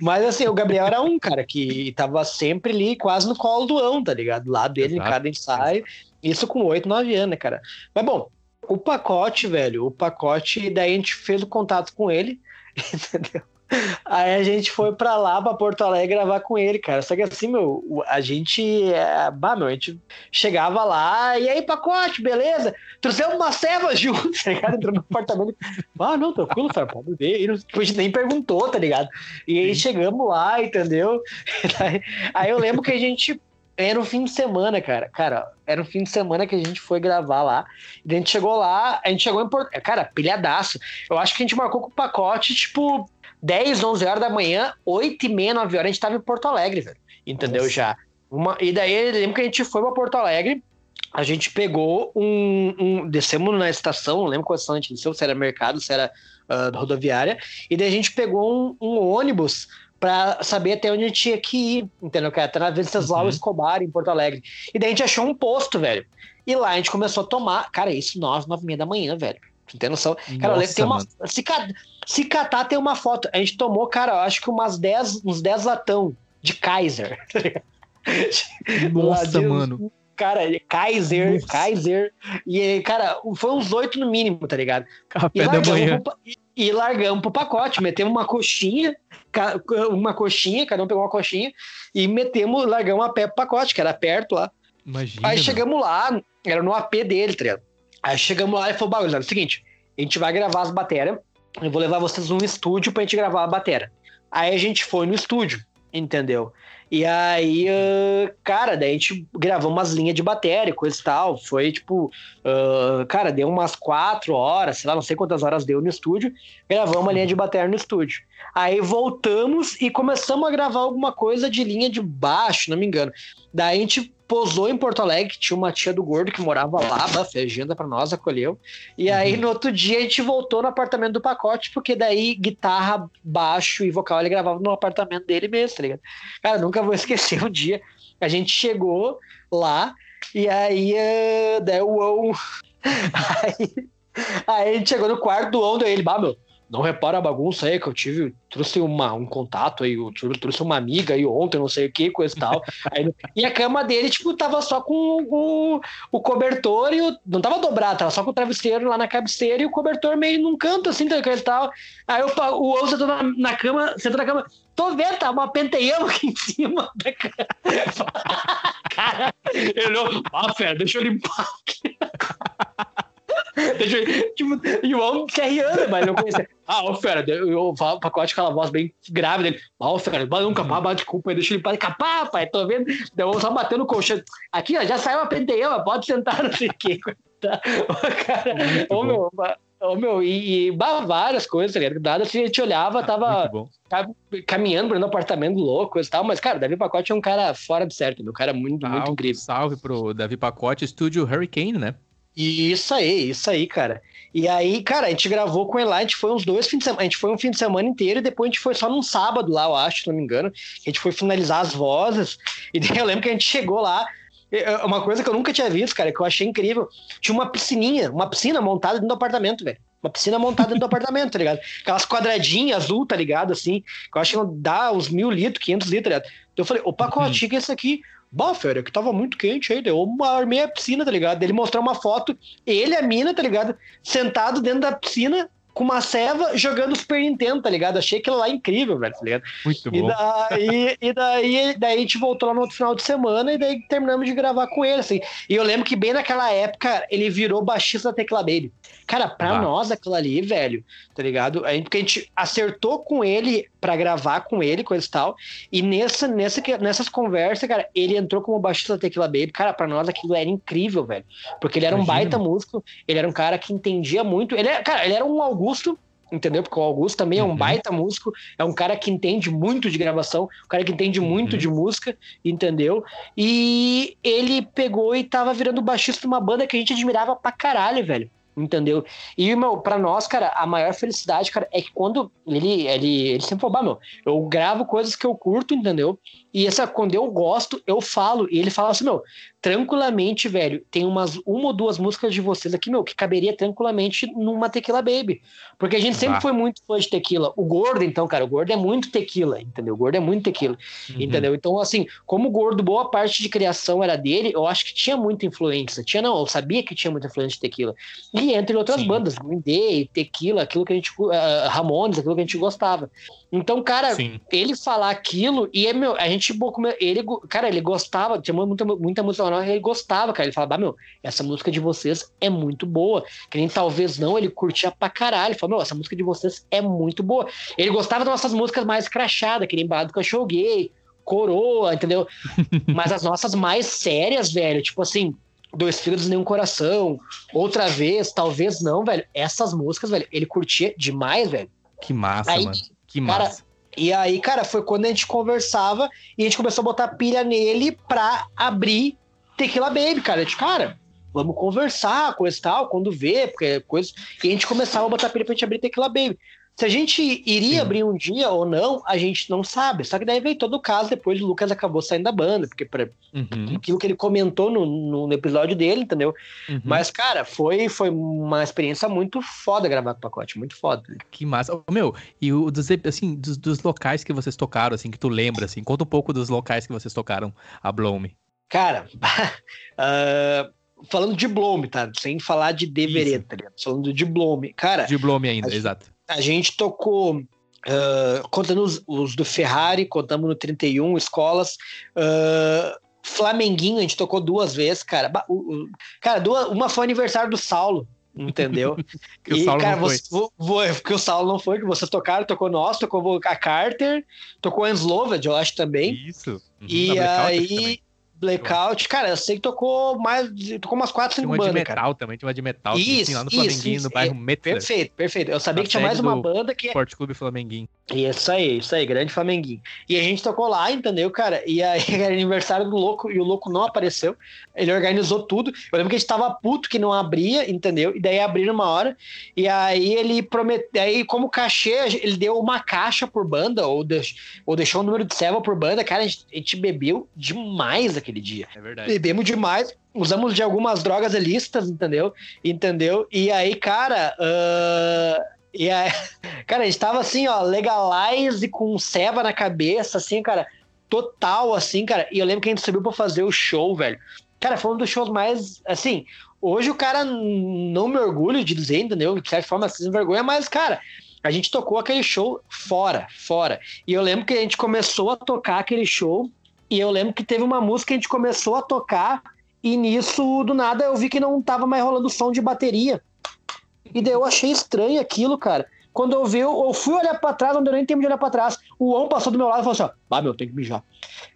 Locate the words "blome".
377.92-378.34, 381.46-381.88, 384.24-384.72, 385.18-385.46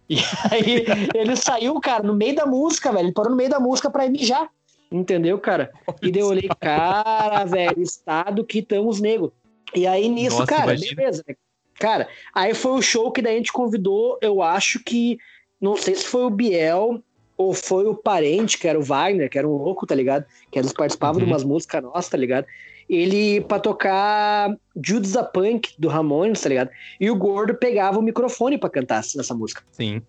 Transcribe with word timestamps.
E 0.07 0.19
aí 0.53 0.85
ele 1.15 1.35
saiu, 1.35 1.81
cara, 1.81 2.03
no 2.03 2.15
meio 2.15 2.35
da 2.37 2.45
música, 2.45 2.93
velho. 2.93 3.07
Ele 3.07 3.13
parou 3.15 3.31
no 3.31 3.37
meio 3.39 3.49
da 3.49 3.59
música 3.59 3.91
pra 3.91 4.05
ir 4.05 4.11
mijar. 4.11 4.51
Entendeu, 4.93 5.39
cara? 5.39 5.73
E 6.03 6.13
daí 6.13 6.21
eu 6.21 6.27
olhei, 6.27 6.47
cara, 6.61 7.43
velho, 7.47 7.81
estado 7.81 8.45
que 8.45 8.59
estamos 8.59 9.01
nego. 9.01 9.33
E 9.75 9.87
aí 9.87 10.07
nisso, 10.11 10.41
Nossa, 10.41 10.47
cara, 10.47 10.75
imagina. 10.75 10.95
beleza. 10.95 11.25
Cara, 11.79 12.09
aí 12.35 12.55
foi 12.55 12.73
o 12.73 12.83
show 12.83 13.11
que 13.11 13.23
daí 13.23 13.35
a 13.35 13.37
gente 13.37 13.53
convidou, 13.53 14.19
eu 14.23 14.43
acho 14.43 14.83
que, 14.83 15.19
não 15.61 15.77
sei 15.77 15.95
se 15.95 16.05
foi 16.05 16.25
o 16.25 16.31
Biel 16.31 17.03
ou 17.37 17.53
foi 17.53 17.87
o 17.87 17.95
parente, 17.95 18.59
que 18.59 18.69
era 18.69 18.79
o 18.79 18.83
Wagner, 18.83 19.29
que 19.29 19.39
era 19.39 19.49
um 19.49 19.57
louco, 19.57 19.87
tá 19.87 19.95
ligado? 19.95 20.25
Que 20.51 20.59
eles 20.59 20.73
participavam 20.73 21.21
uhum. 21.21 21.27
de 21.27 21.33
umas 21.33 21.45
músicas 21.45 21.83
nossas, 21.83 22.09
tá 22.09 22.17
ligado? 22.17 22.47
Ele 22.89 23.41
pra 23.41 23.59
tocar 23.59 24.55
Judas 24.85 25.17
a 25.17 25.25
Punk 25.25 25.75
do 25.79 25.89
Ramones, 25.89 26.41
tá 26.41 26.49
ligado? 26.49 26.71
E 27.01 27.11
o 27.11 27.17
Gordo 27.17 27.55
pegava 27.55 27.99
o 27.99 28.03
microfone 28.03 28.59
para 28.59 28.71
cantar 28.71 29.03
nessa 29.17 29.35
música. 29.35 29.63
Sim. 29.73 30.03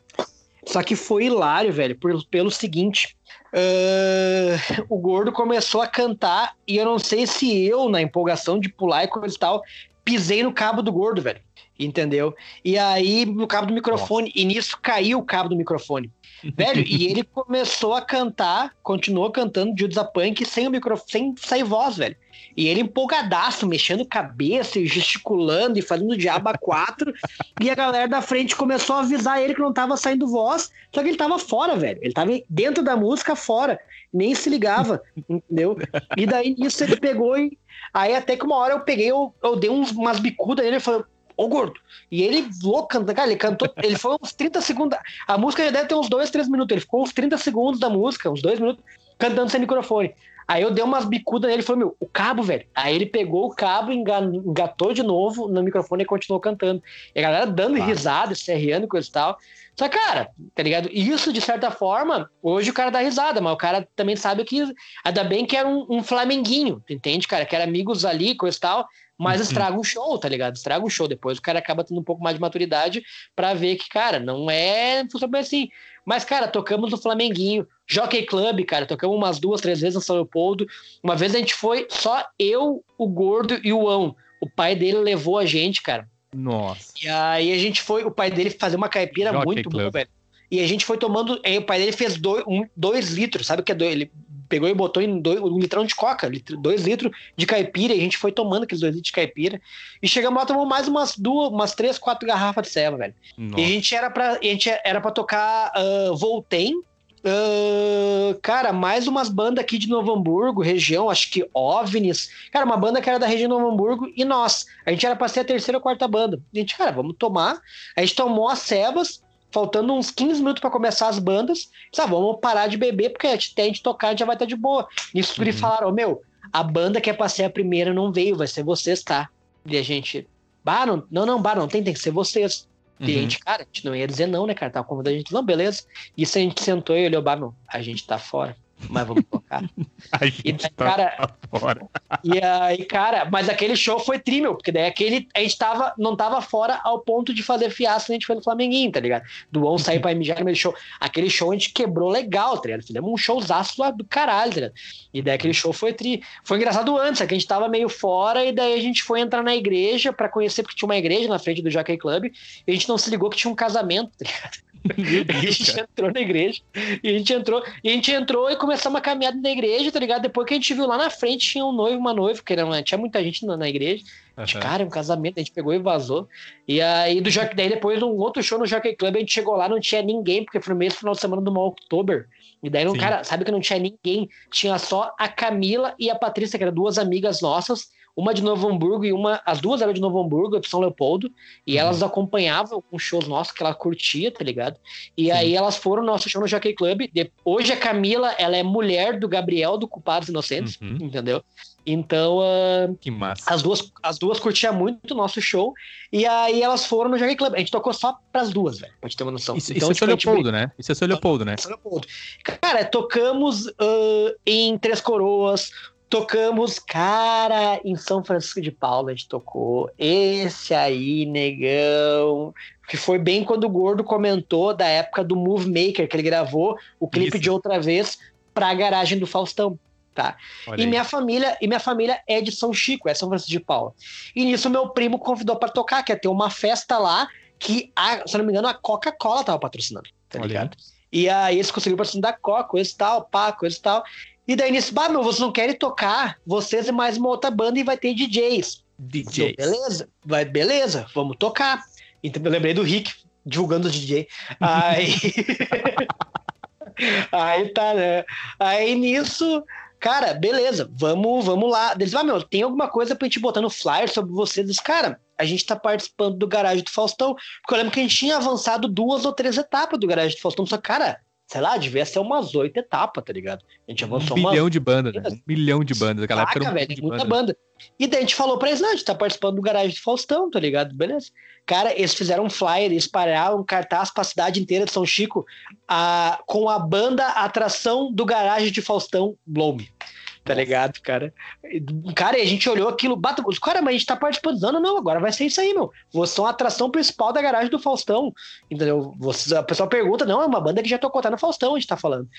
Só 0.65 0.81
que 0.81 0.95
foi 0.95 1.25
hilário, 1.25 1.71
velho, 1.71 1.95
por, 1.97 2.25
pelo 2.25 2.51
seguinte. 2.51 3.15
Uh, 3.53 4.85
o 4.89 4.97
Gordo 4.97 5.31
começou 5.31 5.81
a 5.81 5.87
cantar 5.87 6.55
e 6.67 6.77
eu 6.77 6.85
não 6.85 6.99
sei 6.99 7.25
se 7.25 7.65
eu, 7.65 7.87
na 7.87 8.01
empolgação 8.01 8.59
de 8.59 8.69
pular 8.69 9.03
e 9.03 9.07
coisa 9.07 9.35
e 9.35 9.39
tal, 9.39 9.61
pisei 10.05 10.43
no 10.43 10.53
cabo 10.53 10.81
do 10.81 10.91
Gordo, 10.91 11.21
velho 11.21 11.41
entendeu? 11.77 12.33
E 12.63 12.77
aí, 12.77 13.25
no 13.25 13.45
cabo 13.47 13.67
do 13.67 13.73
microfone, 13.73 14.27
Nossa. 14.27 14.39
e 14.39 14.45
nisso 14.45 14.79
caiu 14.81 15.19
o 15.19 15.23
cabo 15.23 15.49
do 15.49 15.55
microfone. 15.55 16.11
Velho, 16.55 16.83
e 16.85 17.07
ele 17.07 17.23
começou 17.33 17.93
a 17.93 18.01
cantar, 18.01 18.73
continuou 18.81 19.29
cantando 19.31 19.75
Judas 19.77 20.07
Punk 20.13 20.45
sem 20.45 20.67
o 20.67 20.71
microfone, 20.71 21.11
sem 21.11 21.35
sair 21.37 21.63
voz, 21.63 21.97
velho. 21.97 22.15
E 22.55 22.67
ele 22.67 22.81
empolgadaço, 22.81 23.67
mexendo 23.67 24.05
cabeça 24.05 24.79
e 24.79 24.87
gesticulando 24.87 25.77
e 25.77 25.81
fazendo 25.81 26.17
diabo 26.17 26.49
a 26.49 26.57
quatro. 26.57 27.13
e 27.61 27.69
a 27.69 27.75
galera 27.75 28.07
da 28.07 28.21
frente 28.21 28.55
começou 28.55 28.95
a 28.95 28.99
avisar 28.99 29.41
ele 29.41 29.53
que 29.53 29.61
não 29.61 29.73
tava 29.73 29.97
saindo 29.97 30.27
voz, 30.27 30.71
só 30.93 31.01
que 31.01 31.09
ele 31.09 31.17
tava 31.17 31.37
fora, 31.37 31.75
velho. 31.75 31.99
Ele 32.01 32.13
tava 32.13 32.31
dentro 32.49 32.83
da 32.83 32.95
música, 32.95 33.35
fora. 33.35 33.79
Nem 34.13 34.33
se 34.33 34.49
ligava, 34.49 35.01
entendeu? 35.27 35.77
E 36.15 36.25
daí 36.25 36.55
nisso 36.57 36.83
ele 36.83 36.95
pegou 36.95 37.37
e. 37.37 37.57
Aí 37.93 38.15
até 38.15 38.37
que 38.37 38.45
uma 38.45 38.55
hora 38.55 38.73
eu 38.73 38.81
peguei, 38.81 39.11
eu, 39.11 39.33
eu 39.43 39.55
dei 39.55 39.69
uns, 39.69 39.91
umas 39.91 40.19
bicudas 40.19 40.63
nele 40.63 40.77
e 40.77 40.81
falei, 40.81 41.03
ô 41.37 41.47
gordo. 41.47 41.79
E 42.11 42.23
ele 42.23 42.47
louco 42.63 42.87
cantando, 42.87 43.13
cara, 43.13 43.27
ele 43.27 43.37
cantou, 43.37 43.71
ele 43.83 43.97
foi 43.97 44.15
uns 44.21 44.33
30 44.33 44.61
segundos. 44.61 44.97
A 45.27 45.37
música 45.37 45.63
já 45.63 45.71
deve 45.71 45.87
ter 45.87 45.95
uns 45.95 46.09
2, 46.09 46.29
3 46.29 46.47
minutos. 46.49 46.71
Ele 46.71 46.81
ficou 46.81 47.03
uns 47.03 47.13
30 47.13 47.37
segundos 47.37 47.79
da 47.79 47.89
música, 47.89 48.29
uns 48.29 48.41
2 48.41 48.59
minutos, 48.59 48.83
cantando 49.17 49.49
sem 49.49 49.59
microfone. 49.59 50.13
Aí 50.47 50.61
eu 50.61 50.71
dei 50.71 50.83
umas 50.83 51.05
bicudas 51.05 51.49
nele 51.49 51.63
e 51.63 51.65
falei, 51.65 51.79
meu, 51.79 51.95
o 51.99 52.05
cabo, 52.05 52.43
velho. 52.43 52.65
Aí 52.75 52.95
ele 52.95 53.05
pegou 53.05 53.45
o 53.45 53.55
cabo, 53.55 53.91
engatou 53.91 54.93
de 54.93 55.01
novo 55.01 55.47
no 55.47 55.63
microfone 55.63 56.03
e 56.03 56.05
continuou 56.05 56.39
cantando. 56.39 56.83
E 57.13 57.19
a 57.19 57.23
galera 57.23 57.47
dando 57.47 57.81
ah. 57.81 57.85
risada, 57.85 58.35
serreando 58.35 58.85
e 58.85 58.89
coisa 58.89 59.07
e 59.07 59.11
tal. 59.11 59.37
Só 59.75 59.89
que, 59.89 59.97
cara, 59.97 60.29
tá 60.53 60.63
ligado? 60.63 60.89
Isso, 60.91 61.33
de 61.33 61.41
certa 61.41 61.69
forma, 61.69 62.29
hoje 62.41 62.69
o 62.69 62.73
cara 62.73 62.89
dá 62.89 62.99
risada, 62.99 63.41
mas 63.41 63.53
o 63.53 63.57
cara 63.57 63.87
também 63.95 64.15
sabe 64.15 64.43
que. 64.45 64.63
Ainda 65.03 65.23
bem 65.23 65.45
que 65.45 65.57
era 65.57 65.67
um, 65.67 65.85
um 65.89 66.03
flamenguinho, 66.03 66.81
entende, 66.89 67.27
cara? 67.27 67.45
Que 67.45 67.55
era 67.55 67.65
amigos 67.65 68.05
ali, 68.05 68.35
coisa 68.35 68.57
e 68.57 68.59
tal. 68.59 68.87
Mas 69.17 69.39
uhum. 69.39 69.47
estraga 69.47 69.79
um 69.79 69.83
show, 69.83 70.17
tá 70.17 70.27
ligado? 70.27 70.55
Estraga 70.55 70.85
um 70.85 70.89
show. 70.89 71.07
Depois 71.07 71.37
o 71.37 71.41
cara 71.41 71.59
acaba 71.59 71.83
tendo 71.83 71.99
um 71.99 72.03
pouco 72.03 72.21
mais 72.21 72.35
de 72.35 72.41
maturidade 72.41 73.03
para 73.35 73.53
ver 73.53 73.77
que, 73.77 73.87
cara, 73.89 74.19
não 74.19 74.49
é 74.49 75.05
funciona 75.09 75.39
assim. 75.39 75.69
Mas, 76.05 76.23
cara, 76.23 76.47
tocamos 76.47 76.91
no 76.91 76.97
Flamenguinho, 76.97 77.67
Jockey 77.87 78.23
Club, 78.23 78.63
cara, 78.65 78.85
tocamos 78.85 79.15
umas 79.15 79.39
duas, 79.39 79.61
três 79.61 79.81
vezes 79.81 79.95
no 79.95 80.01
São 80.01 80.15
Leopoldo. 80.17 80.67
Uma 81.01 81.15
vez 81.15 81.33
a 81.33 81.39
gente 81.39 81.55
foi 81.55 81.87
só 81.89 82.25
eu, 82.37 82.83
o 82.97 83.07
Gordo 83.07 83.59
e 83.63 83.73
o 83.73 83.89
Ão. 83.89 84.15
O 84.39 84.49
pai 84.49 84.75
dele 84.75 84.99
levou 84.99 85.39
a 85.39 85.45
gente, 85.45 85.81
cara. 85.81 86.07
Nossa. 86.33 86.93
E 87.01 87.07
aí 87.07 87.51
a 87.53 87.57
gente 87.57 87.81
foi, 87.81 88.03
o 88.03 88.11
pai 88.11 88.29
dele 88.29 88.49
fazer 88.49 88.75
uma 88.75 88.89
caipira 88.89 89.31
Jockey 89.31 89.45
muito 89.45 89.69
boa, 89.69 89.89
velho. 89.89 90.09
E 90.51 90.59
a 90.59 90.67
gente 90.67 90.85
foi 90.85 90.97
tomando. 90.97 91.41
Aí 91.43 91.57
o 91.57 91.65
pai 91.65 91.79
dele 91.79 91.91
fez 91.91 92.17
dois, 92.17 92.43
um, 92.47 92.67
dois 92.75 93.09
litros, 93.09 93.47
sabe 93.47 93.61
o 93.61 93.65
que 93.65 93.71
é 93.71 93.75
dois? 93.75 93.91
Ele 93.91 94.11
pegou 94.47 94.69
e 94.69 94.73
botou 94.73 95.01
em 95.01 95.19
dois, 95.19 95.39
um 95.39 95.57
litrão 95.57 95.85
de 95.85 95.95
coca, 95.95 96.27
litro, 96.27 96.57
dois 96.57 96.83
litros 96.83 97.11
de 97.35 97.45
caipira, 97.45 97.93
e 97.93 97.97
a 97.97 98.01
gente 98.01 98.17
foi 98.17 98.31
tomando 98.31 98.63
aqueles 98.63 98.81
dois 98.81 98.93
litros 98.93 99.07
de 99.07 99.13
caipira. 99.13 99.61
E 100.01 100.07
chegamos 100.07 100.39
lá, 100.39 100.45
tomamos 100.45 100.67
mais 100.67 100.87
umas 100.87 101.17
duas, 101.17 101.49
umas 101.49 101.73
três, 101.73 101.97
quatro 101.97 102.27
garrafas 102.27 102.67
de 102.67 102.73
ceva, 102.73 102.97
velho. 102.97 103.13
Nossa. 103.37 103.61
E 103.61 103.63
a 103.63 103.67
gente 103.67 103.95
era 103.95 104.09
pra, 104.09 104.31
a 104.33 104.43
gente 104.43 104.69
era 104.83 105.01
pra 105.01 105.11
tocar 105.11 105.71
uh. 105.75 106.15
Uh, 107.27 108.39
cara, 108.39 108.71
mais 108.71 109.07
umas 109.07 109.29
bandas 109.29 109.63
aqui 109.63 109.79
de 109.79 109.89
Novo 109.89 110.13
Hamburgo, 110.13 110.61
região, 110.61 111.09
acho 111.09 111.31
que 111.31 111.49
OVNIs. 111.51 112.29
Cara, 112.51 112.63
uma 112.63 112.77
banda 112.77 113.01
que 113.01 113.09
era 113.09 113.17
da 113.17 113.25
região 113.25 113.49
de 113.49 113.55
Novo 113.55 113.67
Hamburgo 113.67 114.13
e 114.15 114.23
nós. 114.23 114.67
A 114.85 114.91
gente 114.91 115.07
era 115.07 115.15
pra 115.15 115.27
ser 115.27 115.39
a 115.39 115.43
terceira 115.43 115.79
ou 115.79 115.81
quarta 115.81 116.07
banda. 116.07 116.39
A 116.53 116.57
gente, 116.57 116.77
cara, 116.77 116.91
vamos 116.91 117.15
tomar. 117.17 117.59
A 117.97 118.01
gente 118.01 118.13
tomou 118.13 118.47
as 118.47 118.59
cevas, 118.59 119.23
faltando 119.55 119.93
uns 119.93 120.11
15 120.11 120.41
minutos 120.41 120.59
para 120.59 120.69
começar 120.69 121.07
as 121.07 121.17
bandas, 121.17 121.69
sabe, 121.93 122.11
vamos 122.11 122.41
parar 122.41 122.67
de 122.67 122.75
beber, 122.75 123.11
porque 123.11 123.25
a 123.25 123.31
gente 123.31 123.55
tem 123.55 123.71
de 123.71 123.81
tocar, 123.81 124.07
a 124.07 124.09
gente 124.09 124.19
já 124.19 124.25
vai 124.25 124.35
estar 124.35 124.45
de 124.45 124.55
boa. 124.55 124.85
Nisso 125.13 125.33
uhum. 125.37 125.45
eles 125.45 125.57
falaram, 125.57 125.87
oh, 125.87 125.93
meu, 125.93 126.21
a 126.51 126.61
banda 126.61 126.99
que 126.99 127.09
é 127.09 127.13
pra 127.13 127.29
ser 127.29 127.45
a 127.45 127.49
primeira 127.49 127.93
não 127.93 128.11
veio, 128.11 128.35
vai 128.35 128.47
ser 128.47 128.63
vocês, 128.63 129.01
tá? 129.01 129.29
E 129.65 129.77
a 129.77 129.81
gente, 129.81 130.27
bah, 130.61 130.85
não, 130.85 131.05
não, 131.09 131.25
não, 131.25 131.41
bah, 131.41 131.55
não 131.55 131.69
tem, 131.69 131.81
tem 131.81 131.93
que 131.93 131.99
ser 132.01 132.11
vocês. 132.11 132.67
Uhum. 132.99 133.07
E 133.07 133.15
a 133.15 133.21
gente, 133.21 133.39
cara, 133.39 133.63
a 133.63 133.65
gente 133.65 133.85
não 133.85 133.95
ia 133.95 134.05
dizer 134.05 134.27
não, 134.27 134.45
né, 134.45 134.53
cara? 134.53 134.73
Tava 134.73 134.85
convidando 134.85 135.15
a 135.15 135.19
gente, 135.19 135.33
não, 135.33 135.41
beleza. 135.41 135.83
Isso 136.17 136.37
a 136.37 136.41
gente 136.41 136.61
sentou 136.61 136.97
e 136.97 137.05
olhou, 137.05 137.21
bah, 137.21 137.37
meu, 137.37 137.55
a 137.69 137.81
gente 137.81 138.05
tá 138.05 138.17
fora 138.17 138.57
mas 138.89 139.07
vamos 139.07 139.23
tocar. 139.29 139.63
a 140.11 140.25
gente 140.25 140.41
e 140.45 140.51
daí, 140.51 140.71
tá 140.71 140.85
cara, 140.85 141.35
fora. 141.49 141.87
e 142.23 142.39
aí, 142.41 142.85
cara, 142.85 143.27
mas 143.31 143.49
aquele 143.49 143.75
show 143.75 143.99
foi 143.99 144.19
trímel, 144.19 144.55
porque 144.55 144.71
daí 144.71 144.85
aquele, 144.85 145.27
a 145.33 145.39
gente 145.39 145.57
tava, 145.57 145.93
não 145.97 146.15
tava 146.15 146.41
fora 146.41 146.79
ao 146.83 146.99
ponto 146.99 147.33
de 147.33 147.41
fazer 147.41 147.69
fiasco, 147.69 148.11
a 148.11 148.15
gente 148.15 148.25
foi 148.25 148.35
no 148.35 148.43
Flamenguinho, 148.43 148.91
tá 148.91 148.99
ligado? 148.99 149.23
Do 149.51 149.65
On 149.65 149.77
sair 149.77 149.99
pra 149.99 150.13
mijar 150.13 150.39
no 150.39 150.45
meio 150.45 150.55
do 150.55 150.59
show. 150.59 150.75
Aquele 150.99 151.29
show 151.29 151.51
a 151.51 151.53
gente 151.53 151.71
quebrou 151.71 152.09
legal, 152.09 152.57
tá 152.57 152.67
ligado? 152.67 152.85
Fizemos 152.85 153.11
um 153.11 153.17
showzaço 153.17 153.81
lá 153.81 153.91
do 153.91 154.03
caralho, 154.03 154.51
tá 154.51 154.55
ligado? 154.55 154.73
E 155.13 155.21
daí 155.21 155.35
aquele 155.35 155.53
show 155.53 155.73
foi 155.73 155.93
tri. 155.93 156.21
Foi 156.43 156.57
engraçado 156.57 156.97
antes, 156.97 157.21
é 157.21 157.27
que 157.27 157.33
a 157.33 157.37
gente 157.37 157.47
tava 157.47 157.67
meio 157.67 157.89
fora, 157.89 158.45
e 158.45 158.51
daí 158.51 158.73
a 158.73 158.81
gente 158.81 159.03
foi 159.03 159.21
entrar 159.21 159.43
na 159.43 159.55
igreja 159.55 160.11
pra 160.11 160.29
conhecer, 160.29 160.63
porque 160.63 160.75
tinha 160.75 160.87
uma 160.87 160.97
igreja 160.97 161.27
na 161.27 161.39
frente 161.39 161.61
do 161.61 161.71
Jockey 161.71 161.97
Club, 161.97 162.25
e 162.25 162.71
a 162.71 162.73
gente 162.73 162.87
não 162.89 162.97
se 162.97 163.09
ligou 163.09 163.29
que 163.29 163.37
tinha 163.37 163.51
um 163.51 163.55
casamento, 163.55 164.11
tá 164.17 164.25
ligado? 164.25 164.74
Deus, 164.85 165.25
a 165.29 165.33
gente 165.41 165.71
cara. 165.71 165.87
entrou 165.91 166.13
na 166.13 166.19
igreja. 166.19 166.61
E 167.03 167.09
a 167.09 167.17
gente 167.17 167.33
entrou, 167.33 167.63
e 167.83 167.89
a 167.89 167.91
gente 167.93 168.11
entrou 168.11 168.49
e 168.49 168.55
começou 168.55 168.91
uma 168.91 169.01
caminhada 169.01 169.37
na 169.39 169.49
igreja, 169.49 169.91
tá 169.91 169.99
ligado? 169.99 170.21
Depois 170.21 170.47
que 170.47 170.53
a 170.53 170.57
gente 170.57 170.73
viu 170.73 170.85
lá 170.85 170.97
na 170.97 171.09
frente 171.09 171.49
tinha 171.49 171.65
um 171.65 171.71
noivo 171.71 171.97
uma 171.97 172.13
noiva, 172.13 172.39
porque 172.39 172.55
não, 172.55 172.83
tinha 172.83 172.97
muita 172.97 173.23
gente 173.23 173.45
na, 173.45 173.57
na 173.57 173.67
igreja. 173.67 174.03
Uhum. 174.37 174.59
cara, 174.59 174.83
um 174.83 174.89
casamento, 174.89 175.37
a 175.37 175.39
gente 175.39 175.51
pegou 175.51 175.73
e 175.73 175.79
vazou. 175.79 176.27
E 176.67 176.81
aí 176.81 177.21
do 177.21 177.29
Jockey, 177.29 177.55
daí 177.55 177.69
depois 177.69 178.01
um 178.03 178.09
outro 178.17 178.43
show 178.43 178.59
no 178.59 178.65
Jockey 178.65 178.93
Club, 178.95 179.15
a 179.15 179.19
gente 179.19 179.33
chegou 179.33 179.55
lá, 179.55 179.69
não 179.69 179.79
tinha 179.79 180.01
ninguém, 180.01 180.43
porque 180.43 180.59
foi 180.59 180.73
no 180.73 180.79
mesmo 180.79 180.99
final 180.99 181.13
de 181.13 181.21
semana 181.21 181.41
do 181.41 181.57
Oktober. 181.57 182.27
E 182.61 182.69
daí 182.69 182.87
um 182.87 182.97
cara, 182.97 183.23
sabe 183.23 183.45
que 183.45 183.51
não 183.51 183.61
tinha 183.61 183.79
ninguém, 183.79 184.29
tinha 184.51 184.77
só 184.77 185.13
a 185.17 185.27
Camila 185.27 185.93
e 185.97 186.09
a 186.09 186.15
Patrícia, 186.15 186.57
que 186.57 186.63
eram 186.63 186.73
duas 186.73 186.97
amigas 186.97 187.41
nossas, 187.41 187.89
uma 188.15 188.33
de 188.33 188.41
Novo 188.41 188.69
Hamburgo 188.69 189.03
e 189.03 189.11
uma. 189.11 189.41
As 189.45 189.59
duas 189.59 189.81
eram 189.81 189.93
de 189.93 189.99
Novo 189.99 190.19
Hamburgo, 190.21 190.59
de 190.59 190.67
São 190.67 190.79
Leopoldo, 190.79 191.29
e 191.67 191.73
uhum. 191.73 191.79
elas 191.79 192.01
acompanhavam 192.01 192.81
com 192.81 192.97
shows 192.97 193.27
nossos 193.27 193.53
que 193.53 193.61
ela 193.61 193.73
curtia, 193.73 194.31
tá 194.31 194.43
ligado? 194.43 194.79
E 195.17 195.25
Sim. 195.25 195.31
aí 195.31 195.55
elas 195.55 195.75
foram 195.75 196.01
no 196.01 196.11
nosso 196.11 196.29
show 196.29 196.41
no 196.41 196.47
Jockey 196.47 196.73
Club. 196.73 197.09
De... 197.13 197.31
Hoje 197.43 197.73
a 197.73 197.77
Camila, 197.77 198.31
ela 198.37 198.55
é 198.55 198.63
mulher 198.63 199.19
do 199.19 199.27
Gabriel 199.27 199.77
do 199.77 199.87
Culpados 199.87 200.29
Inocentes, 200.29 200.79
uhum. 200.81 200.97
entendeu? 201.01 201.43
Então, 201.85 202.39
uh, 202.39 202.95
que 202.99 203.11
massa. 203.11 203.53
As 203.53 203.61
duas, 203.61 203.91
as 204.01 204.17
duas 204.17 204.39
curtiam 204.39 204.73
muito 204.73 205.11
o 205.11 205.17
nosso 205.17 205.39
show. 205.39 205.71
E 206.11 206.25
aí 206.25 206.63
elas 206.63 206.85
foram 206.85 207.11
no 207.11 207.17
Jockey 207.17 207.35
Club. 207.35 207.53
A 207.53 207.59
gente 207.59 207.71
tocou 207.71 207.93
só 207.93 208.17
pras 208.31 208.49
duas, 208.49 208.79
velho, 208.79 208.93
pra 208.99 209.07
te 209.07 209.15
ter 209.15 209.23
uma 209.23 209.31
noção. 209.31 209.55
Isso, 209.55 209.71
então, 209.71 209.91
isso 209.91 210.03
é 210.03 210.17
tipo, 210.17 210.31
Leopoldo, 210.31 210.51
né? 210.51 210.71
Isso 210.79 210.91
é 210.91 210.95
seu 210.95 211.07
Leopoldo, 211.07 211.45
né? 211.45 211.55
Leopoldo. 211.63 212.07
Cara, 212.43 212.83
tocamos 212.85 213.67
uh, 213.67 214.35
em 214.45 214.77
Três 214.79 214.99
Coroas, 214.99 215.69
Tocamos, 216.09 216.77
cara, 216.79 217.79
em 217.83 217.95
São 217.95 218.23
Francisco 218.23 218.61
de 218.61 218.71
Paula, 218.71 219.09
a 219.09 219.13
gente 219.13 219.27
tocou. 219.27 219.89
Esse 219.97 220.73
aí, 220.73 221.25
negão. 221.25 222.53
Que 222.87 222.95
foi 222.95 223.17
bem 223.17 223.43
quando 223.43 223.63
o 223.63 223.69
Gordo 223.69 224.03
comentou 224.03 224.73
da 224.73 224.85
época 224.85 225.23
do 225.23 225.35
Move 225.35 225.67
Maker, 225.67 226.07
que 226.07 226.15
ele 226.15 226.23
gravou 226.23 226.77
o 226.99 227.07
clipe 227.07 227.37
Isso. 227.37 227.39
de 227.39 227.49
outra 227.49 227.79
vez 227.79 228.19
pra 228.53 228.73
garagem 228.73 229.17
do 229.17 229.27
Faustão. 229.27 229.79
Tá? 230.13 230.37
e 230.77 230.87
minha 230.87 231.03
família 231.03 231.57
e 231.59 231.67
minha 231.67 231.79
família 231.79 232.21
é 232.25 232.39
de 232.39 232.49
São 232.49 232.73
Chico, 232.73 233.09
é 233.09 233.13
São 233.13 233.27
Francisco 233.27 233.51
de 233.51 233.59
Paula. 233.59 233.93
E 234.33 234.45
nisso 234.45 234.69
meu 234.69 234.87
primo 234.87 235.19
convidou 235.19 235.57
para 235.57 235.67
tocar, 235.67 236.03
que 236.03 236.11
ia 236.13 236.17
ter 236.17 236.29
uma 236.29 236.49
festa 236.49 236.97
lá 236.97 237.27
que, 237.59 237.91
a, 237.93 238.25
se 238.25 238.37
não 238.37 238.45
me 238.45 238.51
engano, 238.53 238.69
a 238.69 238.73
Coca-Cola 238.73 239.43
tava 239.43 239.59
patrocinando, 239.59 240.09
tá 240.29 240.39
Olha. 240.39 240.47
ligado? 240.47 240.77
E 241.11 241.29
aí 241.29 241.55
eles 241.55 241.71
conseguiram 241.71 241.97
patrocinar 241.97 242.31
da 242.31 242.37
Coca, 242.37 242.63
coisa 242.63 242.89
e 242.89 242.95
tal, 242.95 243.23
pá, 243.23 243.51
coisa 243.51 243.77
e 243.77 243.81
tal. 243.81 244.03
E 244.47 244.55
daí 244.55 244.71
nisso, 244.71 244.93
bah, 244.93 245.09
meu, 245.09 245.23
vocês 245.23 245.39
não 245.39 245.51
querem 245.51 245.75
tocar, 245.75 246.37
vocês 246.45 246.87
e 246.87 246.91
mais 246.91 247.17
uma 247.17 247.29
outra 247.29 247.49
banda 247.49 247.79
e 247.79 247.83
vai 247.83 247.97
ter 247.97 248.13
DJs. 248.13 248.83
DJs. 248.99 249.55
beleza, 249.55 250.09
vai, 250.23 250.45
beleza, 250.45 251.07
vamos 251.13 251.37
tocar. 251.37 251.83
Então 252.23 252.41
eu 252.43 252.51
lembrei 252.51 252.73
do 252.73 252.83
Rick 252.83 253.13
divulgando 253.45 253.87
os 253.87 253.93
DJ. 253.93 254.27
Aí. 254.59 255.13
aí 257.31 257.69
tá, 257.69 257.93
né? 257.93 258.23
Aí 258.59 258.95
nisso, 258.95 259.63
cara, 259.99 260.33
beleza, 260.33 260.89
vamos, 260.93 261.45
vamos 261.45 261.69
lá. 261.69 261.93
Eles, 261.93 262.13
ah, 262.13 262.23
meu, 262.23 262.41
tem 262.41 262.61
alguma 262.61 262.87
coisa 262.87 263.15
pra 263.15 263.25
gente 263.27 263.39
botar 263.39 263.61
no 263.61 263.69
flyer 263.69 264.11
sobre 264.11 264.31
vocês? 264.31 264.65
Eles, 264.65 264.79
cara, 264.79 265.19
a 265.37 265.45
gente 265.45 265.65
tá 265.65 265.75
participando 265.75 266.37
do 266.37 266.47
Garagem 266.47 266.83
do 266.83 266.91
Faustão, 266.91 267.35
porque 267.61 267.73
eu 267.73 267.77
lembro 267.77 267.91
que 267.91 267.99
a 267.99 268.03
gente 268.03 268.15
tinha 268.15 268.37
avançado 268.37 268.87
duas 268.87 269.25
ou 269.25 269.33
três 269.33 269.57
etapas 269.57 269.99
do 269.99 270.07
Garagem 270.07 270.37
do 270.37 270.41
Faustão, 270.41 270.65
só, 270.65 270.77
cara, 270.77 271.19
sei 271.47 271.61
lá, 271.61 271.77
devia 271.77 272.05
ser 272.05 272.19
umas 272.19 272.55
oito 272.55 272.77
etapas, 272.77 273.23
tá 273.23 273.31
ligado? 273.31 273.63
A 273.87 273.91
gente 273.91 274.03
avançou 274.03 274.37
um 274.37 274.49
milhão 274.49 274.69
de 274.69 274.79
bandas, 274.79 275.13
né? 275.13 275.23
Um 275.29 275.39
milhão 275.47 275.83
de 275.83 275.93
bandas. 275.93 276.23
Aquela 276.23 276.45
Saca, 276.45 276.59
época 276.59 276.73
velho, 276.73 277.03
muita 277.03 277.23
banda. 277.23 277.25
banda. 277.25 277.57
E 277.99 278.07
daí 278.07 278.19
a 278.19 278.21
gente 278.21 278.35
falou 278.35 278.57
pra 278.57 278.69
eles, 278.69 278.81
não, 278.81 278.89
a 278.89 278.91
gente 278.93 279.05
tá 279.05 279.13
participando 279.13 279.55
do 279.55 279.61
Garagem 279.61 279.91
de 279.91 280.01
Faustão, 280.01 280.49
tá 280.49 280.59
ligado? 280.59 280.95
Beleza. 280.95 281.29
Cara, 281.65 281.93
eles 281.97 282.13
fizeram 282.13 282.45
um 282.45 282.49
flyer, 282.49 282.91
espalharam 282.91 283.59
um 283.59 283.63
cartaz 283.63 284.11
pra 284.11 284.23
cidade 284.23 284.59
inteira 284.59 284.85
de 284.85 284.91
São 284.91 285.05
Chico 285.05 285.45
a, 285.87 286.39
com 286.45 286.69
a 286.69 286.79
banda 286.79 287.27
Atração 287.27 288.11
do 288.11 288.25
Garagem 288.25 288.71
de 288.71 288.81
Faustão 288.81 289.35
Blome 289.45 289.89
tá 290.45 290.53
ligado, 290.53 291.01
cara? 291.01 291.33
Cara, 292.15 292.37
e 292.37 292.41
a 292.43 292.45
gente 292.45 292.69
olhou 292.69 292.87
aquilo, 292.87 293.15
bata, 293.15 293.43
cara, 293.59 293.81
mas 293.81 293.89
a 293.89 293.97
gente 293.97 294.05
tá 294.05 294.15
participando, 294.15 294.61
não, 294.61 294.79
não, 294.79 294.97
agora 294.97 295.19
vai 295.19 295.31
ser 295.31 295.45
isso 295.45 295.59
aí, 295.59 295.73
meu. 295.73 295.91
Vocês 296.13 296.35
são 296.35 296.45
a 296.45 296.51
atração 296.51 296.91
principal 296.91 297.33
da 297.33 297.41
garagem 297.41 297.71
do 297.71 297.79
Faustão, 297.79 298.31
entendeu? 298.69 299.15
Vocês, 299.17 299.51
a 299.51 299.63
pessoa 299.63 299.89
pergunta, 299.89 300.23
não, 300.23 300.43
é 300.43 300.45
uma 300.45 300.61
banda 300.61 300.83
que 300.83 300.89
já 300.89 300.99
tocou, 300.99 301.19
tá 301.19 301.31
no 301.31 301.37
Faustão, 301.37 301.73
a 301.73 301.79
gente 301.79 301.87
tá 301.87 301.97
falando. 301.97 302.29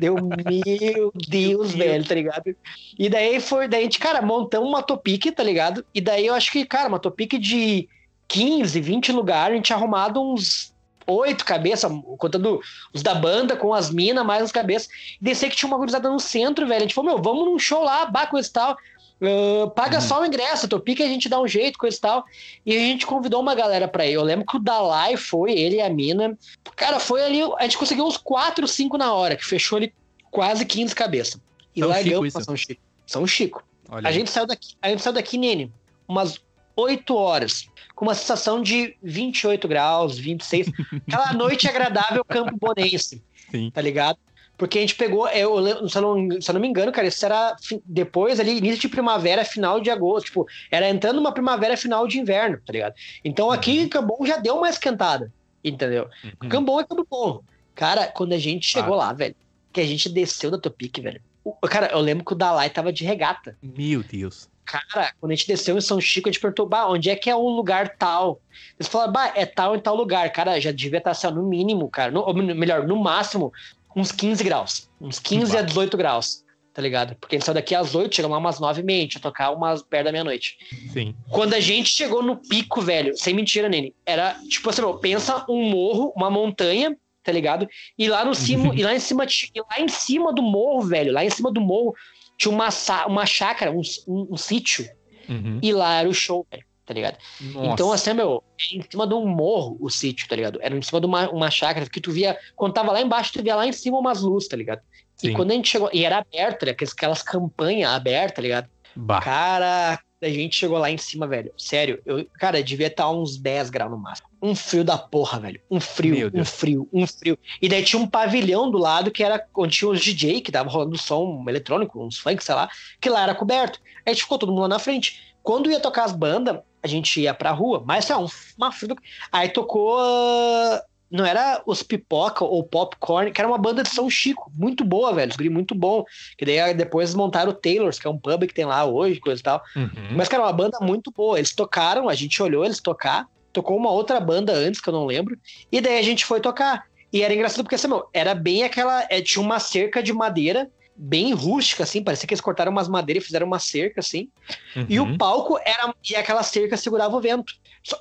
Deu, 0.00 0.14
meu 0.46 1.12
Deus, 1.28 1.74
velho, 1.74 2.06
tá 2.06 2.14
ligado? 2.14 2.56
E 2.96 3.08
daí 3.08 3.40
foi, 3.40 3.66
daí 3.66 3.80
a 3.80 3.82
gente, 3.82 3.98
cara, 3.98 4.22
montamos 4.22 4.68
uma 4.68 4.82
topic, 4.82 5.34
tá 5.34 5.42
ligado? 5.42 5.84
E 5.92 6.00
daí 6.00 6.24
eu 6.26 6.34
acho 6.34 6.52
que, 6.52 6.64
cara, 6.64 6.88
uma 6.88 7.00
topic 7.00 7.32
de 7.32 7.88
15, 8.28 8.80
20 8.80 9.10
lugares, 9.10 9.54
a 9.54 9.56
gente 9.56 9.72
arrumado 9.72 10.22
uns 10.22 10.72
oito 11.06 11.44
cabeças, 11.44 11.90
contando 12.18 12.60
os 12.92 13.02
da 13.02 13.14
banda 13.14 13.56
com 13.56 13.72
as 13.72 13.90
minas, 13.90 14.24
mais 14.24 14.42
as 14.42 14.52
cabeças. 14.52 14.88
Descer 15.20 15.50
que 15.50 15.56
tinha 15.56 15.68
uma 15.68 15.78
gurizada 15.78 16.10
no 16.10 16.20
centro, 16.20 16.66
velho. 16.66 16.78
A 16.78 16.82
gente 16.82 16.94
falou, 16.94 17.14
meu, 17.14 17.22
vamos 17.22 17.44
num 17.44 17.58
show 17.58 17.82
lá, 17.82 18.06
baco 18.06 18.38
e 18.38 18.44
tal. 18.48 18.76
Uh, 19.18 19.70
paga 19.70 19.96
uhum. 19.96 20.02
só 20.02 20.20
o 20.20 20.26
ingresso, 20.26 20.68
topica 20.68 21.02
a 21.02 21.08
gente 21.08 21.26
dá 21.26 21.40
um 21.40 21.48
jeito, 21.48 21.78
coisa 21.78 21.96
e 21.96 22.00
tal. 22.00 22.24
E 22.66 22.76
a 22.76 22.80
gente 22.80 23.06
convidou 23.06 23.40
uma 23.40 23.54
galera 23.54 23.88
pra 23.88 24.06
ir. 24.06 24.12
Eu 24.12 24.22
lembro 24.22 24.44
que 24.44 24.56
o 24.56 24.60
Dalai 24.60 25.16
foi, 25.16 25.52
ele 25.52 25.76
e 25.76 25.80
a 25.80 25.88
mina. 25.88 26.36
Cara, 26.74 27.00
foi 27.00 27.22
ali, 27.22 27.40
a 27.58 27.62
gente 27.62 27.78
conseguiu 27.78 28.04
uns 28.04 28.16
4, 28.18 28.66
5 28.68 28.98
na 28.98 29.14
hora, 29.14 29.36
que 29.36 29.44
fechou 29.44 29.78
ali 29.78 29.92
quase 30.30 30.66
15 30.66 30.94
cabeças. 30.94 31.40
E 31.74 31.80
São 31.80 31.88
largamos 31.88 32.32
pra 32.32 32.44
São 32.44 32.56
Chico. 32.56 32.82
São 33.06 33.26
Chico. 33.26 33.64
Olha 33.88 34.08
a 34.08 34.12
gente 34.12 34.30
saiu 34.30 34.46
daqui, 34.46 34.74
a 34.82 34.88
gente 34.88 35.02
saiu 35.02 35.12
daqui, 35.12 35.38
Nene, 35.38 35.72
umas 36.08 36.40
8 36.76 37.16
horas 37.16 37.68
com 37.94 38.04
uma 38.04 38.14
sensação 38.14 38.62
de 38.62 38.94
28 39.02 39.66
graus, 39.66 40.18
26. 40.18 40.70
Aquela 41.08 41.32
noite 41.34 41.66
agradável 41.66 42.24
campo 42.24 42.56
bonense. 42.56 43.22
Sim. 43.50 43.70
Tá 43.70 43.80
ligado? 43.80 44.18
Porque 44.56 44.78
a 44.78 44.80
gente 44.80 44.94
pegou, 44.94 45.28
eu, 45.28 45.88
se, 45.88 45.98
eu 45.98 46.02
não, 46.02 46.40
se 46.40 46.50
eu 46.50 46.54
não 46.54 46.60
me 46.60 46.68
engano, 46.68 46.90
cara, 46.90 47.06
isso 47.06 47.24
era 47.24 47.54
depois 47.84 48.40
ali, 48.40 48.56
início 48.56 48.80
de 48.80 48.88
primavera, 48.88 49.44
final 49.44 49.80
de 49.80 49.90
agosto. 49.90 50.26
Tipo, 50.26 50.46
era 50.70 50.88
entrando 50.88 51.18
uma 51.18 51.32
primavera, 51.32 51.76
final 51.76 52.06
de 52.06 52.18
inverno, 52.18 52.58
tá 52.64 52.72
ligado? 52.72 52.94
Então 53.24 53.50
aqui 53.50 53.80
uhum. 53.80 53.88
Cambon 53.88 54.26
já 54.26 54.38
deu 54.38 54.56
uma 54.56 54.68
esquentada, 54.68 55.32
entendeu? 55.62 56.08
Uhum. 56.42 56.48
Cambon 56.48 56.80
é 56.80 56.84
Cambon. 56.84 57.42
Cara, 57.74 58.06
quando 58.06 58.32
a 58.32 58.38
gente 58.38 58.66
chegou 58.66 58.94
ah. 58.94 59.08
lá, 59.08 59.12
velho, 59.12 59.36
que 59.72 59.80
a 59.80 59.86
gente 59.86 60.08
desceu 60.08 60.50
da 60.50 60.58
Topic, 60.58 60.98
velho. 61.00 61.20
Cara, 61.68 61.88
eu 61.92 62.00
lembro 62.00 62.24
que 62.24 62.32
o 62.32 62.36
Dalai 62.36 62.70
tava 62.70 62.92
de 62.92 63.04
regata. 63.04 63.56
Meu 63.62 64.02
Deus. 64.02 64.48
Cara, 64.66 65.12
quando 65.20 65.30
a 65.30 65.34
gente 65.34 65.46
desceu 65.46 65.78
em 65.78 65.80
São 65.80 66.00
Chico, 66.00 66.28
a 66.28 66.32
gente 66.32 66.40
perguntou, 66.40 66.66
bah, 66.66 66.88
onde 66.88 67.08
é 67.08 67.14
que 67.14 67.30
é 67.30 67.36
o 67.36 67.48
lugar 67.48 67.96
tal? 67.96 68.40
Eles 68.78 68.88
falaram, 68.88 69.12
bah, 69.12 69.32
é 69.34 69.46
tal 69.46 69.76
em 69.76 69.78
tal 69.78 69.94
lugar. 69.94 70.30
Cara, 70.32 70.60
já 70.60 70.72
devia 70.72 70.98
estar 70.98 71.12
assim, 71.12 71.28
no 71.28 71.44
mínimo, 71.44 71.88
cara. 71.88 72.10
No, 72.10 72.20
ou 72.20 72.34
melhor, 72.34 72.86
no 72.86 72.96
máximo, 72.96 73.52
uns 73.94 74.10
15 74.10 74.42
graus. 74.42 74.90
Uns 75.00 75.20
15 75.20 75.56
a 75.56 75.62
18 75.62 75.96
graus, 75.96 76.44
tá 76.74 76.82
ligado? 76.82 77.14
Porque 77.14 77.36
a 77.36 77.38
gente 77.38 77.46
saiu 77.46 77.54
daqui 77.54 77.74
às 77.74 77.94
8, 77.94 78.14
chegamos 78.14 78.34
lá 78.34 78.40
umas 78.40 78.58
9 78.58 78.80
e 78.80 78.84
meia, 78.84 78.98
a 78.98 79.02
gente 79.02 79.14
ia 79.14 79.20
tocar 79.20 79.52
umas 79.52 79.82
perto 79.82 80.06
da 80.06 80.12
meia-noite. 80.12 80.58
Sim. 80.92 81.14
Quando 81.30 81.54
a 81.54 81.60
gente 81.60 81.88
chegou 81.88 82.22
no 82.22 82.36
pico, 82.36 82.82
velho, 82.82 83.16
sem 83.16 83.34
mentira, 83.34 83.68
Nene, 83.68 83.94
era 84.04 84.36
tipo 84.48 84.68
assim, 84.68 84.82
pensa 85.00 85.44
um 85.48 85.70
morro, 85.70 86.12
uma 86.16 86.28
montanha, 86.28 86.96
tá 87.22 87.30
ligado? 87.32 87.68
E 87.96 88.08
lá 88.08 88.24
no 88.24 88.34
cima, 88.34 88.74
e 88.74 88.82
lá 88.82 88.94
em 88.94 89.00
cima, 89.00 89.24
e 89.24 89.60
lá 89.60 89.80
em 89.80 89.88
cima 89.88 90.32
do 90.32 90.42
morro, 90.42 90.82
velho, 90.82 91.12
lá 91.12 91.24
em 91.24 91.30
cima 91.30 91.52
do 91.52 91.60
morro 91.60 91.94
tinha 92.36 92.52
uma, 92.52 92.68
uma 93.06 93.26
chácara, 93.26 93.70
um, 93.70 93.82
um, 94.06 94.28
um 94.32 94.36
sítio. 94.36 94.88
Uhum. 95.28 95.58
E 95.62 95.72
lá 95.72 95.94
era 96.00 96.08
o 96.08 96.14
show, 96.14 96.46
velho, 96.50 96.64
tá 96.84 96.94
ligado? 96.94 97.18
Nossa. 97.40 97.72
Então, 97.72 97.92
assim, 97.92 98.12
meu, 98.12 98.42
em 98.72 98.82
cima 98.82 99.06
de 99.06 99.14
um 99.14 99.26
morro 99.26 99.76
o 99.80 99.90
sítio, 99.90 100.28
tá 100.28 100.36
ligado? 100.36 100.58
Era 100.62 100.76
em 100.76 100.82
cima 100.82 101.00
de 101.00 101.06
uma, 101.06 101.28
uma 101.30 101.50
chácara 101.50 101.88
que 101.88 102.00
tu 102.00 102.12
via, 102.12 102.38
quando 102.54 102.74
tava 102.74 102.92
lá 102.92 103.00
embaixo, 103.00 103.32
tu 103.32 103.42
via 103.42 103.56
lá 103.56 103.66
em 103.66 103.72
cima 103.72 103.98
umas 103.98 104.22
luzes, 104.22 104.48
tá 104.48 104.56
ligado? 104.56 104.80
Sim. 105.16 105.30
E 105.30 105.32
quando 105.32 105.50
a 105.50 105.54
gente 105.54 105.68
chegou, 105.68 105.90
e 105.92 106.04
era 106.04 106.18
aberto, 106.18 106.66
né? 106.66 106.72
Aquelas 106.72 107.22
campanhas 107.22 107.90
abertas, 107.90 108.36
tá 108.36 108.42
ligado? 108.42 108.68
Bah. 108.94 109.20
Cara, 109.20 109.98
a 110.22 110.28
gente 110.28 110.56
chegou 110.56 110.78
lá 110.78 110.90
em 110.90 110.96
cima, 110.96 111.26
velho. 111.26 111.52
Sério, 111.58 112.00
eu, 112.06 112.26
cara, 112.38 112.62
devia 112.62 112.86
estar 112.86 113.10
uns 113.10 113.36
10 113.36 113.70
graus 113.70 113.90
no 113.90 113.98
máximo. 113.98 114.28
Um 114.40 114.54
frio 114.54 114.82
da 114.82 114.96
porra, 114.96 115.38
velho. 115.38 115.60
Um 115.70 115.78
frio, 115.78 116.30
um 116.34 116.44
frio, 116.44 116.88
um 116.92 117.06
frio. 117.06 117.38
E 117.60 117.68
daí 117.68 117.82
tinha 117.82 118.00
um 118.00 118.06
pavilhão 118.06 118.70
do 118.70 118.78
lado 118.78 119.10
que 119.10 119.22
era 119.22 119.46
onde 119.54 119.76
tinha 119.76 119.90
os 119.90 120.00
DJ, 120.00 120.40
que 120.40 120.50
tava 120.50 120.70
rolando 120.70 120.96
som 120.96 121.44
eletrônico, 121.46 122.02
uns 122.02 122.18
funk, 122.18 122.42
sei 122.42 122.54
lá, 122.54 122.68
que 123.00 123.10
lá 123.10 123.22
era 123.22 123.34
coberto. 123.34 123.80
Aí 123.98 124.02
a 124.06 124.12
gente 124.12 124.22
ficou 124.22 124.38
todo 124.38 124.50
mundo 124.50 124.62
lá 124.62 124.68
na 124.68 124.78
frente. 124.78 125.34
Quando 125.42 125.70
ia 125.70 125.80
tocar 125.80 126.04
as 126.04 126.12
bandas, 126.12 126.60
a 126.82 126.86
gente 126.86 127.20
ia 127.20 127.34
pra 127.34 127.50
rua, 127.50 127.82
mas 127.84 128.08
é 128.08 128.16
um, 128.16 128.26
uma 128.56 128.72
frio. 128.72 128.94
Do... 128.94 129.02
Aí 129.30 129.48
tocou. 129.48 129.98
Uh 129.98 130.95
não 131.10 131.24
era 131.24 131.62
os 131.66 131.82
Pipoca 131.82 132.44
ou 132.44 132.64
Popcorn, 132.64 133.30
que 133.30 133.40
era 133.40 133.48
uma 133.48 133.58
banda 133.58 133.82
de 133.82 133.90
São 133.90 134.10
Chico, 134.10 134.50
muito 134.54 134.84
boa, 134.84 135.12
velho, 135.12 135.30
os 135.30 135.48
muito 135.48 135.74
bom. 135.74 136.04
Que 136.36 136.44
daí 136.44 136.74
depois 136.74 137.14
montaram 137.14 137.50
o 137.50 137.54
Taylors, 137.54 137.98
que 137.98 138.06
é 138.06 138.10
um 138.10 138.18
pub 138.18 138.46
que 138.46 138.54
tem 138.54 138.64
lá 138.64 138.84
hoje, 138.84 139.20
coisa 139.20 139.40
e 139.40 139.42
tal. 139.42 139.62
Uhum. 139.74 140.16
Mas, 140.16 140.28
cara, 140.28 140.42
uma 140.42 140.52
banda 140.52 140.78
muito 140.80 141.10
boa. 141.10 141.38
Eles 141.38 141.54
tocaram, 141.54 142.08
a 142.08 142.14
gente 142.14 142.42
olhou 142.42 142.64
eles 142.64 142.80
tocar, 142.80 143.26
tocou 143.52 143.76
uma 143.76 143.90
outra 143.90 144.20
banda 144.20 144.52
antes, 144.52 144.80
que 144.80 144.88
eu 144.88 144.92
não 144.92 145.06
lembro, 145.06 145.38
e 145.70 145.80
daí 145.80 145.98
a 145.98 146.02
gente 146.02 146.24
foi 146.24 146.40
tocar. 146.40 146.84
E 147.12 147.22
era 147.22 147.32
engraçado 147.32 147.62
porque, 147.62 147.76
assim, 147.76 147.88
meu, 147.88 148.08
era 148.12 148.34
bem 148.34 148.64
aquela. 148.64 149.06
É, 149.08 149.20
tinha 149.22 149.42
uma 149.42 149.58
cerca 149.58 150.02
de 150.02 150.12
madeira, 150.12 150.68
bem 150.96 151.32
rústica, 151.32 151.82
assim, 151.82 152.02
parecia 152.02 152.26
que 152.26 152.34
eles 152.34 152.40
cortaram 152.40 152.72
umas 152.72 152.88
madeiras 152.88 153.24
e 153.24 153.26
fizeram 153.26 153.46
uma 153.46 153.58
cerca, 153.58 154.00
assim. 154.00 154.28
Uhum. 154.74 154.86
E 154.88 155.00
o 155.00 155.04
uhum. 155.04 155.16
palco 155.16 155.58
era. 155.64 155.94
E 156.08 156.16
aquela 156.16 156.42
cerca 156.42 156.76
segurava 156.76 157.16
o 157.16 157.20
vento. 157.20 157.54
Só, 157.82 157.96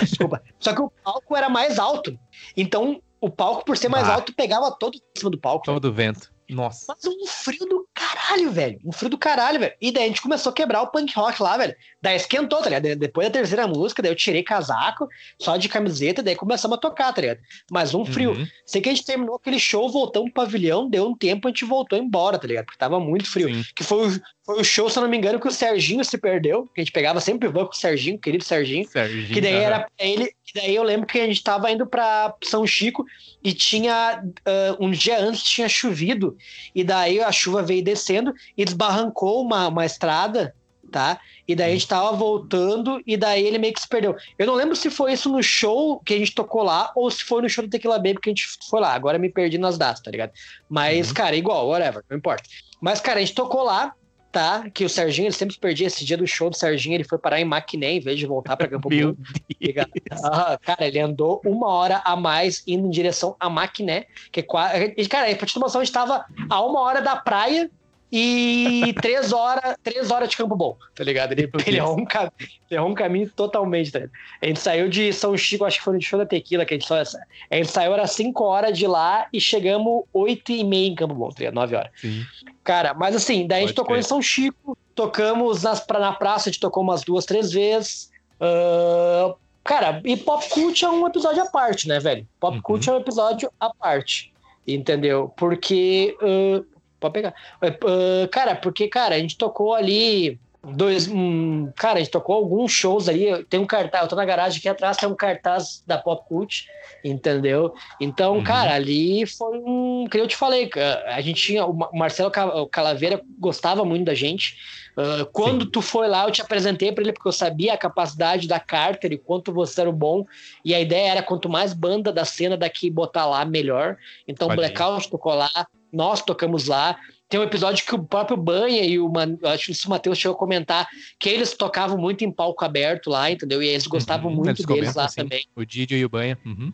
Desculpa. 0.00 0.42
Só 0.58 0.74
que 0.74 0.80
o 0.80 0.90
palco 1.02 1.36
era 1.36 1.48
mais 1.48 1.78
alto. 1.78 2.18
Então, 2.56 3.00
o 3.20 3.30
palco, 3.30 3.64
por 3.64 3.76
ser 3.76 3.88
mais 3.88 4.08
ah. 4.08 4.14
alto, 4.14 4.34
pegava 4.34 4.70
todo 4.72 4.96
em 4.96 5.02
cima 5.18 5.30
do 5.30 5.38
palco. 5.38 5.64
Todo 5.64 5.86
o 5.86 5.92
vento. 5.92 6.32
Nossa. 6.48 6.86
Mas 6.88 7.04
um 7.04 7.26
frio 7.26 7.66
do 7.66 7.88
caralho, 8.00 8.50
velho. 8.50 8.80
Um 8.84 8.92
frio 8.92 9.10
do 9.10 9.18
caralho, 9.18 9.60
velho. 9.60 9.74
E 9.80 9.92
daí 9.92 10.04
a 10.04 10.08
gente 10.08 10.22
começou 10.22 10.50
a 10.50 10.54
quebrar 10.54 10.82
o 10.82 10.86
punk 10.86 11.12
rock 11.14 11.42
lá, 11.42 11.56
velho. 11.58 11.74
Daí 12.00 12.16
esquentou, 12.16 12.60
tá 12.60 12.70
ligado? 12.70 12.98
Depois 12.98 13.28
da 13.28 13.32
terceira 13.32 13.66
música, 13.66 14.02
daí 14.02 14.10
eu 14.10 14.16
tirei 14.16 14.42
casaco, 14.42 15.06
só 15.38 15.56
de 15.56 15.68
camiseta, 15.68 16.22
daí 16.22 16.34
começamos 16.34 16.78
a 16.78 16.80
tocar, 16.80 17.12
tá 17.12 17.20
ligado? 17.20 17.40
Mas 17.70 17.94
um 17.94 18.04
frio. 18.04 18.32
Uhum. 18.32 18.46
Sei 18.64 18.80
que 18.80 18.88
a 18.88 18.94
gente 18.94 19.04
terminou 19.04 19.36
aquele 19.36 19.58
show, 19.58 19.88
voltamos 19.90 20.32
pro 20.32 20.44
pavilhão, 20.44 20.88
deu 20.88 21.06
um 21.06 21.16
tempo, 21.16 21.46
a 21.46 21.50
gente 21.50 21.64
voltou 21.64 21.98
embora, 21.98 22.38
tá 22.38 22.46
ligado? 22.46 22.64
Porque 22.64 22.78
tava 22.78 22.98
muito 22.98 23.30
frio. 23.30 23.52
Sim. 23.52 23.64
Que 23.74 23.84
foi 23.84 24.08
o, 24.08 24.20
foi 24.44 24.60
o 24.60 24.64
show, 24.64 24.88
se 24.88 24.98
eu 24.98 25.02
não 25.02 25.10
me 25.10 25.16
engano, 25.16 25.38
que 25.38 25.48
o 25.48 25.52
Serginho 25.52 26.04
se 26.04 26.16
perdeu. 26.16 26.66
Que 26.74 26.80
a 26.80 26.84
gente 26.84 26.92
pegava 26.92 27.20
sempre 27.20 27.48
van 27.48 27.66
com 27.66 27.72
o 27.72 27.76
Serginho, 27.76 28.18
querido 28.18 28.42
Serginho. 28.42 28.88
Serginho 28.88 29.28
que 29.28 29.40
daí 29.40 29.54
era 29.54 29.86
ele. 29.98 30.32
Daí 30.54 30.74
eu 30.74 30.82
lembro 30.82 31.06
que 31.06 31.20
a 31.20 31.26
gente 31.26 31.42
tava 31.44 31.70
indo 31.70 31.86
pra 31.86 32.34
São 32.42 32.66
Chico 32.66 33.04
e 33.44 33.52
tinha. 33.52 34.22
Uh, 34.24 34.84
um 34.84 34.90
dia 34.90 35.20
antes 35.20 35.42
tinha 35.44 35.68
chovido. 35.68 36.36
E 36.74 36.82
daí 36.82 37.20
a 37.20 37.30
chuva 37.30 37.62
veio 37.62 37.82
descendo 37.90 38.32
e 38.56 38.64
desbarrancou 38.64 39.42
uma, 39.42 39.68
uma 39.68 39.84
estrada, 39.84 40.54
tá? 40.90 41.20
E 41.46 41.54
daí 41.54 41.70
a 41.70 41.74
gente 41.74 41.88
tava 41.88 42.12
voltando 42.16 43.00
e 43.06 43.16
daí 43.16 43.46
ele 43.46 43.58
meio 43.58 43.72
que 43.72 43.80
se 43.80 43.88
perdeu. 43.88 44.16
Eu 44.38 44.46
não 44.46 44.54
lembro 44.54 44.74
se 44.76 44.90
foi 44.90 45.12
isso 45.12 45.30
no 45.30 45.42
show 45.42 46.00
que 46.04 46.14
a 46.14 46.18
gente 46.18 46.34
tocou 46.34 46.62
lá 46.62 46.92
ou 46.94 47.10
se 47.10 47.24
foi 47.24 47.42
no 47.42 47.48
show 47.48 47.64
do 47.64 47.70
Tequila 47.70 47.98
Baby 47.98 48.20
que 48.20 48.30
a 48.30 48.32
gente 48.32 48.46
foi 48.68 48.80
lá. 48.80 48.92
Agora 48.94 49.18
me 49.18 49.28
perdi 49.28 49.58
nas 49.58 49.78
datas, 49.78 50.02
tá 50.02 50.10
ligado? 50.10 50.32
Mas, 50.68 51.08
uhum. 51.08 51.14
cara, 51.14 51.36
igual, 51.36 51.68
whatever, 51.68 52.02
não 52.08 52.18
importa. 52.18 52.44
Mas, 52.80 53.00
cara, 53.00 53.18
a 53.18 53.20
gente 53.20 53.34
tocou 53.34 53.62
lá 53.62 53.94
tá? 54.30 54.70
Que 54.72 54.84
o 54.84 54.88
Serginho, 54.88 55.26
ele 55.26 55.34
sempre 55.34 55.54
se 55.54 55.60
perdia. 55.60 55.86
Esse 55.86 56.04
dia 56.04 56.16
do 56.16 56.26
show 56.26 56.50
do 56.50 56.56
Serginho, 56.56 56.94
ele 56.94 57.04
foi 57.04 57.18
parar 57.18 57.40
em 57.40 57.44
Maquiné 57.44 57.92
em 57.92 58.00
vez 58.00 58.18
de 58.18 58.26
voltar 58.26 58.56
para 58.56 58.68
Campo 58.68 58.88
Bom. 58.90 59.14
Ah, 60.24 60.58
cara, 60.60 60.86
ele 60.86 60.98
andou 60.98 61.40
uma 61.44 61.68
hora 61.68 62.00
a 62.04 62.16
mais 62.16 62.62
indo 62.66 62.86
em 62.86 62.90
direção 62.90 63.36
a 63.38 63.48
Maquiné, 63.50 64.06
que 64.30 64.40
é 64.40 64.42
quase. 64.42 64.94
Cara, 65.08 65.34
pra 65.34 65.46
te 65.46 65.54
ter 65.54 65.60
noção, 65.60 65.80
a 65.80 65.84
gente 65.84 65.92
tava 65.92 66.24
a 66.48 66.64
uma 66.64 66.80
hora 66.80 67.00
da 67.00 67.16
praia 67.16 67.70
e 68.12 68.92
três 69.00 69.32
horas, 69.32 69.76
três 69.82 70.10
horas 70.10 70.28
de 70.28 70.36
Campo 70.36 70.56
Bom, 70.56 70.76
tá 70.94 71.04
ligado? 71.04 71.32
Ele, 71.32 71.48
ele, 71.66 71.76
errou, 71.76 71.96
um 71.96 72.04
errou 72.70 72.90
um 72.90 72.94
caminho 72.94 73.30
totalmente, 73.30 73.92
tá? 73.92 74.00
A 74.42 74.46
gente 74.46 74.58
saiu 74.58 74.88
de 74.88 75.12
São 75.12 75.36
Chico, 75.36 75.64
acho 75.64 75.78
que 75.78 75.84
foi 75.84 75.94
no 75.94 76.02
show 76.02 76.18
da 76.18 76.26
Tequila, 76.26 76.64
que 76.64 76.74
a 76.74 76.76
gente 76.76 76.88
só. 76.88 76.96
A 76.96 77.56
gente 77.56 77.70
saiu, 77.70 77.94
era 77.94 78.06
cinco 78.06 78.44
horas 78.44 78.76
de 78.76 78.86
lá 78.86 79.28
e 79.32 79.40
chegamos 79.40 80.04
oito 80.12 80.50
e 80.50 80.64
meia 80.64 80.88
em 80.88 80.94
Campo 80.94 81.14
Bom, 81.14 81.28
tá 81.28 81.36
ligado? 81.38 81.54
Nove 81.54 81.76
horas. 81.76 81.90
Sim. 81.96 82.24
Cara, 82.64 82.94
mas 82.94 83.14
assim, 83.14 83.46
daí 83.46 83.60
Pode 83.60 83.64
a 83.64 83.66
gente 83.68 83.76
tocou 83.76 83.96
em 83.96 84.02
São 84.02 84.20
Chico, 84.20 84.76
tocamos 84.94 85.62
nas, 85.62 85.86
na 85.86 86.12
praça, 86.12 86.48
a 86.48 86.52
gente 86.52 86.60
tocou 86.60 86.82
umas 86.82 87.02
duas, 87.02 87.24
três 87.24 87.52
vezes. 87.52 88.10
Uh, 88.40 89.36
cara, 89.62 90.00
e 90.04 90.16
Pop 90.16 90.48
Cult 90.48 90.84
é 90.84 90.88
um 90.88 91.06
episódio 91.06 91.42
à 91.42 91.46
parte, 91.46 91.86
né, 91.86 92.00
velho? 92.00 92.26
Pop 92.40 92.56
uhum. 92.56 92.62
Cult 92.62 92.88
é 92.88 92.92
um 92.92 92.96
episódio 92.96 93.52
à 93.60 93.72
parte. 93.72 94.32
Entendeu? 94.66 95.32
Porque. 95.36 96.16
Uh, 96.20 96.79
pode 97.00 97.14
pegar. 97.14 97.34
Uh, 97.62 98.28
cara, 98.30 98.54
porque, 98.54 98.88
cara, 98.88 99.14
a 99.14 99.18
gente 99.18 99.36
tocou 99.36 99.74
ali. 99.74 100.38
Dois, 100.62 101.08
um, 101.08 101.72
cara, 101.74 101.96
a 101.96 102.02
gente 102.02 102.10
tocou 102.10 102.36
alguns 102.36 102.70
shows 102.70 103.08
ali. 103.08 103.42
Tem 103.44 103.58
um 103.58 103.64
cartaz, 103.64 104.02
eu 104.02 104.08
tô 104.10 104.14
na 104.14 104.26
garagem 104.26 104.58
aqui 104.58 104.68
atrás, 104.68 104.98
tem 104.98 105.08
um 105.08 105.14
cartaz 105.14 105.82
da 105.86 105.96
Pop 105.96 106.28
Cult, 106.28 106.66
entendeu? 107.02 107.72
Então, 107.98 108.36
uhum. 108.36 108.44
cara, 108.44 108.74
ali 108.74 109.24
foi 109.24 109.58
um. 109.58 110.06
Que 110.10 110.20
eu 110.20 110.28
te 110.28 110.36
falei, 110.36 110.70
a 111.06 111.20
gente 111.22 111.40
tinha. 111.40 111.64
O 111.64 111.72
Marcelo 111.94 112.30
Calaveira 112.70 113.22
gostava 113.38 113.86
muito 113.86 114.04
da 114.04 114.14
gente. 114.14 114.54
Uh, 114.96 115.24
quando 115.32 115.64
Sim. 115.64 115.70
tu 115.70 115.80
foi 115.80 116.08
lá, 116.08 116.24
eu 116.24 116.30
te 116.30 116.42
apresentei 116.42 116.92
para 116.92 117.02
ele 117.02 117.12
porque 117.12 117.28
eu 117.28 117.32
sabia 117.32 117.74
a 117.74 117.78
capacidade 117.78 118.48
da 118.48 118.58
Carter 118.58 119.12
e 119.12 119.18
quanto 119.18 119.52
você 119.52 119.80
era 119.80 119.92
bom. 119.92 120.26
E 120.64 120.74
a 120.74 120.80
ideia 120.80 121.12
era 121.12 121.22
quanto 121.22 121.48
mais 121.48 121.72
banda 121.72 122.12
da 122.12 122.24
cena 122.24 122.56
daqui 122.56 122.90
botar 122.90 123.26
lá, 123.26 123.44
melhor. 123.44 123.96
Então, 124.26 124.48
Pode 124.48 124.60
Blackout 124.60 125.08
tocou 125.08 125.34
lá, 125.34 125.50
nós 125.92 126.22
tocamos 126.22 126.66
lá. 126.66 126.98
Tem 127.30 127.38
um 127.38 127.44
episódio 127.44 127.86
que 127.86 127.94
o 127.94 128.02
próprio 128.02 128.36
Banha 128.36 128.84
e 128.84 128.98
o 128.98 129.08
Man... 129.08 129.38
acho 129.44 129.72
que 129.72 129.86
o 129.86 129.90
Matheus 129.90 130.18
chegou 130.18 130.34
a 130.34 130.38
comentar 130.38 130.88
que 131.16 131.28
eles 131.28 131.54
tocavam 131.54 131.96
muito 131.96 132.24
em 132.24 132.30
palco 132.32 132.64
aberto 132.64 133.08
lá, 133.08 133.30
entendeu? 133.30 133.62
E 133.62 133.68
eles 133.68 133.86
gostavam 133.86 134.32
uhum, 134.32 134.38
muito 134.38 134.66
deles 134.66 134.96
lá 134.96 135.04
assim, 135.04 135.22
também. 135.22 135.46
O 135.54 135.64
Didio 135.64 135.96
e 135.96 136.04
o 136.04 136.08
Banha. 136.08 136.36
Uhum. 136.44 136.72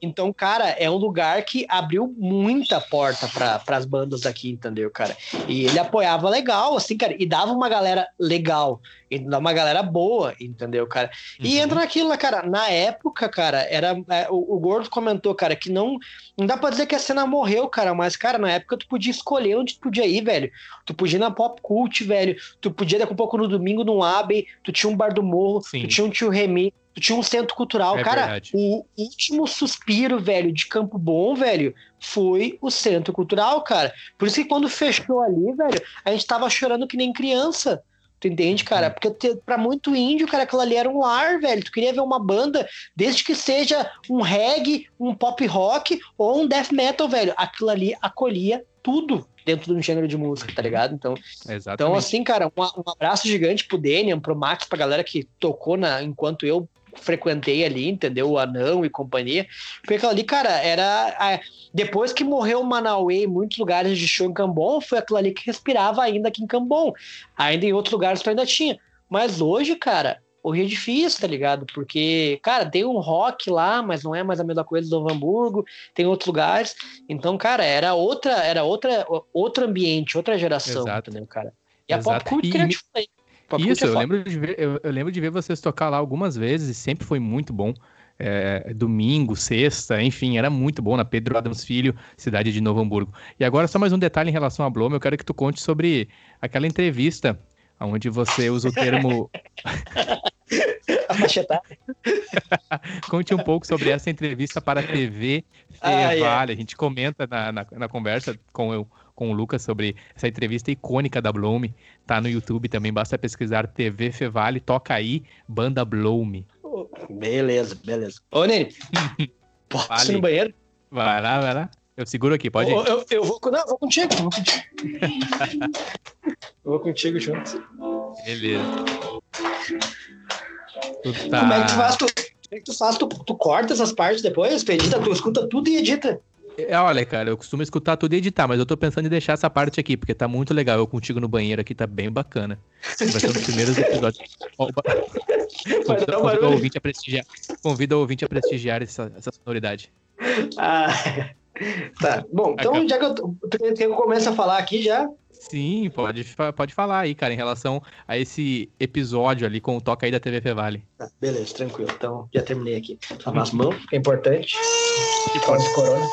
Então, 0.00 0.32
cara, 0.32 0.68
é 0.68 0.88
um 0.88 0.94
lugar 0.94 1.44
que 1.44 1.66
abriu 1.68 2.14
muita 2.16 2.80
porta 2.80 3.26
para 3.26 3.76
as 3.76 3.84
bandas 3.84 4.20
daqui, 4.20 4.48
entendeu, 4.48 4.88
cara? 4.92 5.16
E 5.48 5.64
ele 5.64 5.78
apoiava 5.78 6.30
legal, 6.30 6.76
assim, 6.76 6.96
cara, 6.96 7.16
e 7.18 7.26
dava 7.26 7.50
uma 7.50 7.68
galera 7.68 8.06
legal, 8.16 8.80
e 9.10 9.18
dava 9.18 9.40
uma 9.40 9.52
galera 9.52 9.82
boa, 9.82 10.36
entendeu, 10.40 10.86
cara? 10.86 11.10
E 11.40 11.56
uhum. 11.56 11.64
entra 11.64 11.80
naquilo, 11.80 12.10
né, 12.10 12.16
cara, 12.16 12.44
na 12.44 12.68
época, 12.70 13.28
cara, 13.28 13.66
era 13.68 14.00
é, 14.08 14.28
o, 14.30 14.54
o 14.54 14.60
Gordo 14.60 14.88
comentou, 14.88 15.34
cara, 15.34 15.56
que 15.56 15.68
não 15.68 15.98
não 16.38 16.46
dá 16.46 16.56
pra 16.56 16.70
dizer 16.70 16.86
que 16.86 16.94
a 16.94 16.98
cena 16.98 17.26
morreu, 17.26 17.66
cara, 17.68 17.94
mas, 17.94 18.14
cara, 18.14 18.38
na 18.38 18.52
época 18.52 18.76
tu 18.76 18.86
podia 18.86 19.10
escolher 19.10 19.56
onde 19.56 19.74
tu 19.74 19.80
podia 19.80 19.95
ir, 20.04 20.22
velho. 20.24 20.50
Tu 20.84 20.92
podia 20.92 21.16
ir 21.16 21.20
na 21.20 21.30
Pop 21.30 21.60
Cult, 21.62 22.04
velho. 22.04 22.36
Tu 22.60 22.70
podia 22.70 22.98
daqui 22.98 23.12
a 23.12 23.16
pouco 23.16 23.38
no 23.38 23.48
domingo 23.48 23.84
no 23.84 24.02
Abbey, 24.02 24.46
tu 24.62 24.72
tinha 24.72 24.90
um 24.90 24.96
Bar 24.96 25.14
do 25.14 25.22
Morro, 25.22 25.62
Sim. 25.62 25.82
tu 25.82 25.88
tinha 25.88 26.06
um 26.06 26.10
Tio 26.10 26.28
Remy, 26.28 26.72
tu 26.94 27.00
tinha 27.00 27.16
um 27.16 27.22
centro 27.22 27.54
cultural. 27.54 27.98
É 27.98 28.02
cara, 28.02 28.22
verdade. 28.22 28.50
o 28.54 28.84
último 28.96 29.46
suspiro, 29.46 30.18
velho, 30.18 30.52
de 30.52 30.66
Campo 30.66 30.98
Bom, 30.98 31.34
velho, 31.34 31.74
foi 32.00 32.58
o 32.60 32.70
centro 32.70 33.12
cultural, 33.12 33.62
cara. 33.62 33.92
Por 34.18 34.26
isso 34.26 34.42
que 34.42 34.48
quando 34.48 34.68
fechou 34.68 35.20
ali, 35.20 35.52
velho, 35.52 35.80
a 36.04 36.10
gente 36.10 36.26
tava 36.26 36.48
chorando 36.50 36.86
que 36.86 36.96
nem 36.96 37.12
criança. 37.12 37.82
Tu 38.18 38.28
entende, 38.28 38.64
cara? 38.64 38.90
Porque 38.90 39.10
te, 39.10 39.36
pra 39.44 39.58
muito 39.58 39.94
índio, 39.94 40.26
cara, 40.26 40.44
aquilo 40.44 40.62
ali 40.62 40.74
era 40.74 40.88
um 40.88 41.04
ar, 41.04 41.38
velho. 41.38 41.62
Tu 41.62 41.70
queria 41.70 41.92
ver 41.92 42.00
uma 42.00 42.18
banda, 42.18 42.66
desde 42.94 43.22
que 43.22 43.34
seja 43.34 43.90
um 44.08 44.22
reggae, 44.22 44.88
um 44.98 45.14
pop 45.14 45.44
rock 45.46 46.00
ou 46.16 46.40
um 46.40 46.46
death 46.46 46.72
metal, 46.72 47.08
velho. 47.08 47.34
Aquilo 47.36 47.70
ali 47.70 47.94
acolhia 48.00 48.64
tudo 48.82 49.26
dentro 49.46 49.72
de 49.72 49.78
um 49.78 49.82
gênero 49.82 50.08
de 50.08 50.18
música, 50.18 50.52
tá 50.52 50.60
ligado? 50.60 50.94
Então, 50.94 51.14
Exatamente. 51.48 51.74
então 51.74 51.94
assim, 51.94 52.24
cara, 52.24 52.48
um, 52.48 52.62
um 52.62 52.90
abraço 52.90 53.28
gigante 53.28 53.64
pro 53.64 53.78
Daniel, 53.78 54.20
pro 54.20 54.34
Max, 54.34 54.66
pra 54.66 54.76
galera 54.76 55.04
que 55.04 55.24
tocou 55.38 55.76
na, 55.76 56.02
enquanto 56.02 56.44
eu 56.44 56.68
frequentei 56.96 57.64
ali, 57.64 57.88
entendeu? 57.88 58.30
O 58.30 58.38
Anão 58.38 58.84
e 58.84 58.90
companhia. 58.90 59.46
Porque 59.80 59.94
aquilo 59.94 60.10
ali, 60.10 60.24
cara, 60.24 60.50
era. 60.50 61.14
A... 61.18 61.40
Depois 61.72 62.12
que 62.12 62.24
morreu 62.24 62.60
o 62.60 62.66
Manauê 62.66 63.24
em 63.24 63.26
muitos 63.26 63.58
lugares 63.58 63.96
de 63.96 64.08
show 64.08 64.26
em 64.26 64.32
Cambon, 64.32 64.80
foi 64.80 64.98
aquilo 64.98 65.18
ali 65.18 65.32
que 65.32 65.46
respirava 65.46 66.02
ainda 66.02 66.28
aqui 66.28 66.42
em 66.42 66.46
Cambon. 66.46 66.92
Ainda 67.36 67.66
em 67.66 67.72
outros 67.72 67.92
lugares 67.92 68.22
tu 68.22 68.30
ainda 68.30 68.46
tinha. 68.46 68.78
Mas 69.08 69.40
hoje, 69.40 69.76
cara, 69.76 70.20
hoje 70.46 70.62
é 70.62 70.64
difícil, 70.64 71.20
tá 71.20 71.26
ligado? 71.26 71.66
Porque, 71.74 72.38
cara, 72.40 72.70
tem 72.70 72.84
um 72.84 72.98
rock 73.00 73.50
lá, 73.50 73.82
mas 73.82 74.04
não 74.04 74.14
é 74.14 74.22
mais 74.22 74.38
a 74.38 74.44
mesma 74.44 74.64
coisa 74.64 74.88
do 74.88 75.00
Novo 75.00 75.12
Hamburgo, 75.12 75.66
tem 75.92 76.06
outros 76.06 76.28
lugares. 76.28 76.76
Então, 77.08 77.36
cara, 77.36 77.64
era 77.64 77.94
outra, 77.94 78.32
era 78.32 78.62
outra, 78.62 79.04
outro 79.34 79.64
ambiente, 79.64 80.16
outra 80.16 80.38
geração, 80.38 80.82
Exato. 80.82 81.10
entendeu, 81.10 81.26
cara? 81.26 81.52
E 81.88 81.92
Exato. 81.92 82.10
a 82.10 82.14
Pop 82.20 82.30
Cult, 82.30 82.50
que 82.50 82.58
eu 82.58 82.68
te 82.68 82.78
falei, 82.92 83.08
isso, 83.58 83.86
eu 83.86 83.98
lembro, 83.98 84.22
de 84.22 84.38
ver, 84.38 84.54
eu, 84.58 84.80
eu, 84.82 84.90
lembro 84.90 85.12
de 85.12 85.20
ver 85.20 85.30
vocês 85.30 85.60
tocar 85.60 85.88
lá 85.88 85.96
algumas 85.96 86.36
vezes 86.36 86.68
e 86.68 86.74
sempre 86.74 87.04
foi 87.04 87.18
muito 87.18 87.52
bom. 87.52 87.74
É, 88.18 88.72
domingo, 88.72 89.36
sexta, 89.36 90.02
enfim, 90.02 90.38
era 90.38 90.48
muito 90.48 90.80
bom 90.80 90.96
na 90.96 91.04
Pedro 91.04 91.36
Adams 91.36 91.62
Filho, 91.62 91.94
cidade 92.16 92.50
de 92.50 92.62
Novo 92.62 92.80
Hamburgo. 92.80 93.12
E 93.38 93.44
agora, 93.44 93.68
só 93.68 93.78
mais 93.78 93.92
um 93.92 93.98
detalhe 93.98 94.30
em 94.30 94.32
relação 94.32 94.64
a 94.64 94.70
Blome, 94.70 94.94
eu 94.94 95.00
quero 95.00 95.18
que 95.18 95.24
tu 95.24 95.34
conte 95.34 95.60
sobre 95.60 96.08
aquela 96.40 96.66
entrevista 96.66 97.38
onde 97.78 98.08
você 98.08 98.48
usa 98.48 98.68
o 98.68 98.72
termo. 98.72 99.30
a. 101.08 101.62
Conte 103.10 103.34
um 103.34 103.38
pouco 103.38 103.66
sobre 103.66 103.90
essa 103.90 104.10
entrevista 104.10 104.60
para 104.60 104.80
a 104.80 104.82
TV 104.82 105.44
ah, 105.80 106.14
Vale. 106.18 106.52
A 106.52 106.56
gente 106.56 106.76
comenta 106.76 107.26
na, 107.26 107.52
na, 107.52 107.66
na 107.72 107.88
conversa 107.88 108.38
com 108.52 108.72
eu 108.72 108.86
com 109.14 109.30
o 109.30 109.32
Lucas 109.32 109.62
sobre 109.62 109.96
essa 110.14 110.28
entrevista 110.28 110.70
icônica 110.70 111.22
da 111.22 111.32
Blome. 111.32 111.74
Tá 112.06 112.20
no 112.20 112.28
YouTube 112.28 112.68
também, 112.68 112.92
basta 112.92 113.16
pesquisar 113.16 113.66
TV 113.66 114.12
Fevale, 114.12 114.60
toca 114.60 114.92
aí, 114.92 115.24
banda 115.48 115.84
Blome. 115.86 116.46
Beleza, 117.08 117.74
beleza. 117.82 118.20
Ô, 118.30 118.44
Nene, 118.44 118.74
posso 119.70 120.12
ir 120.12 120.14
no 120.14 120.20
banheiro? 120.20 120.54
Vai 120.90 121.22
lá, 121.22 121.40
vai 121.40 121.54
lá. 121.54 121.70
Eu 121.96 122.06
seguro 122.06 122.34
aqui, 122.34 122.50
pode 122.50 122.70
ir. 122.70 122.74
Eu, 122.74 122.84
eu, 122.84 123.06
eu 123.10 123.24
vou, 123.24 123.40
não, 123.50 123.66
vou 123.66 123.78
contigo, 123.78 124.14
vou 124.16 124.30
contigo. 124.30 124.64
eu 126.64 126.70
vou 126.70 126.80
contigo 126.80 127.18
junto. 127.18 127.62
Beleza. 128.24 128.64
Tu 131.02 131.30
tá... 131.30 131.40
Como 131.40 131.52
é 131.52 131.60
que 131.62 131.68
tu 131.68 131.74
faz? 131.74 131.96
Tu, 131.96 132.06
é 132.50 132.56
que 132.56 132.64
tu, 132.64 132.74
faz? 132.76 132.98
Tu, 132.98 133.08
tu 133.08 133.34
corta 133.34 133.72
essas 133.72 133.92
partes 133.92 134.20
depois, 134.22 134.62
tu 134.62 134.72
edita, 134.72 135.00
tu 135.00 135.10
escuta 135.10 135.48
tudo 135.48 135.68
e 135.68 135.76
edita. 135.78 136.20
É, 136.58 136.78
olha, 136.78 137.04
cara, 137.04 137.28
eu 137.28 137.36
costumo 137.36 137.62
escutar 137.62 137.96
tudo 137.98 138.14
e 138.14 138.16
editar, 138.16 138.48
mas 138.48 138.58
eu 138.58 138.64
tô 138.64 138.76
pensando 138.76 139.06
em 139.06 139.10
deixar 139.10 139.34
essa 139.34 139.48
parte 139.48 139.78
aqui, 139.78 139.96
porque 139.96 140.14
tá 140.14 140.26
muito 140.26 140.54
legal. 140.54 140.78
Eu 140.78 140.86
contigo 140.86 141.20
no 141.20 141.28
banheiro 141.28 141.60
aqui, 141.60 141.74
tá 141.74 141.86
bem 141.86 142.10
bacana. 142.10 142.58
Vai 142.98 143.08
ser 143.08 143.28
um 143.28 143.32
dos 143.32 143.42
primeiros 143.42 143.76
episódios. 143.76 144.36
Convida, 144.56 144.82
convida, 146.16 146.46
o 146.48 146.52
ouvinte 146.52 146.78
a 146.78 146.80
prestigiar, 146.80 147.26
convida 147.62 147.96
o 147.96 148.00
ouvinte 148.00 148.24
a 148.24 148.28
prestigiar 148.28 148.82
essa, 148.82 149.12
essa 149.16 149.30
sonoridade. 149.32 149.92
Ah, 150.56 150.88
tá. 152.00 152.24
Bom, 152.32 152.54
então 152.58 152.88
já 152.88 152.98
que 152.98 153.04
eu, 153.04 153.74
que 153.74 153.84
eu 153.84 153.94
começo 153.94 154.28
a 154.28 154.32
falar 154.32 154.58
aqui 154.58 154.82
já. 154.82 155.08
Sim, 155.32 155.90
pode, 155.94 156.34
pode 156.56 156.74
falar 156.74 157.00
aí, 157.00 157.14
cara, 157.14 157.32
em 157.32 157.36
relação 157.36 157.82
a 158.08 158.18
esse 158.18 158.70
episódio 158.80 159.46
ali 159.46 159.60
com 159.60 159.76
o 159.76 159.80
Toca 159.80 160.06
aí 160.06 160.12
da 160.12 160.18
TV 160.18 160.40
Fevale. 160.40 160.82
Tá, 160.98 161.08
beleza, 161.20 161.54
tranquilo. 161.54 161.90
Então 161.94 162.28
já 162.34 162.42
terminei 162.42 162.76
aqui. 162.76 162.98
Lavar 163.24 163.42
as 163.42 163.52
mãos, 163.52 163.76
que 163.86 163.96
é 163.96 163.98
importante. 163.98 164.56
E 165.34 165.40
pode 165.40 165.74
corona. 165.74 166.06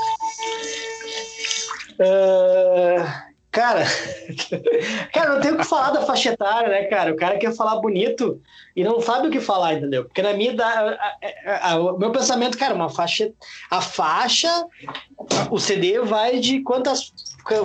Uh, 1.93 3.32
cara, 3.53 3.85
cara, 5.13 5.35
não 5.35 5.41
tem 5.41 5.51
o 5.51 5.57
que 5.57 5.63
falar 5.63 5.91
da 5.91 6.01
faixa 6.01 6.33
etária, 6.33 6.67
né, 6.67 6.83
cara? 6.85 7.13
O 7.13 7.15
cara 7.15 7.37
quer 7.37 7.55
falar 7.55 7.79
bonito 7.79 8.41
e 8.75 8.83
não 8.83 8.99
sabe 8.99 9.27
o 9.27 9.31
que 9.31 9.39
falar, 9.39 9.75
entendeu? 9.75 10.03
Porque 10.05 10.21
na 10.21 10.33
minha 10.33 10.51
idade, 10.51 10.97
o 11.79 11.97
meu 11.97 12.11
pensamento, 12.11 12.57
cara, 12.57 12.73
uma 12.73 12.89
faixa, 12.89 13.31
a 13.69 13.79
faixa, 13.79 14.65
o 15.51 15.59
CD 15.59 15.99
vai 15.99 16.39
de 16.39 16.61
quantas 16.61 17.13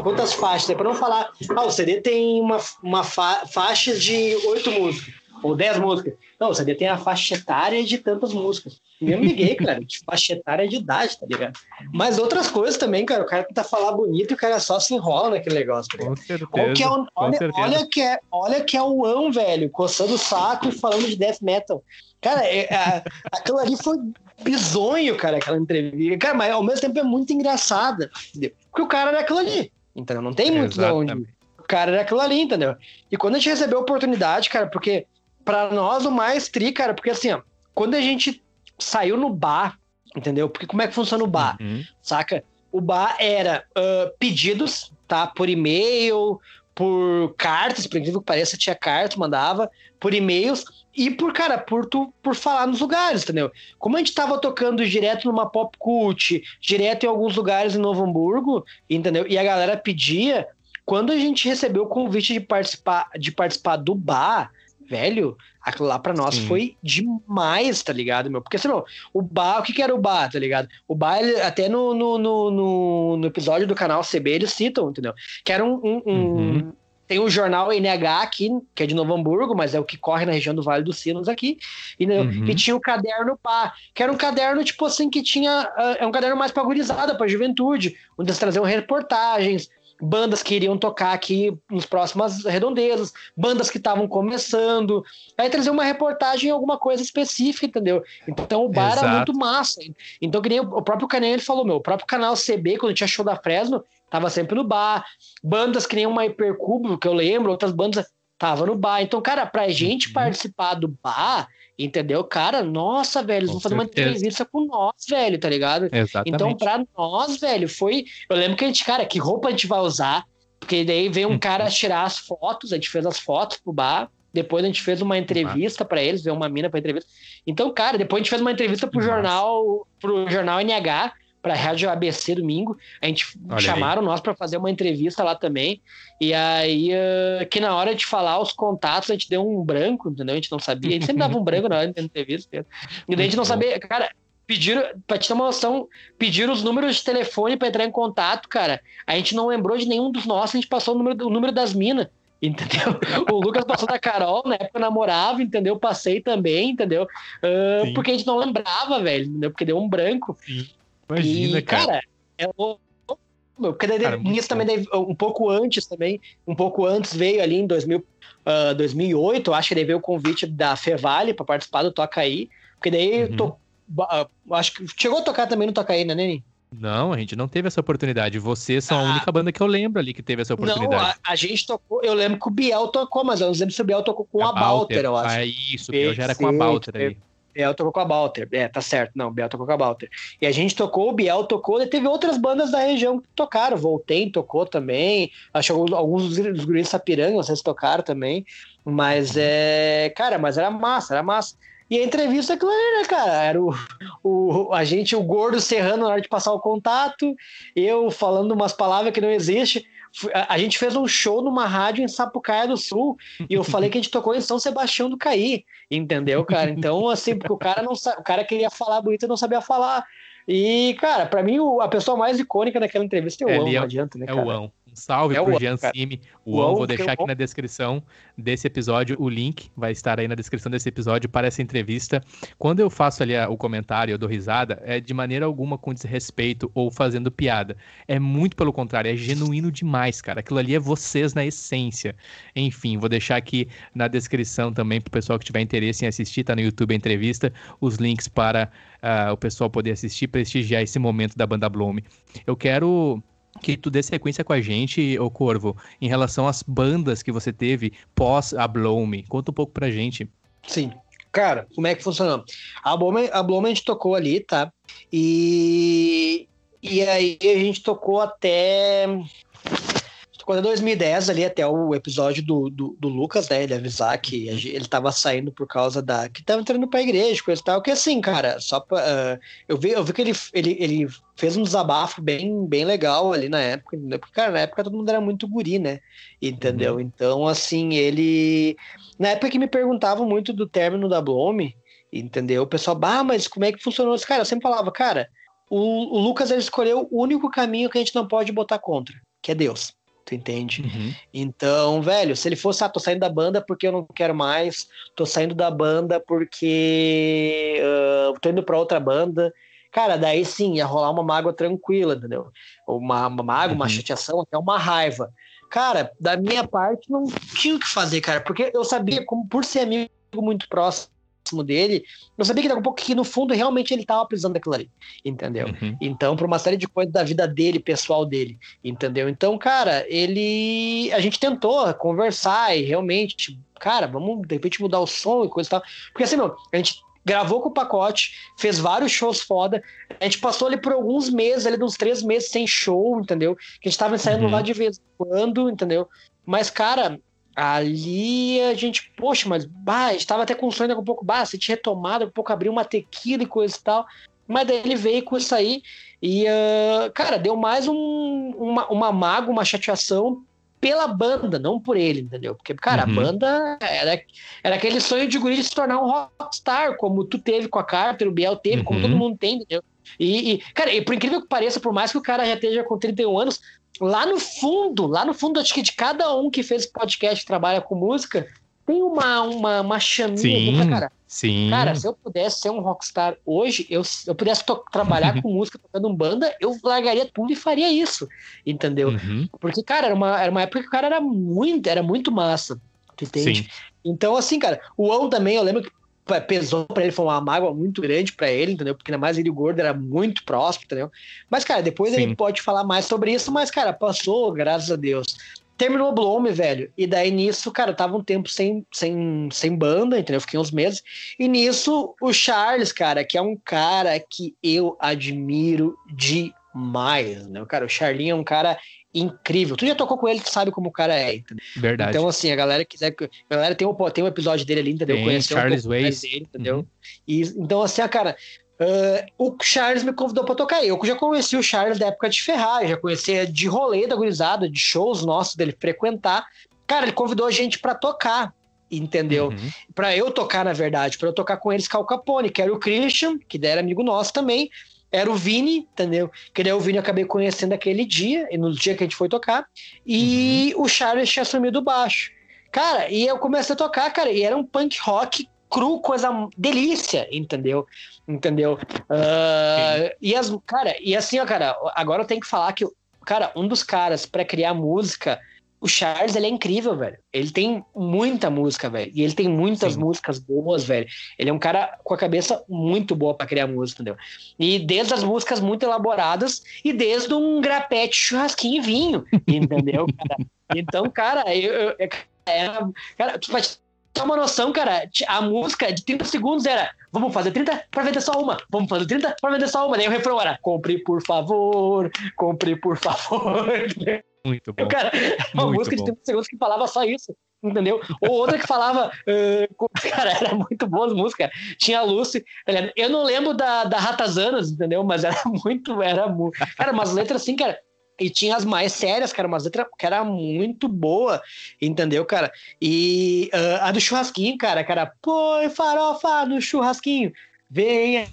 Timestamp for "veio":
121.09-121.29, 126.25-126.35, 167.15-167.43, 169.85-169.99, 354.95-355.25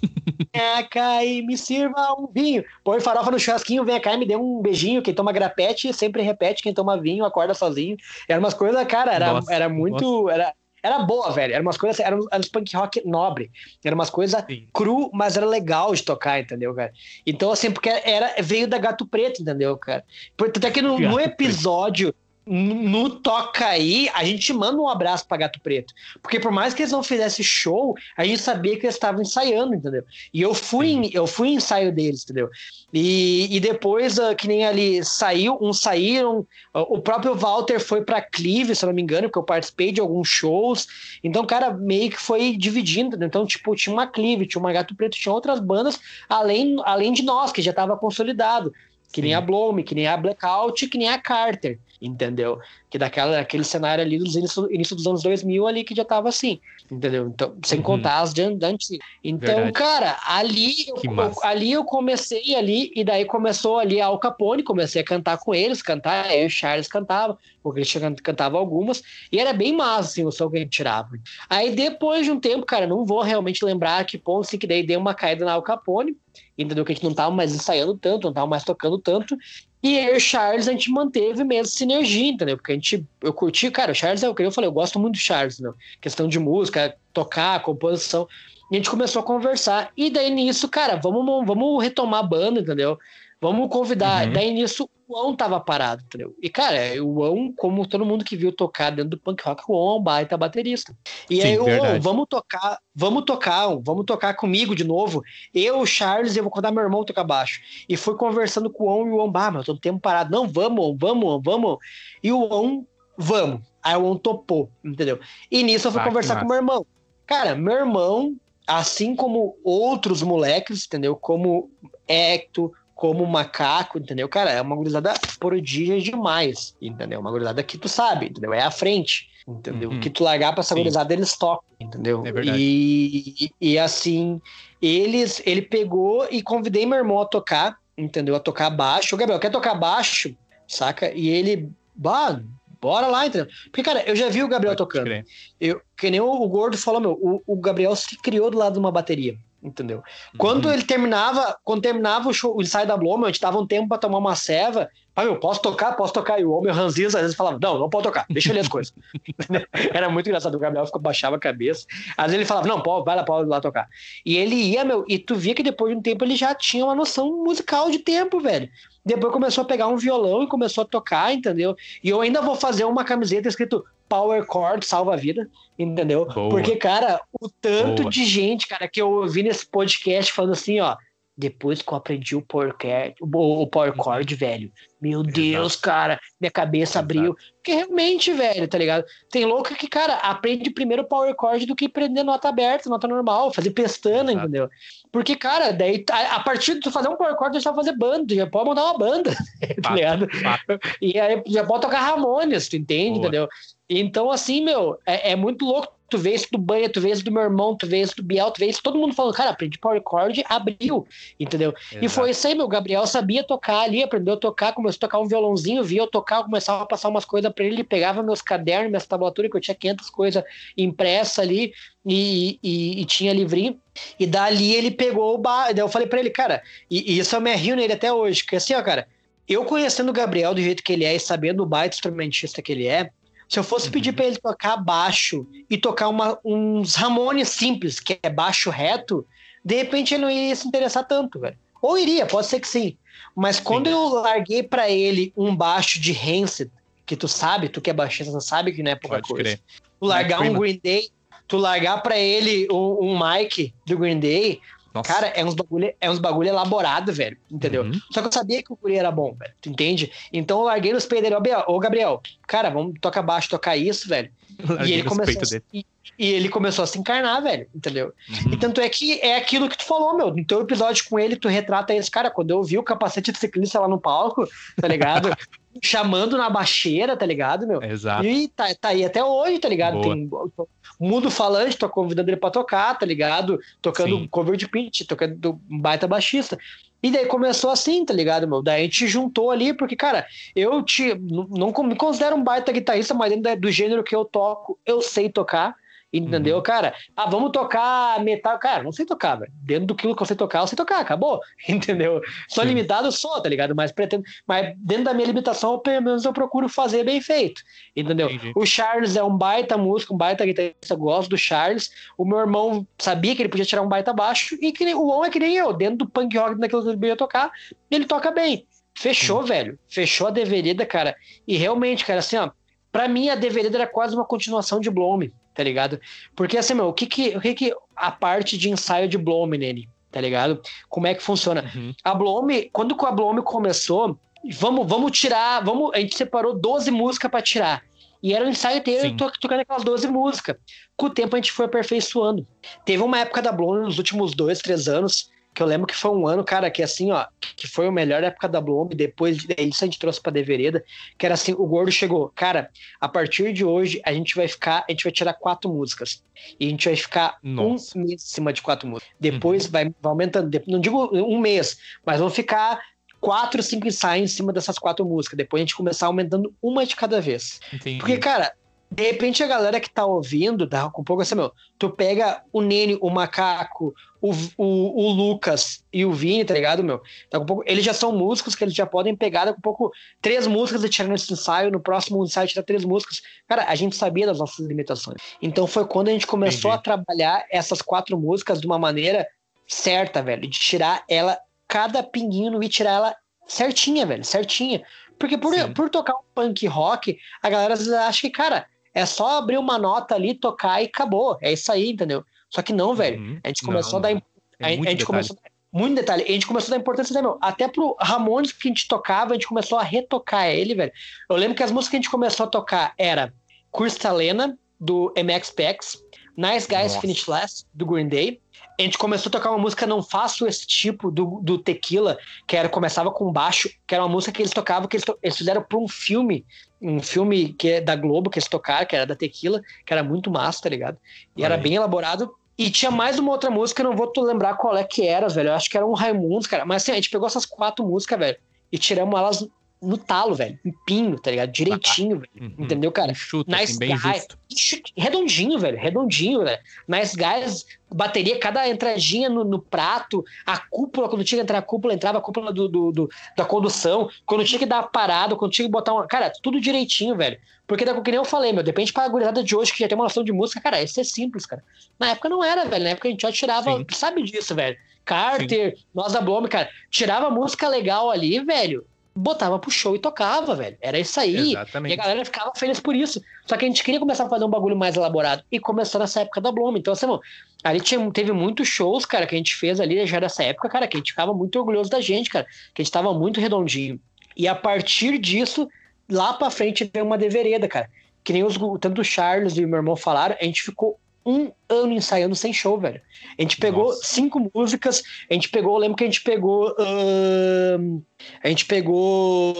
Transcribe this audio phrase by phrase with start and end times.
[0.90, 2.64] cá e me sirva um vinho.
[2.82, 5.02] Põe farofa no churrasquinho, venha cá e me dê um beijinho.
[5.02, 7.96] Quem toma grapete sempre repete, quem toma vinho acorda sozinho.
[8.28, 10.30] Era umas coisas, cara, era, nossa, era muito.
[10.30, 11.52] Era, era boa, velho.
[11.52, 13.50] Era umas coisas, era, era uns punk rock nobre.
[13.84, 16.92] Era umas coisas cru, mas era legal de tocar, entendeu, cara?
[17.26, 20.04] Então, assim, porque era, veio da Gato Preto, entendeu, cara?
[20.40, 22.12] Até que no, no episódio.
[22.12, 25.92] Preto no Toca aí, a gente manda um abraço para Gato Preto.
[26.22, 29.74] Porque por mais que eles não fizessem show, a gente sabia que eles estavam ensaiando,
[29.74, 30.04] entendeu?
[30.32, 32.48] E eu fui, em, eu fui em ensaio deles, entendeu?
[32.92, 38.04] E, e depois, uh, que nem ali saiu, uns saíram, uh, o próprio Walter foi
[38.04, 40.86] para Clive, se eu não me engano, porque eu participei de alguns shows.
[41.24, 43.26] Então, cara, meio que foi dividindo, entendeu?
[43.26, 47.24] Então, tipo, tinha uma Clive, tinha uma Gato Preto, tinha outras bandas, além, além de
[47.24, 48.72] nós, que já estava consolidado.
[49.12, 49.28] Que Sim.
[49.28, 52.58] nem a Blome, que nem a Blackout, que nem a Carter entendeu?
[52.90, 56.28] Que daquela, daquele cenário ali dos início, início dos anos 2000 ali que já tava
[56.28, 57.28] assim, entendeu?
[57.28, 57.84] Então, sem uhum.
[57.84, 58.90] contar as de antes.
[59.22, 59.72] Então, Verdade.
[59.72, 64.62] cara, ali eu, eu, ali eu comecei ali, e daí começou ali a Al Capone,
[64.62, 69.02] comecei a cantar com eles, cantar, eu e o Charles cantava, o Christian cantava algumas,
[69.32, 71.10] e era bem massa, assim, o som que a gente tirava.
[71.48, 74.86] Aí depois de um tempo, cara, não vou realmente lembrar que ponto, assim, que daí
[74.86, 76.16] deu uma caída na Al Capone,
[76.56, 76.84] entendeu?
[76.84, 79.36] Que a gente não tava mais ensaiando tanto, não tava mais tocando tanto,
[79.86, 82.56] e eu e o Charles, a gente manteve mesmo sinergia, entendeu?
[82.56, 84.98] Porque a gente, eu curti, cara, o Charles é o que eu falei, eu gosto
[84.98, 85.72] muito do Charles, né?
[86.00, 88.26] Questão de música, tocar, composição.
[88.70, 89.92] E a gente começou a conversar.
[89.96, 92.98] E daí nisso, cara, vamos, vamos retomar a banda, entendeu?
[93.40, 94.26] Vamos convidar.
[94.26, 94.32] Uhum.
[94.32, 96.34] Daí nisso, o Ão tava parado, entendeu?
[96.42, 99.74] E, cara, o Ão, como todo mundo que viu tocar dentro do punk rock, o
[99.74, 100.96] Ão é um baita baterista.
[101.30, 105.22] E Sim, aí, o vamos tocar, vamos tocar, vamos tocar comigo de novo.
[105.54, 107.60] Eu, o Charles, eu vou contar meu irmão tocar baixo.
[107.88, 110.30] E fui conversando com o Ão e o Ão, bah, meu, tô tempo parado.
[110.30, 111.78] Não, vamos, vamos, vamos.
[112.22, 113.60] E o Ão, vamos.
[113.82, 115.20] Aí o Ão topou, entendeu?
[115.50, 116.84] E nisso eu fui ah, conversar com meu irmão.
[117.26, 118.34] Cara, meu irmão,
[118.66, 121.14] assim como outros moleques, entendeu?
[121.14, 121.70] Como
[122.08, 124.26] Hector, como macaco, entendeu?
[124.26, 127.20] Cara, é uma gurizada prodígia demais, entendeu?
[127.20, 128.54] Uma gurizada que tu sabe, entendeu?
[128.54, 129.90] É a frente, entendeu?
[129.90, 130.00] Uhum.
[130.00, 130.80] Que tu largar pra essa Sim.
[130.80, 132.26] gurizada, eles tocam, entendeu?
[132.26, 132.58] É verdade.
[132.58, 134.40] E, e, e, assim,
[134.80, 138.34] eles, ele pegou e convidei meu irmão a tocar, entendeu?
[138.34, 139.14] A tocar baixo.
[139.14, 140.34] O Gabriel, quer tocar baixo?
[140.66, 141.12] Saca?
[141.12, 142.40] E ele, bah,
[142.80, 143.46] bora lá, entendeu?
[143.64, 145.22] Porque, cara, eu já vi o Gabriel Pode tocando.
[145.60, 148.72] Eu, que nem o, o Gordo falou, meu, o, o Gabriel se criou do lado
[148.72, 150.02] de uma bateria entendeu?
[150.38, 150.72] Quando uhum.
[150.72, 153.88] ele terminava, quando terminava o, show, o ensaio da Bloma, a gente tava um tempo
[153.88, 155.92] para tomar uma ceva, ah, eu posso tocar?
[155.94, 156.38] Posso tocar?
[156.38, 158.92] E o homem Ranziz às vezes falava, não, não pode tocar, deixa ele as coisas.
[159.92, 161.86] Era muito engraçado, o Gabriel ficou, baixava a cabeça.
[162.16, 163.88] Às vezes ele falava, não, pode, vai lá, pode lá tocar.
[164.24, 166.84] E ele ia, meu, e tu via que depois de um tempo ele já tinha
[166.84, 168.68] uma noção musical de tempo, velho.
[169.04, 171.76] Depois começou a pegar um violão e começou a tocar, entendeu?
[172.02, 176.26] E eu ainda vou fazer uma camiseta escrito Power Chord salva a vida, entendeu?
[176.26, 176.50] Boa.
[176.50, 178.10] Porque, cara, o tanto Boa.
[178.10, 180.96] de gente, cara, que eu ouvi nesse podcast falando assim, ó,
[181.36, 182.74] depois que eu aprendi o Power,
[183.20, 184.02] o Power uhum.
[184.02, 185.32] Chord, velho, meu Exato.
[185.32, 187.04] Deus, cara, minha cabeça Exato.
[187.04, 187.36] abriu.
[187.56, 189.04] Porque realmente, velho, tá ligado?
[189.30, 193.06] Tem louco que, cara, aprende primeiro o Power Chord do que aprender nota aberta, nota
[193.06, 194.46] normal, fazer pestana, Exato.
[194.46, 194.70] entendeu?
[195.12, 197.92] Porque, cara, daí, a, a, partir de tu fazer um Power Chord, tu já fazer
[197.96, 199.36] banda, já pode montar uma banda,
[199.82, 200.28] tá ligado?
[201.02, 203.28] E aí já pode tocar Ramones, tu entende, Boa.
[203.28, 203.48] entendeu?
[203.88, 207.24] Então, assim, meu, é, é, muito louco tu vê isso do Banha, tu vê isso
[207.24, 209.50] do meu irmão, tu vê isso do Biel, tu vê isso, todo mundo falando, cara,
[209.50, 211.06] aprendi power chord, abriu,
[211.38, 211.74] entendeu?
[211.90, 212.04] Exato.
[212.04, 215.18] E foi isso aí, meu, Gabriel sabia tocar ali, aprendeu a tocar, começou a tocar
[215.18, 218.40] um violãozinho, via eu tocar, começava a passar umas coisas para ele, ele pegava meus
[218.40, 220.44] cadernos, minhas tablaturas, que eu tinha 500 coisas
[220.76, 221.72] impressa ali,
[222.04, 223.80] e, e, e, tinha livrinho,
[224.18, 227.34] e dali ele pegou o bar, daí eu falei para ele, cara, e, e, isso
[227.34, 229.08] eu me rio nele até hoje, porque assim, ó, cara,
[229.48, 232.70] eu conhecendo o Gabriel do jeito que ele é e sabendo o baita instrumentista que
[232.70, 233.10] ele é,
[233.48, 233.92] se eu fosse uhum.
[233.92, 239.26] pedir para ele tocar baixo e tocar uma, uns Ramones simples, que é baixo reto,
[239.64, 241.56] de repente ele não iria se interessar tanto, velho.
[241.80, 242.96] Ou iria, pode ser que sim.
[243.34, 243.92] Mas quando sim.
[243.92, 246.70] eu larguei para ele um baixo de Rancid,
[247.04, 249.42] que tu sabe, tu que é baixista, sabe que não é pouca pode coisa.
[249.42, 249.60] Crer.
[250.00, 251.08] Tu largar um Green Day,
[251.46, 254.60] tu largar para ele um, um Mike do Green Day,
[254.96, 255.12] nossa.
[255.12, 257.36] Cara, é uns bagulho, é uns bagulho elaborado, velho.
[257.50, 257.82] Entendeu?
[257.82, 258.00] Uhum.
[258.10, 259.52] Só que eu sabia que o guri era bom, velho.
[259.60, 260.10] Tu entende?
[260.32, 261.54] Então eu larguei nos peitos dele.
[261.66, 264.30] Ô, Gabriel, cara, vamos tocar baixo, tocar isso, velho.
[264.86, 265.84] E ele, começou a, e,
[266.18, 268.14] e, ele começou a se encarnar, velho, entendeu?
[268.46, 268.54] Uhum.
[268.54, 270.34] E tanto é que é aquilo que tu falou, meu.
[270.34, 272.30] No teu episódio com ele, tu retrata esse cara.
[272.30, 274.48] Quando eu vi o capacete de ciclista lá no palco,
[274.80, 275.28] tá ligado?
[275.82, 277.82] chamando na baixeira, tá ligado, meu?
[277.82, 278.24] Exato.
[278.24, 280.00] E tá, tá aí até hoje, tá ligado?
[280.00, 280.30] Tem
[280.98, 283.60] Mundo Falante, tô convidando ele pra tocar, tá ligado?
[283.82, 284.28] Tocando Sim.
[284.28, 286.58] cover de pitch, tocando baita baixista.
[287.02, 288.62] E daí começou assim, tá ligado, meu?
[288.62, 292.72] Daí a gente juntou ali, porque, cara, eu te, não, não me considero um baita
[292.72, 295.76] guitarrista, mas dentro do gênero que eu toco, eu sei tocar.
[296.12, 296.62] Entendeu, uhum.
[296.62, 296.94] cara?
[297.16, 298.58] Ah, vamos tocar metal.
[298.58, 299.52] Cara, não sei tocar, velho.
[299.62, 301.40] Dentro do que eu sei tocar, eu sei tocar, acabou.
[301.68, 302.20] Entendeu?
[302.48, 302.70] Sou Sim.
[302.70, 303.74] limitado, sou, tá ligado?
[303.74, 304.24] Mas pretendo.
[304.46, 307.60] Mas dentro da minha limitação, pelo menos eu procuro fazer bem feito.
[307.94, 308.30] Entendeu?
[308.30, 308.52] Entendi.
[308.54, 311.90] O Charles é um baita músico, um baita guitarrista, gosto do Charles.
[312.16, 314.56] O meu irmão sabia que ele podia tirar um baita baixo.
[314.60, 317.06] E que o homem é que nem eu, dentro do punk rock daquilo que ele
[317.08, 317.50] ia tocar,
[317.90, 318.66] ele toca bem.
[318.94, 319.48] Fechou, Sim.
[319.48, 319.78] velho.
[319.88, 321.16] Fechou a deverida, cara.
[321.46, 322.50] E realmente, cara, assim, ó.
[322.90, 325.98] Pra mim, a deverida era quase uma continuação de Blome tá ligado?
[326.36, 329.56] Porque assim, meu, o que que, o que que a parte de ensaio de Blome
[329.56, 330.60] nele, tá ligado?
[330.88, 331.72] Como é que funciona?
[331.74, 331.94] Uhum.
[332.04, 334.18] A Blome, quando a Blome começou,
[334.54, 337.82] vamos, vamos tirar, vamos, a gente separou 12 músicas para tirar.
[338.22, 340.56] E era um ensaio inteiro tocando aquelas 12 músicas.
[340.96, 342.46] Com o tempo a gente foi aperfeiçoando.
[342.84, 346.10] Teve uma época da Blome nos últimos dois, três anos, que eu lembro que foi
[346.10, 347.24] um ano, cara, que assim, ó,
[347.56, 350.84] que foi a melhor época da Bloom, depois disso a gente trouxe pra Devereda,
[351.16, 354.84] que era assim, o Gordo chegou, cara, a partir de hoje a gente vai ficar,
[354.86, 356.22] a gente vai tirar quatro músicas,
[356.60, 357.98] e a gente vai ficar Nossa.
[357.98, 359.70] um mês em cima de quatro músicas, depois uhum.
[359.70, 362.78] vai, vai aumentando, não digo um mês, mas vão ficar
[363.18, 366.94] quatro, cinco ensaios em cima dessas quatro músicas, depois a gente começar aumentando uma de
[366.94, 367.60] cada vez.
[367.72, 367.98] Entendi.
[367.98, 368.52] Porque, cara,
[368.90, 372.42] de repente a galera que tá ouvindo, dá com um pouco assim, meu, tu pega
[372.52, 373.94] o Nene, o Macaco,
[374.30, 377.00] o, o, o, Lucas e o Vini, tá ligado, meu?
[377.30, 380.46] Tá um pouco, eles já são músicos que eles já podem pegar um pouco três
[380.46, 383.22] músicas e tirar nesse ensaio, no próximo ensaio tirar três músicas.
[383.48, 385.16] Cara, a gente sabia das nossas limitações.
[385.40, 386.80] Então foi quando a gente começou Entendi.
[386.90, 389.26] a trabalhar essas quatro músicas de uma maneira
[389.66, 393.16] certa, velho, de tirar ela, cada pinguinho e tirar ela
[393.46, 394.82] certinha, velho, certinha.
[395.18, 397.74] Porque por, por tocar um punk rock, a galera
[398.06, 401.36] acha que, cara, é só abrir uma nota ali, tocar e acabou.
[401.40, 402.24] É isso aí, entendeu?
[402.50, 403.20] Só que não, velho.
[403.20, 403.40] Uhum.
[403.42, 404.22] A gente começou não, a dar.
[404.60, 405.04] É a, a, gente detalhe.
[405.04, 405.36] começou.
[405.72, 406.24] Muito detalhe.
[406.24, 407.38] A gente começou a dar importância também, meu.
[407.40, 410.92] Até pro Ramones que a gente tocava, a gente começou a retocar ele, velho.
[411.28, 413.32] Eu lembro que as músicas que a gente começou a tocar era
[413.72, 416.02] Cristalena, do MXPX,
[416.36, 417.00] Nice Guys Nossa.
[417.00, 418.40] Finish Last, do Green Day.
[418.78, 422.56] A gente começou a tocar uma música Não Faço Esse Tipo, do, do Tequila, que
[422.56, 425.62] era, começava com baixo, que era uma música que eles tocavam, que eles, eles fizeram
[425.62, 426.44] para um filme,
[426.80, 430.02] um filme que é da Globo, que eles tocaram, que era da Tequila, que era
[430.02, 430.98] muito massa, tá ligado?
[431.36, 432.34] E era bem elaborado.
[432.58, 435.50] E tinha mais uma outra música, não vou lembrar qual é que era, velho.
[435.50, 436.64] Eu acho que era um Raimundos, cara.
[436.64, 438.38] Mas assim, a gente pegou essas quatro músicas, velho,
[438.72, 439.46] e tiramos elas
[439.86, 440.58] no talo, velho.
[440.64, 441.50] Em pinho, tá ligado?
[441.50, 442.30] Direitinho, velho.
[442.40, 442.64] Uhum.
[442.64, 443.14] Entendeu, cara?
[443.14, 444.36] Chuto, nice assim, bem justo.
[444.96, 445.78] Redondinho, velho.
[445.78, 446.58] Redondinho, velho.
[446.88, 451.62] Nice guys, bateria, cada entradinha no, no, prato, a cúpula, quando tinha que entrar a
[451.62, 455.52] cúpula, entrava a cúpula do, do, do, da condução, quando tinha que dar parada, quando
[455.52, 456.06] tinha que botar uma.
[456.06, 457.38] Cara, tudo direitinho, velho.
[457.66, 460.04] Porque, que nem eu falei, meu, depende pra gurizada de hoje que já tem uma
[460.04, 461.62] noção de música, cara, isso é simples, cara.
[461.98, 462.84] Na época não era, velho.
[462.84, 463.86] Na época a gente já tirava, Sim.
[463.90, 464.76] sabe disso, velho.
[465.04, 465.84] Carter, Sim.
[465.94, 468.84] Nós da Blome, cara, tirava música legal ali, velho
[469.16, 470.76] botava pro show e tocava, velho.
[470.80, 471.52] Era isso aí.
[471.52, 471.92] Exatamente.
[471.92, 473.22] E a galera ficava feliz por isso.
[473.46, 475.42] Só que a gente queria começar a fazer um bagulho mais elaborado.
[475.50, 476.78] E começou nessa época da Bloma.
[476.78, 477.20] Então, assim, mano,
[477.64, 480.86] ali tinha, teve muitos shows, cara, que a gente fez ali já nessa época, cara,
[480.86, 482.46] que a gente ficava muito orgulhoso da gente, cara.
[482.74, 483.98] Que a gente tava muito redondinho.
[484.36, 485.66] E a partir disso,
[486.10, 487.88] lá pra frente veio uma devereda, cara.
[488.22, 491.50] Que nem os, tanto o Charles e o meu irmão falaram, a gente ficou um
[491.68, 493.00] ano ensaiando sem show, velho.
[493.36, 494.04] A gente pegou Nossa.
[494.04, 496.70] cinco músicas, a gente pegou, eu lembro que a gente pegou.
[496.78, 498.02] Uh,
[498.42, 499.54] a gente pegou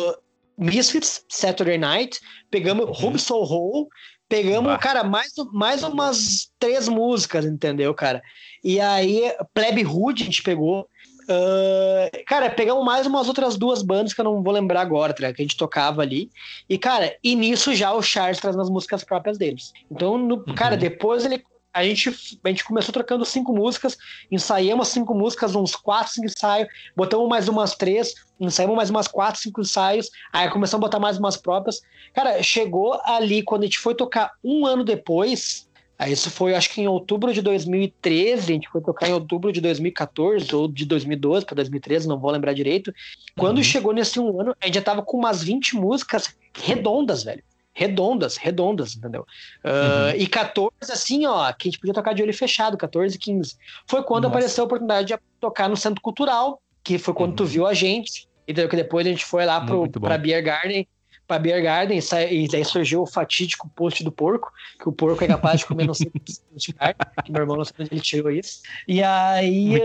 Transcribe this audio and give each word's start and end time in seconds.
Misfits, 0.56 1.24
Saturday 1.28 1.76
Night, 1.76 2.20
pegamos 2.50 2.86
uhum. 2.86 3.08
Home 3.08 3.18
Soul 3.18 3.44
Hole, 3.44 3.88
Pegamos, 4.28 4.72
bah. 4.72 4.78
cara, 4.78 5.04
mais, 5.04 5.32
mais 5.52 5.84
umas 5.84 6.50
três 6.58 6.88
músicas, 6.88 7.44
entendeu, 7.44 7.94
cara? 7.94 8.20
E 8.62 8.80
aí, 8.80 9.32
Plebe 9.54 9.84
Hood 9.86 10.22
a 10.22 10.26
gente 10.26 10.42
pegou. 10.42 10.88
Uh, 11.28 12.24
cara, 12.26 12.50
pegamos 12.50 12.84
mais 12.84 13.06
umas 13.06 13.28
outras 13.28 13.56
duas 13.56 13.82
bandas 13.82 14.12
que 14.12 14.20
eu 14.20 14.24
não 14.24 14.42
vou 14.42 14.52
lembrar 14.52 14.80
agora, 14.80 15.12
tá, 15.12 15.32
que 15.32 15.42
a 15.42 15.44
gente 15.44 15.56
tocava 15.56 16.02
ali. 16.02 16.30
E, 16.68 16.76
cara, 16.76 17.16
e 17.22 17.36
nisso 17.36 17.74
já 17.74 17.92
o 17.92 18.02
Charles 18.02 18.40
traz 18.40 18.56
as 18.56 18.70
músicas 18.70 19.04
próprias 19.04 19.38
deles. 19.38 19.72
Então, 19.90 20.18
no, 20.18 20.36
uhum. 20.36 20.54
cara, 20.56 20.76
depois 20.76 21.24
ele 21.24 21.44
a 21.76 21.84
gente, 21.84 22.40
a 22.42 22.48
gente 22.48 22.64
começou 22.64 22.90
trocando 22.90 23.22
cinco 23.26 23.52
músicas, 23.52 23.98
ensaiamos 24.32 24.88
cinco 24.88 25.14
músicas, 25.14 25.54
uns 25.54 25.76
quatro, 25.76 26.10
cinco 26.10 26.26
ensaios, 26.26 26.68
botamos 26.96 27.28
mais 27.28 27.48
umas 27.48 27.74
três, 27.74 28.14
ensaiamos 28.40 28.74
mais 28.74 28.88
umas 28.88 29.06
quatro, 29.06 29.38
cinco 29.38 29.60
ensaios, 29.60 30.10
aí 30.32 30.48
começamos 30.48 30.82
a 30.82 30.86
botar 30.86 30.98
mais 30.98 31.18
umas 31.18 31.36
próprias. 31.36 31.82
Cara, 32.14 32.42
chegou 32.42 32.98
ali, 33.04 33.42
quando 33.42 33.64
a 33.64 33.66
gente 33.66 33.78
foi 33.78 33.94
tocar 33.94 34.32
um 34.42 34.64
ano 34.64 34.84
depois, 34.84 35.68
aí 35.98 36.14
isso 36.14 36.30
foi 36.30 36.54
acho 36.54 36.70
que 36.70 36.80
em 36.80 36.88
outubro 36.88 37.30
de 37.30 37.42
2013, 37.42 38.52
a 38.52 38.54
gente 38.54 38.70
foi 38.70 38.80
tocar 38.80 39.10
em 39.10 39.12
outubro 39.12 39.52
de 39.52 39.60
2014 39.60 40.56
ou 40.56 40.68
de 40.68 40.86
2012 40.86 41.44
para 41.44 41.56
2013, 41.56 42.08
não 42.08 42.18
vou 42.18 42.30
lembrar 42.30 42.54
direito. 42.54 42.90
Quando 43.38 43.58
uhum. 43.58 43.62
chegou 43.62 43.92
nesse 43.92 44.18
um 44.18 44.40
ano, 44.40 44.56
a 44.58 44.64
gente 44.64 44.76
já 44.76 44.82
tava 44.82 45.02
com 45.02 45.18
umas 45.18 45.42
20 45.42 45.76
músicas 45.76 46.34
redondas, 46.54 47.22
velho 47.22 47.44
redondas, 47.76 48.38
redondas, 48.38 48.96
entendeu? 48.96 49.26
Uh, 49.62 50.14
uhum. 50.14 50.16
E 50.16 50.26
14, 50.26 50.72
assim, 50.90 51.26
ó, 51.26 51.52
que 51.52 51.68
a 51.68 51.70
gente 51.70 51.78
podia 51.78 51.92
tocar 51.92 52.14
de 52.14 52.22
olho 52.22 52.32
fechado, 52.32 52.74
14, 52.74 53.18
15. 53.18 53.54
Foi 53.86 54.02
quando 54.02 54.24
Nossa. 54.24 54.34
apareceu 54.34 54.64
a 54.64 54.66
oportunidade 54.66 55.08
de 55.08 55.18
tocar 55.38 55.68
no 55.68 55.76
Centro 55.76 56.00
Cultural, 56.00 56.58
que 56.82 56.96
foi 56.96 57.12
quando 57.12 57.32
uhum. 57.32 57.36
tu 57.36 57.44
viu 57.44 57.66
a 57.66 57.74
gente, 57.74 58.26
e 58.48 58.54
daí 58.54 58.66
que 58.66 58.76
depois 58.76 59.06
a 59.06 59.10
gente 59.10 59.26
foi 59.26 59.44
lá 59.44 59.60
pro, 59.60 59.90
pra 59.90 60.16
Beer 60.16 60.42
Garden, 60.42 60.88
pra 61.28 61.38
Beer 61.38 61.62
Garden, 61.62 62.00
e 62.30 62.48
daí 62.48 62.64
surgiu 62.64 63.02
o 63.02 63.06
fatídico 63.06 63.68
post 63.76 64.02
do 64.02 64.10
porco, 64.10 64.50
que 64.80 64.88
o 64.88 64.92
porco 64.92 65.22
é 65.22 65.26
capaz 65.26 65.60
de 65.60 65.66
comer 65.66 65.86
não 65.86 65.92
sei 65.92 66.10
de 66.54 66.72
carne, 66.72 66.94
que 67.26 67.30
meu 67.30 67.42
irmão 67.42 67.58
não 67.58 67.64
sabe 67.64 67.82
onde 67.82 67.92
ele 67.92 68.00
tirou 68.00 68.30
isso. 68.30 68.62
E 68.88 69.02
aí... 69.02 69.78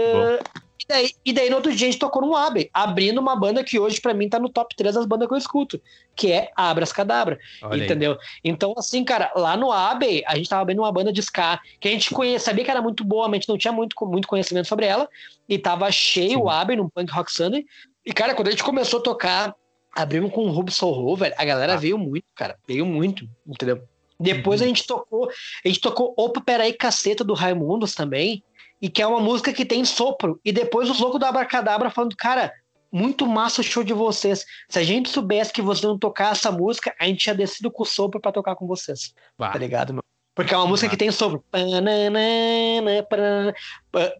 Daí, 0.92 1.12
e 1.24 1.32
daí 1.32 1.50
no 1.50 1.56
outro 1.56 1.74
dia 1.74 1.88
a 1.88 1.92
gente 1.92 2.00
tocou 2.00 2.22
no 2.22 2.36
Abbey, 2.36 2.70
abrindo 2.74 3.22
uma 3.22 3.34
banda 3.34 3.64
que 3.64 3.80
hoje 3.80 4.02
para 4.02 4.14
mim 4.14 4.28
tá 4.28 4.38
no 4.38 4.50
top 4.50 4.76
3 4.76 4.96
das 4.96 5.06
bandas 5.06 5.26
que 5.26 5.34
eu 5.34 5.38
escuto, 5.38 5.82
que 6.14 6.34
é 6.34 6.52
Abras 6.54 6.92
Cadabra, 6.92 7.40
Olha 7.62 7.82
entendeu? 7.82 8.12
Aí. 8.12 8.18
Então 8.44 8.74
assim, 8.76 9.02
cara, 9.06 9.32
lá 9.34 9.56
no 9.56 9.72
Abbey 9.72 10.22
a 10.28 10.36
gente 10.36 10.50
tava 10.50 10.64
abrindo 10.64 10.80
uma 10.80 10.92
banda 10.92 11.14
de 11.14 11.22
ska, 11.22 11.62
que 11.80 11.88
a 11.88 11.92
gente 11.92 12.14
conhecia, 12.14 12.40
sabia 12.42 12.66
que 12.66 12.72
era 12.72 12.82
muito 12.82 13.06
boa, 13.06 13.30
mas 13.30 13.36
a 13.36 13.40
gente 13.40 13.48
não 13.48 13.58
tinha 13.58 13.72
muito, 13.72 13.96
muito 14.06 14.28
conhecimento 14.28 14.68
sobre 14.68 14.86
ela, 14.86 15.08
e 15.48 15.58
tava 15.58 15.90
cheio 15.94 16.32
Sim. 16.32 16.36
o 16.36 16.50
Abbey 16.50 16.76
no 16.76 16.90
Punk 16.90 17.10
Rock 17.10 17.32
Sunday, 17.32 17.66
e 18.06 18.12
cara, 18.12 18.36
quando 18.36 18.50
a 18.50 18.52
gente 18.52 18.64
começou 18.64 19.00
a 19.00 19.04
tocar, 19.04 19.56
abrimos 19.96 20.34
com 20.34 20.46
o 20.46 20.52
Ruby 20.52 20.74
Soul 20.74 21.16
velho, 21.16 21.36
a 21.38 21.46
galera 21.46 21.76
ah. 21.76 21.78
veio 21.78 21.98
muito, 21.98 22.26
cara, 22.36 22.58
veio 22.68 22.86
muito, 22.86 23.26
entendeu? 23.48 23.82
Depois 24.20 24.60
uhum. 24.60 24.66
a 24.66 24.68
gente 24.68 24.86
tocou, 24.86 25.32
a 25.66 25.68
gente 25.68 25.80
tocou 25.80 26.14
Opa 26.18 26.42
Peraí 26.42 26.74
Caceta 26.74 27.24
do 27.24 27.34
Raimundos 27.34 27.96
também, 27.96 28.44
e 28.82 28.90
que 28.90 29.02
é 29.02 29.08
uma 29.08 29.20
música 29.20 29.54
que 29.54 29.66
tem 29.66 29.86
sopro. 29.86 30.40
E 30.44 30.52
depois 30.52 30.90
os 30.90 31.00
loucos 31.00 31.20
do 31.20 31.26
Abracadabra 31.26 31.90
falando, 31.90 32.16
cara, 32.16 32.52
muito 32.92 33.26
massa 33.26 33.62
o 33.62 33.64
show 33.64 33.84
de 33.84 33.94
vocês. 33.94 34.46
Se 34.68 34.80
a 34.80 34.84
gente 34.84 35.10
soubesse 35.10 35.54
que 35.54 35.62
vocês 35.62 35.84
não 35.84 35.98
tocar 35.98 36.32
essa 36.32 36.52
música, 36.52 36.94
a 37.00 37.06
gente 37.06 37.20
tinha 37.20 37.36
descido 37.36 37.72
com 37.72 37.84
o 37.84 37.86
sopro 37.86 38.20
para 38.20 38.32
tocar 38.32 38.56
com 38.56 38.68
vocês. 38.68 39.14
Bah. 39.38 39.52
Tá 39.52 39.60
ligado, 39.60 39.94
meu? 39.94 40.04
Porque 40.34 40.54
é 40.54 40.58
uma 40.58 40.68
música 40.68 40.90
que 40.90 40.96
tem 40.96 41.12
sopro. 41.12 41.44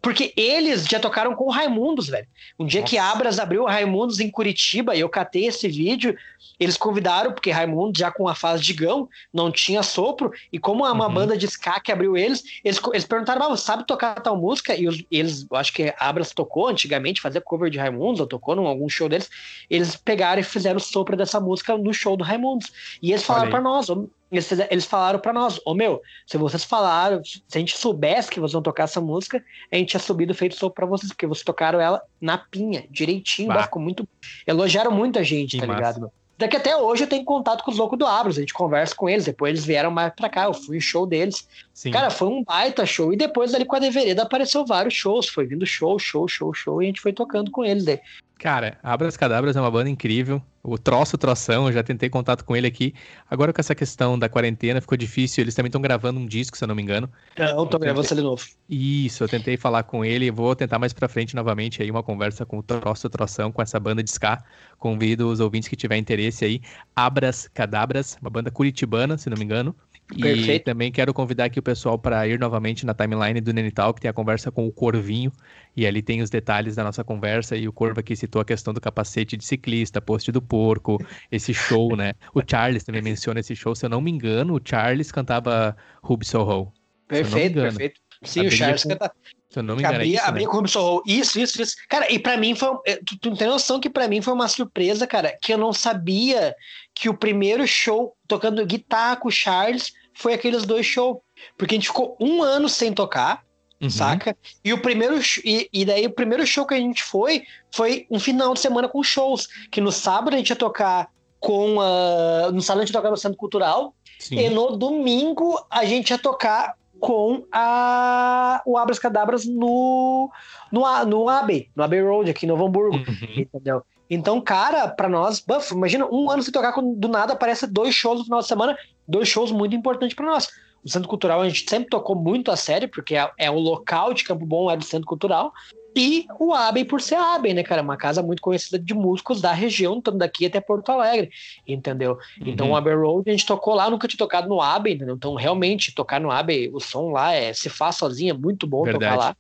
Porque 0.02 0.34
eles 0.36 0.86
já 0.86 1.00
tocaram 1.00 1.34
com 1.36 1.46
o 1.46 1.50
Raimundos, 1.50 2.08
velho. 2.08 2.28
Um 2.60 2.66
dia 2.66 2.82
Nossa. 2.82 2.90
que 2.90 2.98
Abras 2.98 3.40
abriu 3.40 3.64
o 3.64 3.68
Raimundos 3.68 4.20
em 4.20 4.30
Curitiba 4.30 4.94
e 4.94 5.00
eu 5.00 5.08
catei 5.08 5.46
esse 5.46 5.70
vídeo, 5.70 6.18
eles 6.60 6.76
convidaram, 6.76 7.32
porque 7.32 7.50
Raimundo, 7.50 7.98
já 7.98 8.12
com 8.12 8.28
a 8.28 8.36
fase 8.36 8.62
de 8.62 8.74
gão, 8.74 9.08
não 9.34 9.50
tinha 9.50 9.82
sopro, 9.82 10.32
e 10.52 10.60
como 10.60 10.86
é 10.86 10.92
uma 10.92 11.08
uhum. 11.08 11.14
banda 11.14 11.38
de 11.38 11.46
ska 11.48 11.80
que 11.80 11.92
abriu 11.92 12.18
eles, 12.18 12.44
eles, 12.64 12.80
eles 12.92 13.06
perguntaram, 13.06 13.44
ah, 13.44 13.50
você 13.50 13.64
sabe 13.64 13.88
tocar 13.88 14.16
tal 14.16 14.36
música? 14.36 14.76
E 14.76 14.88
os, 14.88 15.04
eles, 15.10 15.48
eu 15.50 15.58
acho 15.58 15.74
que 15.74 15.94
Abras 15.98 16.34
tocou 16.34 16.68
antigamente, 16.68 17.22
fazia 17.22 17.40
cover 17.40 17.72
de 17.72 17.80
Raimundos, 17.80 18.20
ou 18.20 18.28
tocou 18.28 18.54
em 18.56 18.68
algum 18.68 18.90
show 18.90 19.08
deles, 19.08 19.30
eles 19.70 19.96
pegaram 19.96 20.42
e 20.42 20.44
fizeram 20.44 20.78
o 20.78 20.82
sopro 20.82 21.16
dessa 21.16 21.40
música 21.40 21.78
no 21.78 21.94
show 21.94 22.18
do 22.18 22.24
Raimundos. 22.24 22.72
E 23.02 23.12
eles 23.12 23.24
falaram 23.24 23.50
para 23.50 23.62
nós, 23.62 23.88
eles, 24.32 24.52
eles 24.70 24.86
falaram 24.86 25.20
para 25.20 25.34
nós, 25.34 25.58
ô 25.58 25.72
oh, 25.72 25.74
meu, 25.74 26.02
se 26.26 26.38
vocês 26.38 26.64
falaram, 26.64 27.22
se 27.24 27.42
a 27.54 27.60
gente 27.60 27.78
soubesse 27.78 28.30
que 28.30 28.40
vocês 28.40 28.54
vão 28.54 28.62
tocar 28.62 28.84
essa 28.84 29.02
música, 29.02 29.44
a 29.72 29.76
gente 29.76 29.90
tinha 29.90 30.00
subido 30.00 30.34
feito 30.34 30.56
sopro 30.56 30.76
pra 30.76 30.86
vocês, 30.86 31.12
porque 31.12 31.28
vocês 31.28 31.44
tocaram 31.44 31.80
ela 31.80 32.02
na 32.20 32.38
pinha, 32.38 32.86
direitinho, 32.90 33.50
bah. 33.50 33.64
ficou 33.64 33.82
muito. 33.82 34.08
Elogiaram 34.48 34.92
muita 34.92 35.24
gente, 35.24 35.58
que 35.58 35.62
tá 35.62 35.68
massa. 35.68 35.80
ligado, 35.80 36.02
meu? 36.02 36.12
Daqui 36.42 36.58
até 36.58 36.76
hoje 36.76 37.04
eu 37.04 37.08
tenho 37.08 37.24
contato 37.24 37.64
com 37.64 37.70
os 37.70 37.78
loucos 37.78 38.00
do 38.00 38.08
Abros, 38.08 38.36
a 38.36 38.40
gente 38.40 38.54
conversa 38.54 38.96
com 38.96 39.08
eles, 39.08 39.26
depois 39.26 39.52
eles 39.52 39.64
vieram 39.64 39.92
mais 39.92 40.12
pra 40.16 40.28
cá, 40.28 40.46
eu 40.46 40.54
fui 40.56 40.78
em 40.78 40.82
show 40.82 41.06
deles. 41.06 41.48
Sim. 41.72 41.92
Cara, 41.92 42.10
foi 42.10 42.30
um 42.30 42.44
baita 42.44 42.84
show, 42.84 43.14
e 43.14 43.16
depois 43.16 43.54
ali 43.54 43.64
com 43.64 43.76
a 43.76 43.80
Devereda 43.80 44.24
apareceu 44.24 44.66
vários 44.66 44.96
shows, 44.96 45.28
foi 45.28 45.46
vindo 45.46 45.68
show, 45.68 46.00
show, 46.00 46.28
show, 46.28 46.52
show, 46.52 46.82
e 46.82 46.86
a 46.86 46.88
gente 46.88 47.00
foi 47.00 47.14
tocando 47.14 47.52
com 47.52 47.64
eles 47.64 47.86
daí. 47.86 48.00
Cara, 48.42 48.80
Abras 48.82 49.16
Cadabras 49.16 49.56
é 49.56 49.62
uma 49.62 49.70
banda 49.70 49.88
incrível. 49.88 50.42
O 50.64 50.76
Troço 50.76 51.16
Troção, 51.16 51.68
eu 51.68 51.74
já 51.74 51.84
tentei 51.84 52.10
contato 52.10 52.44
com 52.44 52.56
ele 52.56 52.66
aqui. 52.66 52.92
Agora 53.30 53.54
com 53.54 53.62
essa 53.62 53.76
questão 53.76 54.18
da 54.18 54.28
quarentena 54.28 54.82
ficou 54.82 54.98
difícil. 54.98 55.44
Eles 55.44 55.54
também 55.54 55.68
estão 55.68 55.80
gravando 55.80 56.20
um 56.20 56.26
disco, 56.26 56.58
se 56.58 56.64
eu 56.64 56.68
não 56.68 56.74
me 56.74 56.82
engano. 56.82 57.08
Não, 57.38 57.68
tô 57.68 57.78
gravando 57.78 58.02
tentei... 58.02 58.18
de 58.18 58.24
novo. 58.24 58.44
Isso, 58.68 59.24
eu 59.24 59.30
tentei 59.30 59.58
falar 59.58 59.84
com 59.84 60.04
ele. 60.04 60.32
Vou 60.32 60.56
tentar 60.56 60.80
mais 60.80 60.92
pra 60.92 61.08
frente 61.08 61.36
novamente 61.36 61.84
aí 61.84 61.92
uma 61.92 62.02
conversa 62.02 62.44
com 62.44 62.58
o 62.58 62.64
Troço 62.64 63.08
Troção, 63.12 63.52
com 63.52 63.62
essa 63.62 63.80
banda 63.80 64.02
de 64.02 64.10
ska. 64.10 64.44
Convido 64.80 65.30
os 65.30 65.40
ouvintes 65.40 65.70
que 65.70 65.76
tiverem 65.76 66.02
interesse 66.02 66.44
aí. 66.44 66.62
Abras 66.96 67.48
Cadabras, 67.54 68.18
uma 68.20 68.32
banda 68.32 68.50
curitibana, 68.50 69.20
se 69.20 69.30
não 69.30 69.38
me 69.38 69.46
engano. 69.46 69.76
E 70.16 70.60
também 70.60 70.92
quero 70.92 71.14
convidar 71.14 71.46
aqui 71.46 71.60
o 71.60 71.64
pessoal 71.64 71.98
para 71.98 72.28
ir 72.28 72.40
novamente 72.40 72.86
na 72.86 72.94
timeline 72.94 73.40
do 73.40 73.54
Nenital, 73.54 73.94
que 73.94 74.02
tem 74.02 74.10
a 74.10 74.14
conversa 74.14 74.52
com 74.52 74.68
o 74.68 74.72
Corvinho, 74.72 75.32
e 75.76 75.88
ali 75.88 76.02
tem 76.02 76.22
os 76.22 76.30
detalhes 76.30 76.76
da 76.76 76.84
nossa 76.84 77.04
conversa, 77.04 77.56
e 77.56 77.68
o 77.68 77.74
Corvo 77.74 78.00
aqui 78.00 78.16
citou 78.16 78.42
a 78.42 78.46
questão 78.46 78.74
do 78.74 78.82
capacete 78.82 79.38
de 79.38 79.46
ciclista, 79.46 80.02
post 80.02 80.32
do 80.32 80.42
porco, 80.42 80.98
esse 81.32 81.54
show, 81.54 81.96
né? 81.96 82.14
O 82.34 82.42
Charles 82.46 82.84
também 82.84 83.02
menciona 83.02 83.40
esse 83.40 83.56
show, 83.56 83.74
se 83.74 83.86
eu 83.86 83.90
não 83.90 84.02
me 84.02 84.12
engano, 84.12 84.56
o 84.56 84.62
Charles 84.64 85.12
cantava 85.12 85.76
Ruby 86.04 86.26
Soho. 86.26 86.72
Perfeito, 87.08 87.62
perfeito. 87.62 88.02
Sim, 88.24 88.48
o 88.48 88.52
Charles 88.52 88.84
com... 88.84 88.90
canta. 88.90 89.12
Se 89.50 89.60
eu 89.60 89.64
não 89.64 89.76
me 89.76 89.82
engano, 89.82 89.96
abria, 89.96 90.14
é 90.14 90.16
isso, 90.16 90.26
abria 90.26 90.46
né? 90.46 90.50
com 90.50 90.58
o 90.58 90.60
Ruby 90.60 90.70
Soho. 90.70 91.04
Isso, 91.06 91.40
isso, 91.40 91.62
isso. 91.62 91.76
Cara, 91.90 92.10
e 92.12 92.18
para 92.18 92.38
mim 92.38 92.56
foi. 92.56 92.70
Eh, 92.86 93.00
tu, 93.06 93.18
tu 93.18 93.36
tem 93.36 93.48
noção 93.48 93.80
que 93.82 93.90
para 93.90 94.08
mim 94.08 94.22
foi 94.22 94.34
uma 94.34 94.48
surpresa, 94.48 95.06
cara, 95.06 95.38
que 95.42 95.54
eu 95.54 95.58
não 95.58 95.74
sabia 95.74 96.56
que 96.96 97.10
o 97.10 97.14
primeiro 97.14 97.68
show 97.68 98.16
tocando 98.28 98.66
guitarra 98.66 99.18
com 99.18 99.28
o 99.28 99.32
Charles 99.32 99.94
foi 100.14 100.34
aqueles 100.34 100.64
dois 100.66 100.86
shows. 100.86 101.18
Porque 101.58 101.76
a 101.76 101.78
gente 101.78 101.88
ficou 101.88 102.16
um 102.20 102.44
ano 102.44 102.70
sem 102.70 102.94
tocar, 102.94 103.44
uhum. 103.82 103.90
saca? 103.90 104.36
E 104.64 104.74
o 104.74 104.82
primeiro 104.82 105.20
e, 105.44 105.70
e, 105.72 105.86
daí 105.86 106.06
o 106.06 106.12
primeiro 106.12 106.46
show 106.46 106.66
que 106.66 106.74
a 106.74 106.80
gente 106.80 107.04
foi 107.04 107.44
foi 107.72 108.06
um 108.10 108.20
final 108.20 108.54
de 108.54 108.60
semana 108.60 108.88
com 108.88 109.04
shows. 109.04 109.48
Que 109.72 109.82
no 109.82 109.92
sábado 109.92 110.34
a 110.34 110.38
gente 110.38 110.50
ia 110.50 110.56
tocar 110.56 111.10
com 111.40 111.82
a. 111.82 112.52
No 112.52 112.62
sábado 112.62 112.84
a 112.84 112.86
gente 112.86 112.94
tocar 112.94 113.10
no 113.10 113.18
Centro 113.18 113.38
Cultural. 113.38 113.94
Sim. 114.20 114.38
E 114.38 114.50
no 114.50 114.78
domingo 114.78 115.60
a 115.70 115.84
gente 115.84 116.12
ia 116.12 116.18
tocar 116.18 116.76
com 117.00 117.44
a, 117.52 118.62
o 118.64 118.78
Abras 118.78 119.00
Cadabras 119.00 119.44
no, 119.46 120.32
no, 120.72 121.06
no 121.06 121.28
AB, 121.28 121.68
no 121.76 121.84
AB 121.84 122.02
Road, 122.02 122.30
aqui 122.30 122.46
em 122.46 122.50
Novo 122.50 122.68
Hamburgo. 122.68 122.96
Uhum. 122.98 123.28
Entendeu? 123.36 123.84
Então, 124.14 124.42
cara, 124.42 124.90
para 124.90 125.08
nós, 125.08 125.40
buff, 125.40 125.74
imagina 125.74 126.06
um 126.06 126.30
ano 126.30 126.44
sem 126.44 126.52
tocar, 126.52 126.74
do 126.82 127.08
nada 127.08 127.32
aparece 127.32 127.66
dois 127.66 127.96
shows 127.96 128.20
no 128.20 128.26
final 128.26 128.42
de 128.42 128.48
semana, 128.48 128.78
dois 129.08 129.30
shows 129.30 129.54
muito 129.54 129.74
importantes 129.74 130.14
para 130.14 130.26
nós. 130.26 130.50
O 130.84 130.90
Centro 130.90 131.08
Cultural 131.08 131.40
a 131.40 131.48
gente 131.48 131.70
sempre 131.70 131.88
tocou 131.88 132.14
muito 132.14 132.52
a 132.52 132.58
sério, 132.58 132.90
porque 132.90 133.16
é, 133.16 133.32
é 133.38 133.50
o 133.50 133.58
local 133.58 134.14
de 134.14 134.26
Campo 134.26 134.46
Bom, 134.46 134.70
é 134.70 134.76
do 134.76 134.84
Centro 134.84 135.08
Cultural. 135.08 135.54
E 135.96 136.26
o 136.38 136.54
Aben 136.54 136.84
por 136.84 137.00
ser 137.00 137.16
Aben, 137.16 137.54
né, 137.54 137.64
cara? 137.64 137.82
Uma 137.82 137.96
casa 137.96 138.22
muito 138.22 138.42
conhecida 138.42 138.78
de 138.78 138.94
músicos 138.94 139.40
da 139.40 139.54
região, 139.54 140.02
tanto 140.02 140.18
daqui 140.18 140.46
até 140.46 140.60
Porto 140.60 140.90
Alegre, 140.90 141.30
entendeu? 141.66 142.18
Uhum. 142.42 142.48
Então 142.48 142.72
o 142.72 142.76
Abbey 142.76 142.94
Road 142.94 143.30
a 143.30 143.32
gente 143.32 143.46
tocou 143.46 143.76
lá, 143.76 143.90
nunca 143.90 144.10
tinha 144.10 144.18
tocado 144.18 144.50
no 144.50 144.62
Aben, 144.62 144.96
entendeu? 144.96 145.16
Então 145.16 145.36
realmente 145.36 145.96
tocar 145.96 146.20
no 146.20 146.32
Aben, 146.32 146.70
o 146.74 146.82
som 146.82 147.12
lá 147.12 147.34
é 147.34 147.54
se 147.54 147.70
faz 147.70 147.96
sozinho, 147.96 148.32
é 148.32 148.38
muito 148.38 148.68
bom 148.68 148.84
Verdade. 148.84 149.06
tocar 149.06 149.18
lá 149.18 149.36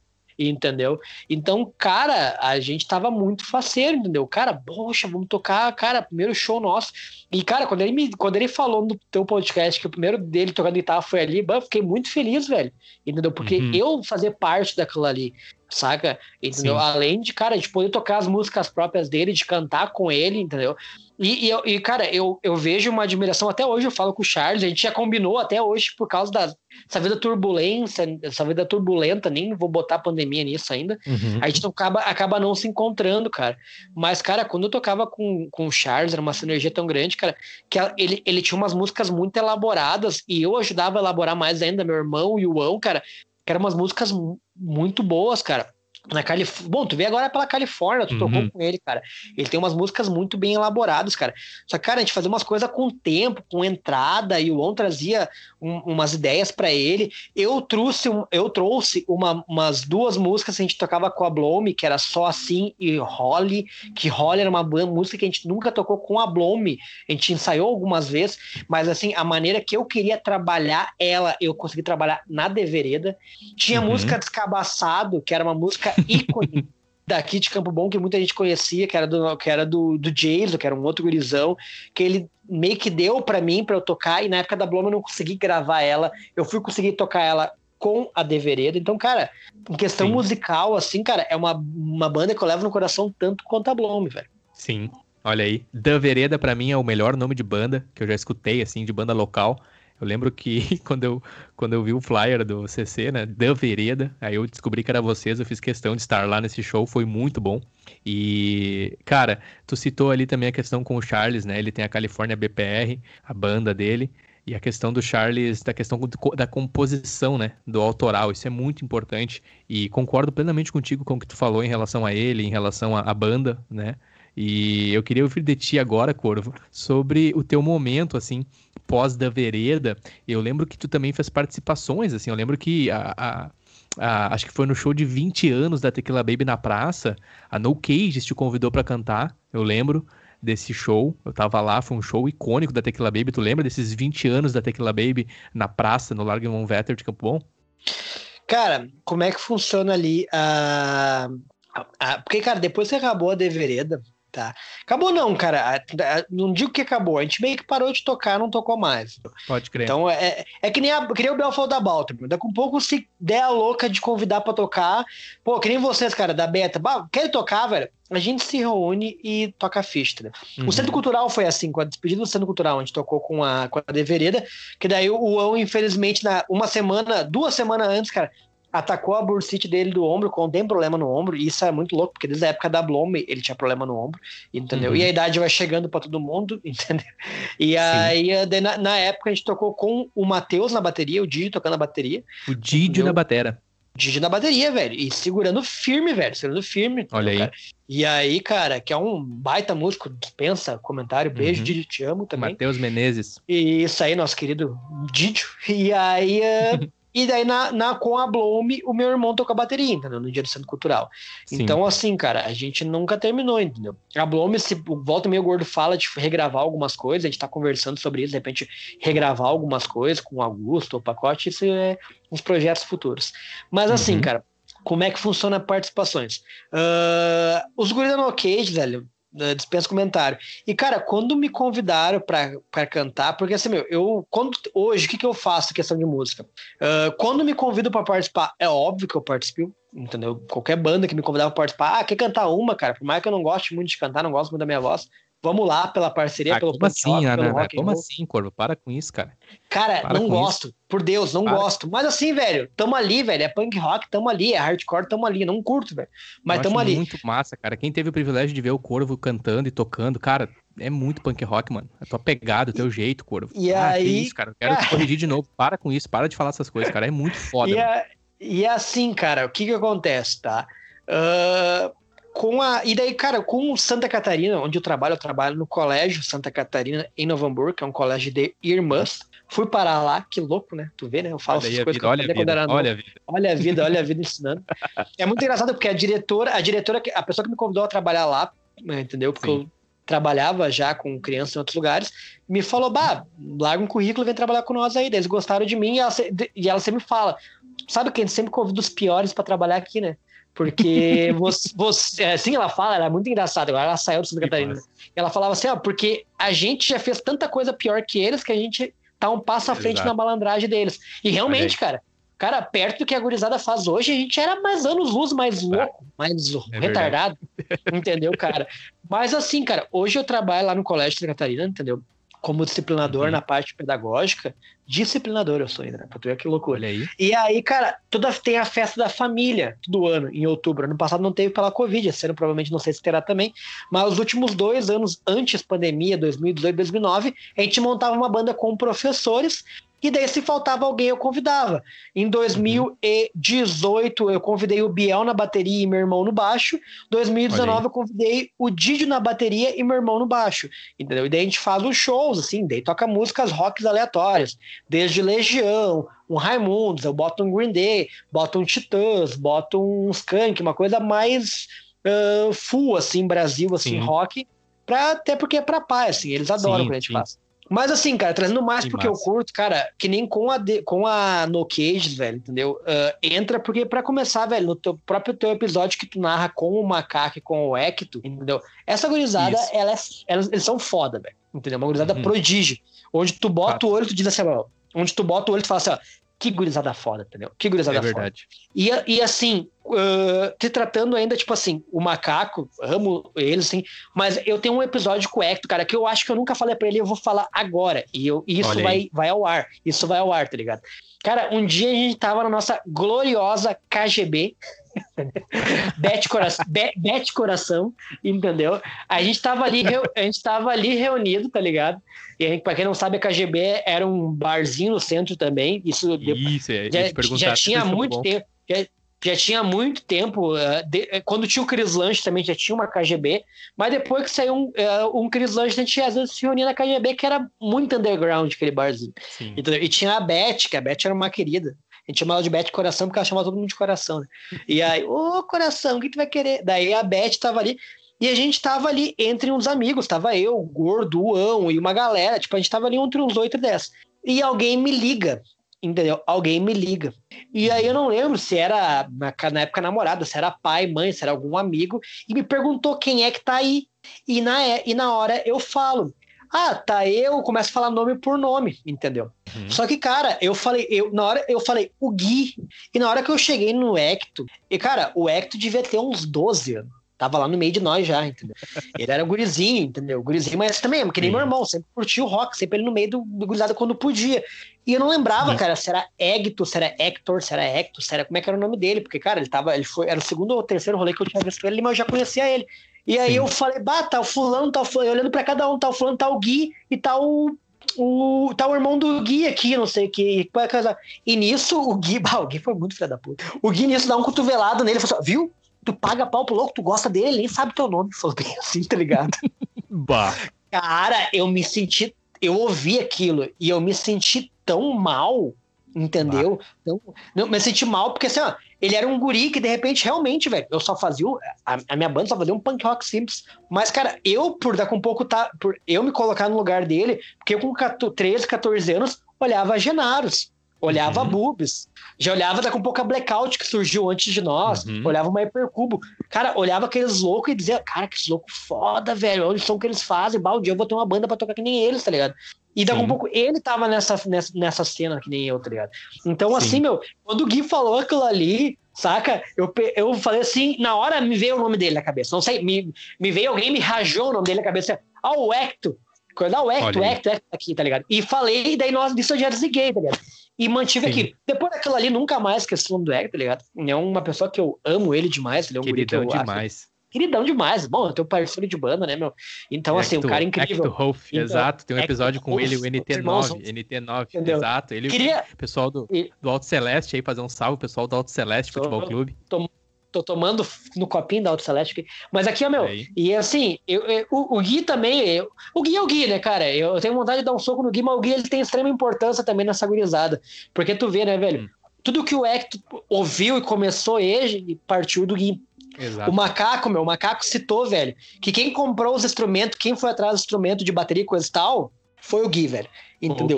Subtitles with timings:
[0.49, 0.99] entendeu?
[1.29, 4.25] Então, cara, a gente tava muito faceiro, entendeu?
[4.27, 6.91] Cara, poxa, vamos tocar, cara, primeiro show nosso.
[7.31, 10.51] E, cara, quando ele, me, quando ele falou no teu podcast que o primeiro dele
[10.51, 12.71] tocando guitarra foi ali, eu fiquei muito feliz, velho,
[13.05, 13.31] entendeu?
[13.31, 13.71] Porque uhum.
[13.73, 15.33] eu fazer parte daquilo ali,
[15.69, 16.19] saca?
[16.41, 16.73] Entendeu?
[16.73, 16.81] Sim.
[16.81, 20.75] Além de, cara, de poder tocar as músicas próprias dele, de cantar com ele, entendeu?
[21.21, 24.25] E, e, e, cara, eu, eu vejo uma admiração até hoje, eu falo com o
[24.25, 29.29] Charles, a gente já combinou até hoje por causa dessa vida turbulência, essa vida turbulenta,
[29.29, 30.97] nem vou botar pandemia nisso ainda.
[31.05, 31.37] Uhum.
[31.39, 33.55] A gente acaba, acaba não se encontrando, cara.
[33.95, 37.35] Mas, cara, quando eu tocava com, com o Charles, era uma sinergia tão grande, cara,
[37.69, 41.83] que ele, ele tinha umas músicas muito elaboradas e eu ajudava a elaborar mais ainda,
[41.83, 43.03] meu irmão e o cara,
[43.45, 44.11] que eram umas músicas
[44.55, 45.71] muito boas, cara
[46.09, 46.63] na Calif...
[46.63, 48.19] Bom, tu vê agora pela Califórnia, tu uhum.
[48.19, 49.01] tocou com ele, cara.
[49.37, 51.33] Ele tem umas músicas muito bem elaboradas, cara.
[51.67, 54.73] Só que, cara, a gente fazia umas coisas com tempo, com entrada, e o On
[54.73, 55.29] trazia
[55.61, 57.11] um, umas ideias para ele.
[57.35, 61.73] Eu trouxe, eu trouxe uma, umas duas músicas que a gente tocava com a Blome,
[61.73, 65.71] que era Só Assim e Holly, que Holly era uma música que a gente nunca
[65.71, 66.79] tocou com a Blome.
[67.07, 71.53] A gente ensaiou algumas vezes, mas assim, a maneira que eu queria trabalhar ela, eu
[71.53, 73.17] consegui trabalhar na Devereda.
[73.55, 73.87] Tinha uhum.
[73.87, 76.67] música Descabaçado, que era uma música ícone
[77.05, 80.11] daqui de Campo Bom que muita gente conhecia, que era do, que era do, do
[80.11, 81.57] Jason, que era um outro gurizão,
[81.93, 84.87] que ele meio que deu para mim para eu tocar, e na época da Bloma
[84.87, 88.77] eu não consegui gravar ela, eu fui conseguir tocar ela com a Devereda.
[88.77, 89.29] Então, cara,
[89.69, 90.13] em questão Sim.
[90.13, 93.75] musical, assim, cara, é uma, uma banda que eu levo no coração tanto quanto a
[93.75, 94.27] Blome, velho.
[94.53, 94.89] Sim,
[95.23, 95.65] olha aí.
[95.73, 98.85] Da Vereda, para mim, é o melhor nome de banda que eu já escutei, assim,
[98.85, 99.59] de banda local.
[100.01, 101.23] Eu lembro que quando eu,
[101.55, 105.01] quando eu vi o flyer do CC, né, da Vereda, aí eu descobri que era
[105.01, 107.61] vocês, eu fiz questão de estar lá nesse show, foi muito bom.
[108.05, 111.89] E, cara, tu citou ali também a questão com o Charles, né, ele tem a
[111.89, 114.11] California BPR, a banda dele,
[114.45, 115.99] e a questão do Charles, da questão
[116.35, 119.43] da composição, né, do autoral, isso é muito importante.
[119.69, 122.97] E concordo plenamente contigo com o que tu falou em relação a ele, em relação
[122.97, 123.95] à banda, né,
[124.35, 128.45] e eu queria ouvir de ti agora, Corvo, sobre o teu momento, assim,
[128.87, 129.97] pós da vereda.
[130.27, 133.51] Eu lembro que tu também fez participações, assim, eu lembro que a, a,
[133.97, 137.15] a, acho que foi no show de 20 anos da Tequila Baby na praça,
[137.49, 140.05] a No Cage te convidou para cantar, eu lembro
[140.41, 143.93] desse show, eu tava lá, foi um show icônico da Tequila Baby, tu lembra desses
[143.93, 147.41] 20 anos da Tequila Baby na praça, no Largo Von Vetter de Campo Bom?
[148.47, 151.29] Cara, como é que funciona ali a...
[152.23, 154.01] Porque, cara, depois que acabou a De Vereda,
[154.31, 154.55] Tá.
[154.83, 155.83] Acabou não, cara.
[156.29, 157.17] Não digo que acabou.
[157.17, 159.19] A gente meio que parou de tocar, não tocou mais.
[159.45, 159.83] Pode crer.
[159.83, 162.29] Então é, é que nem, a, que nem o Belfort da Baltimore.
[162.29, 165.03] Daqui um pouco, se der a louca de convidar para tocar,
[165.43, 166.79] pô, que nem vocês, cara, da Beta.
[166.79, 167.89] Bah, quer tocar, velho?
[168.09, 170.31] A gente se reúne e toca ficha, né?
[170.57, 170.67] Uhum.
[170.67, 173.43] O Centro Cultural foi assim, com a despedida do Centro Cultural, a gente tocou com
[173.43, 174.45] a, com a Devereda,
[174.79, 178.29] que daí o Ão, infelizmente, na, uma semana, duas semanas antes, cara,
[178.71, 181.95] atacou a bursite dele do ombro, com tem problema no ombro, e isso é muito
[181.95, 184.19] louco, porque desde a época da Blome ele tinha problema no ombro,
[184.53, 184.91] entendeu?
[184.91, 184.97] Uhum.
[184.97, 187.05] E a idade vai chegando para todo mundo, entendeu?
[187.59, 187.77] E Sim.
[187.77, 191.73] aí, na, na, época, a gente tocou com o Matheus na bateria, o Didi tocando
[191.73, 192.23] a bateria.
[192.47, 193.61] O Didi na batera.
[193.93, 197.07] Didi na bateria, velho, e segurando firme, velho, segurando firme.
[197.11, 197.37] Olha aí.
[197.39, 197.51] Cara.
[197.89, 201.65] E aí, cara, que é um baita músico, dispensa comentário, beijo, uhum.
[201.65, 202.51] Didi, te amo também.
[202.51, 203.37] Matheus Menezes.
[203.47, 204.79] E isso aí, nosso querido
[205.11, 205.43] Didi.
[205.67, 206.41] E aí,
[207.13, 210.19] E daí, na, na, com a Blome, o meu irmão tocou a bateria, entendeu?
[210.19, 211.09] No dia do Centro Cultural.
[211.45, 211.61] Sim.
[211.61, 213.95] Então, assim, cara, a gente nunca terminou, entendeu?
[214.15, 217.99] A Blome, se volta meio gordo fala de regravar algumas coisas, a gente tá conversando
[217.99, 218.67] sobre isso, de repente,
[218.99, 221.97] regravar algumas coisas com o Augusto ou pacote, isso é
[222.31, 223.33] uns projetos futuros.
[223.69, 224.21] Mas, assim, uhum.
[224.21, 224.43] cara,
[224.83, 226.37] como é que funciona participações?
[226.71, 229.07] Uh, os guris da No Cage, velho,
[229.55, 230.37] dispensa comentário.
[230.67, 234.25] E, cara, quando me convidaram para cantar, porque assim, meu, eu.
[234.29, 236.43] Quando, hoje, o que, que eu faço questão de música?
[236.43, 240.43] Uh, quando me convido para participar, é óbvio que eu participo, entendeu?
[240.49, 242.93] Qualquer banda que me convidava para participar, ah, quer cantar uma, cara?
[242.93, 245.07] Por mais que eu não goste muito de cantar, não gosto muito da minha voz,
[245.43, 248.51] Vamos lá pela parceria, ah, pelo como assim, rock, pelo rock Como assim, Corvo?
[248.51, 249.35] Para com isso, cara.
[249.67, 250.67] Cara, Para não gosto.
[250.67, 250.75] Isso.
[250.87, 251.57] Por Deus, não Para.
[251.57, 251.89] gosto.
[251.89, 253.41] Mas assim, velho, tamo ali, velho.
[253.41, 254.53] É punk rock, tamo ali.
[254.53, 255.43] É hardcore, tamo ali.
[255.43, 256.07] Não curto, velho.
[256.43, 256.95] Mas Eu tamo ali.
[256.95, 257.75] muito massa, cara.
[257.75, 260.47] Quem teve o privilégio de ver o Corvo cantando e tocando, cara,
[260.79, 261.89] é muito punk rock, mano.
[261.99, 263.51] A tua pegada, o teu jeito, Corvo.
[263.55, 264.03] E ah, aí...
[264.03, 264.51] Que isso, cara.
[264.51, 265.47] Eu quero te corrigir de novo.
[265.57, 266.07] Para com isso.
[266.07, 267.07] Para de falar essas coisas, cara.
[267.07, 267.71] É muito foda.
[267.71, 268.05] E, é...
[268.39, 270.67] e é assim, cara, o que que acontece, tá?
[271.07, 272.00] Uh,
[272.33, 272.83] com a.
[272.85, 277.07] E daí, cara, com Santa Catarina, onde eu trabalho, eu trabalho no Colégio Santa Catarina,
[277.17, 279.19] em Novo Hamburgo, que é um colégio de irmãs.
[279.47, 280.89] Fui parar lá, que louco, né?
[280.95, 281.31] Tu vê, né?
[281.31, 283.11] Eu falo olha essas coisas vida, olha, a vida, olha a vida.
[283.27, 284.63] Olha a vida, olha a vida ensinando.
[285.17, 288.25] É muito engraçado porque a diretora, a diretora, a pessoa que me convidou a trabalhar
[288.25, 289.33] lá, né, entendeu?
[289.33, 289.63] Porque Sim.
[289.63, 289.71] eu
[290.05, 292.11] trabalhava já com crianças em outros lugares,
[292.47, 293.25] me falou, bah,
[293.57, 295.07] larga um currículo e vem trabalhar com nós aí.
[295.07, 296.13] Eles gostaram de mim e ela,
[296.55, 297.35] e ela sempre fala,
[297.89, 300.15] sabe que a gente sempre convida os piores para trabalhar aqui, né?
[300.53, 303.69] Porque você, você, assim ela fala, era muito engraçado.
[303.69, 304.79] Agora ela saiu do Santa Catarina.
[305.15, 308.51] Ela falava assim, ó, porque a gente já fez tanta coisa pior que eles que
[308.51, 310.07] a gente tá um passo à frente Exato.
[310.07, 310.99] na malandragem deles.
[311.23, 312.01] E realmente, cara,
[312.37, 315.61] cara, perto do que a gurizada faz hoje, a gente era mais anos luz, mais
[315.61, 317.37] louco, mais é retardado.
[317.93, 318.67] entendeu, cara?
[319.07, 322.01] Mas assim, cara, hoje eu trabalho lá no Colégio de Catarina, entendeu?
[322.41, 323.31] Como disciplinador uhum.
[323.31, 324.53] na parte pedagógica.
[324.87, 326.05] Disciplinador eu sou ainda, né?
[326.09, 326.79] Pra tu ver que loucura.
[326.79, 327.07] Olha aí.
[327.17, 330.85] E aí, cara, toda, tem a festa da família todo ano, em outubro.
[330.85, 333.53] Ano passado não teve pela Covid, esse ano provavelmente não sei se terá também.
[333.91, 338.75] Mas os últimos dois anos antes pandemia, 2018, 2009, a gente montava uma banda com
[338.75, 339.63] professores
[340.01, 341.83] e daí, se faltava alguém, eu convidava.
[342.15, 346.79] Em 2018, eu convidei o Biel na bateria e meu irmão no baixo.
[347.11, 350.67] 2019, eu convidei o Didio na bateria e meu irmão no baixo.
[350.99, 351.27] Entendeu?
[351.27, 354.57] E daí a gente faz os shows, assim, daí toca músicas rocks aleatórias.
[354.89, 360.59] Desde Legião, um Raimundos, eu boto um Green Day, boto um Titãs, boto um Skunk,
[360.61, 361.67] uma coisa mais
[362.05, 363.99] uh, full, assim, Brasil, assim, sim.
[363.99, 364.47] rock.
[364.85, 367.13] Pra, até porque é pra pai, assim, eles adoram sim, quando a gente sim.
[367.13, 367.37] faz.
[367.71, 369.21] Mas assim, cara, trazendo mais que porque massa.
[369.21, 372.71] eu curto, cara, que nem com a, de, com a No Cages, velho, entendeu?
[372.81, 376.73] Uh, entra porque, para começar, velho, no teu, próprio teu episódio que tu narra com
[376.73, 378.61] o Macaco e com o Ecto, entendeu?
[378.85, 379.95] Essa gurizada, ela é,
[380.27, 381.77] elas, eles são foda, velho, entendeu?
[381.77, 382.21] Uma gurizada uhum.
[382.21, 382.77] prodígio.
[383.13, 383.87] Onde tu bota Fato.
[383.87, 385.97] o olho, tu diz assim, ó, onde tu bota o olho, tu fala assim, ó,
[386.37, 387.51] que gurizada foda, entendeu?
[387.57, 388.47] Que gurizada é verdade.
[388.49, 389.05] foda.
[389.07, 393.83] E, e assim, uh, te tratando ainda, tipo assim, o macaco, amo ele, assim,
[394.15, 396.55] mas eu tenho um episódio com o Hector, cara, que eu acho que eu nunca
[396.55, 398.05] falei pra ele, eu vou falar agora.
[398.13, 399.67] E eu, isso vai, vai ao ar.
[399.85, 400.81] Isso vai ao ar, tá ligado?
[401.23, 404.55] Cara, um dia a gente tava na nossa gloriosa KGB.
[405.97, 408.81] Bete coração, Bete coração, entendeu?
[409.07, 409.83] A gente tava ali,
[410.17, 412.01] a gente tava ali reunido, tá ligado?
[412.39, 415.81] E gente, pra quem não sabe, a KGB era um barzinho no centro também.
[415.85, 418.45] Isso, Isso é, já, já tinha muito tempo.
[418.67, 418.85] Já,
[419.23, 420.55] já, tinha muito tempo.
[420.55, 423.43] Uh, de, eh, quando tinha o Cris Lanche também já tinha uma KGB.
[423.77, 426.65] Mas depois que saiu um, uh, um Cris Lanche, a gente às vezes se reunia
[426.65, 429.13] na KGB, que era muito underground aquele barzinho.
[429.65, 431.75] E tinha a Beth, que a Beth era uma querida.
[432.07, 434.25] A gente chamava ela de Beth Coração, porque ela chamava todo mundo de coração, né?
[434.67, 436.63] E aí, ô oh, coração, o que tu vai querer?
[436.63, 437.77] Daí a Beth tava ali.
[438.19, 441.79] E a gente tava ali entre uns amigos, tava eu, o Gordo, o Ão e
[441.79, 443.91] uma galera, tipo, a gente tava ali entre uns oito e dez.
[444.23, 445.41] E alguém me liga,
[445.81, 446.21] entendeu?
[446.27, 447.13] Alguém me liga.
[447.53, 451.11] E aí eu não lembro se era, na, na época namorada, se era pai, mãe,
[451.11, 453.87] se era algum amigo, e me perguntou quem é que tá aí.
[454.27, 456.13] E na, e na hora eu falo,
[456.51, 459.31] ah, tá, eu começo a falar nome por nome, entendeu?
[459.55, 459.69] Uhum.
[459.69, 462.55] Só que, cara, eu falei, eu, na hora eu falei o Gui,
[462.93, 466.25] e na hora que eu cheguei no Hecto, e cara, o Hecto devia ter uns
[466.25, 467.01] 12 anos.
[467.21, 468.55] Tava lá no meio de nós já, entendeu?
[468.97, 470.23] Ele era gurizinho, entendeu?
[470.23, 471.35] Gurizinho, mas também, que nem Sim.
[471.35, 474.43] meu irmão, sempre curtiu o rock, sempre ele no meio do, do gurizada quando podia.
[474.85, 475.57] E eu não lembrava, Sim.
[475.57, 478.49] cara, se era Hector, se era Hector, se era Hector, se era como é que
[478.49, 480.97] era o nome dele, porque, cara, ele tava, ele foi, era o segundo ou terceiro
[480.97, 482.65] rolê que eu tinha visto ele, mas eu já conhecia ele.
[483.05, 483.37] E aí Sim.
[483.37, 485.93] eu falei, bah, tá o fulano, tá o fulano, olhando pra cada um, tá o
[485.93, 487.55] fulano, tá o Gui e tá o
[487.97, 490.49] o, tá o irmão do Gui aqui, não sei o que.
[491.25, 493.43] E nisso, o Gui, bah, o Gui foi muito filho da puta.
[493.61, 495.53] O Gui nisso dá um cotovelado nele falou assim: viu?
[495.83, 498.09] tu paga pau pro louco, tu gosta dele, ele nem sabe teu nome.
[498.15, 499.37] Falou bem assim, tá ligado?
[499.89, 500.35] bah.
[500.69, 502.15] Cara, eu me senti.
[502.41, 505.53] Eu ouvi aquilo e eu me senti tão mal,
[505.93, 506.57] entendeu?
[506.81, 507.01] Então,
[507.35, 510.47] não, me senti mal porque assim, ó, ele era um guri que de repente realmente,
[510.47, 511.27] velho, eu só fazia.
[511.65, 513.43] A, a, minha banda só fazia um punk rock simples.
[513.69, 515.51] Mas, cara, eu, por daqui um pouco, tá.
[515.59, 517.73] Por eu me colocar no lugar dele, porque eu com
[518.11, 520.51] 13, 14 anos olhava Genaros
[520.81, 521.29] olhava uhum.
[521.29, 525.03] Boobs, já olhava daqui um pouco a Blackout que surgiu antes de nós, uhum.
[525.05, 525.99] olhava uma Hypercubo.
[526.27, 529.85] Cara, olhava aqueles loucos e dizia, cara, que louco foda, velho, olha o som que
[529.85, 532.33] eles fazem, dia eu vou ter uma banda pra tocar que nem eles, tá ligado?
[532.75, 533.05] E daqui Sim.
[533.05, 535.91] um pouco ele tava nessa, nessa, nessa cena que nem eu, tá ligado?
[536.25, 536.55] Então, Sim.
[536.55, 539.43] assim, meu, quando o Gui falou aquilo ali, saca?
[539.57, 542.35] Eu, eu falei assim, na hora me veio o nome dele na cabeça.
[542.35, 544.99] Não sei, me, me veio alguém, me rajou o nome dele na cabeça.
[545.21, 545.95] Ah, o Hector.
[546.49, 548.05] Não, o Hector, o Hector, Hector aqui, tá ligado?
[548.09, 550.19] E falei, e daí nós disso eu já desliguei, tá ligado?
[550.57, 551.11] E mantive Sim.
[551.11, 551.35] aqui.
[551.45, 553.63] Depois daquilo ali, nunca mais questão do Hector, tá ligado?
[553.77, 555.69] É uma pessoa que eu amo ele demais.
[555.69, 556.83] Ele é um Queridão demais.
[556.83, 556.90] Acho.
[557.11, 557.85] Queridão demais.
[557.85, 559.33] Bom, eu tenho parceiro de banda, né, meu?
[559.69, 560.85] Então, assim, o cara é incrível.
[560.85, 561.85] Hector Wolf, então, exato.
[561.85, 563.61] Tem um episódio Hector com ele, o NT9.
[563.61, 564.57] NT9, entendeu?
[564.57, 564.93] exato.
[564.93, 565.43] Ele, Queria...
[565.57, 566.07] pessoal do,
[566.41, 569.35] do Alto Celeste aí, fazer um salve, pessoal do Alto Celeste Futebol Clube.
[569.49, 569.69] Tô,
[570.09, 572.05] tô tomando no copinho da Alto Celeste.
[572.31, 575.95] Mas aqui, ó, meu, e assim, eu, eu, o, o, Gui também, eu, o Gui
[575.97, 576.73] é o Gui, né, cara?
[576.73, 578.89] Eu, tenho vontade de dar um soco no Gui, mas o Gui ele tem extrema
[578.89, 580.41] importância também nessa gurizada.
[580.73, 581.63] Porque tu vê, né, velho?
[581.63, 581.69] Hum.
[582.03, 585.61] Tudo que o Hector ouviu e começou ele, partiu do Gui.
[585.97, 586.31] Exato.
[586.31, 590.33] O macaco, meu, o macaco citou, velho, que quem comprou os instrumentos, quem foi atrás
[590.33, 592.87] do instrumento de bateria e coisa e tal, foi o Gui, velho.
[593.21, 593.57] Entendeu?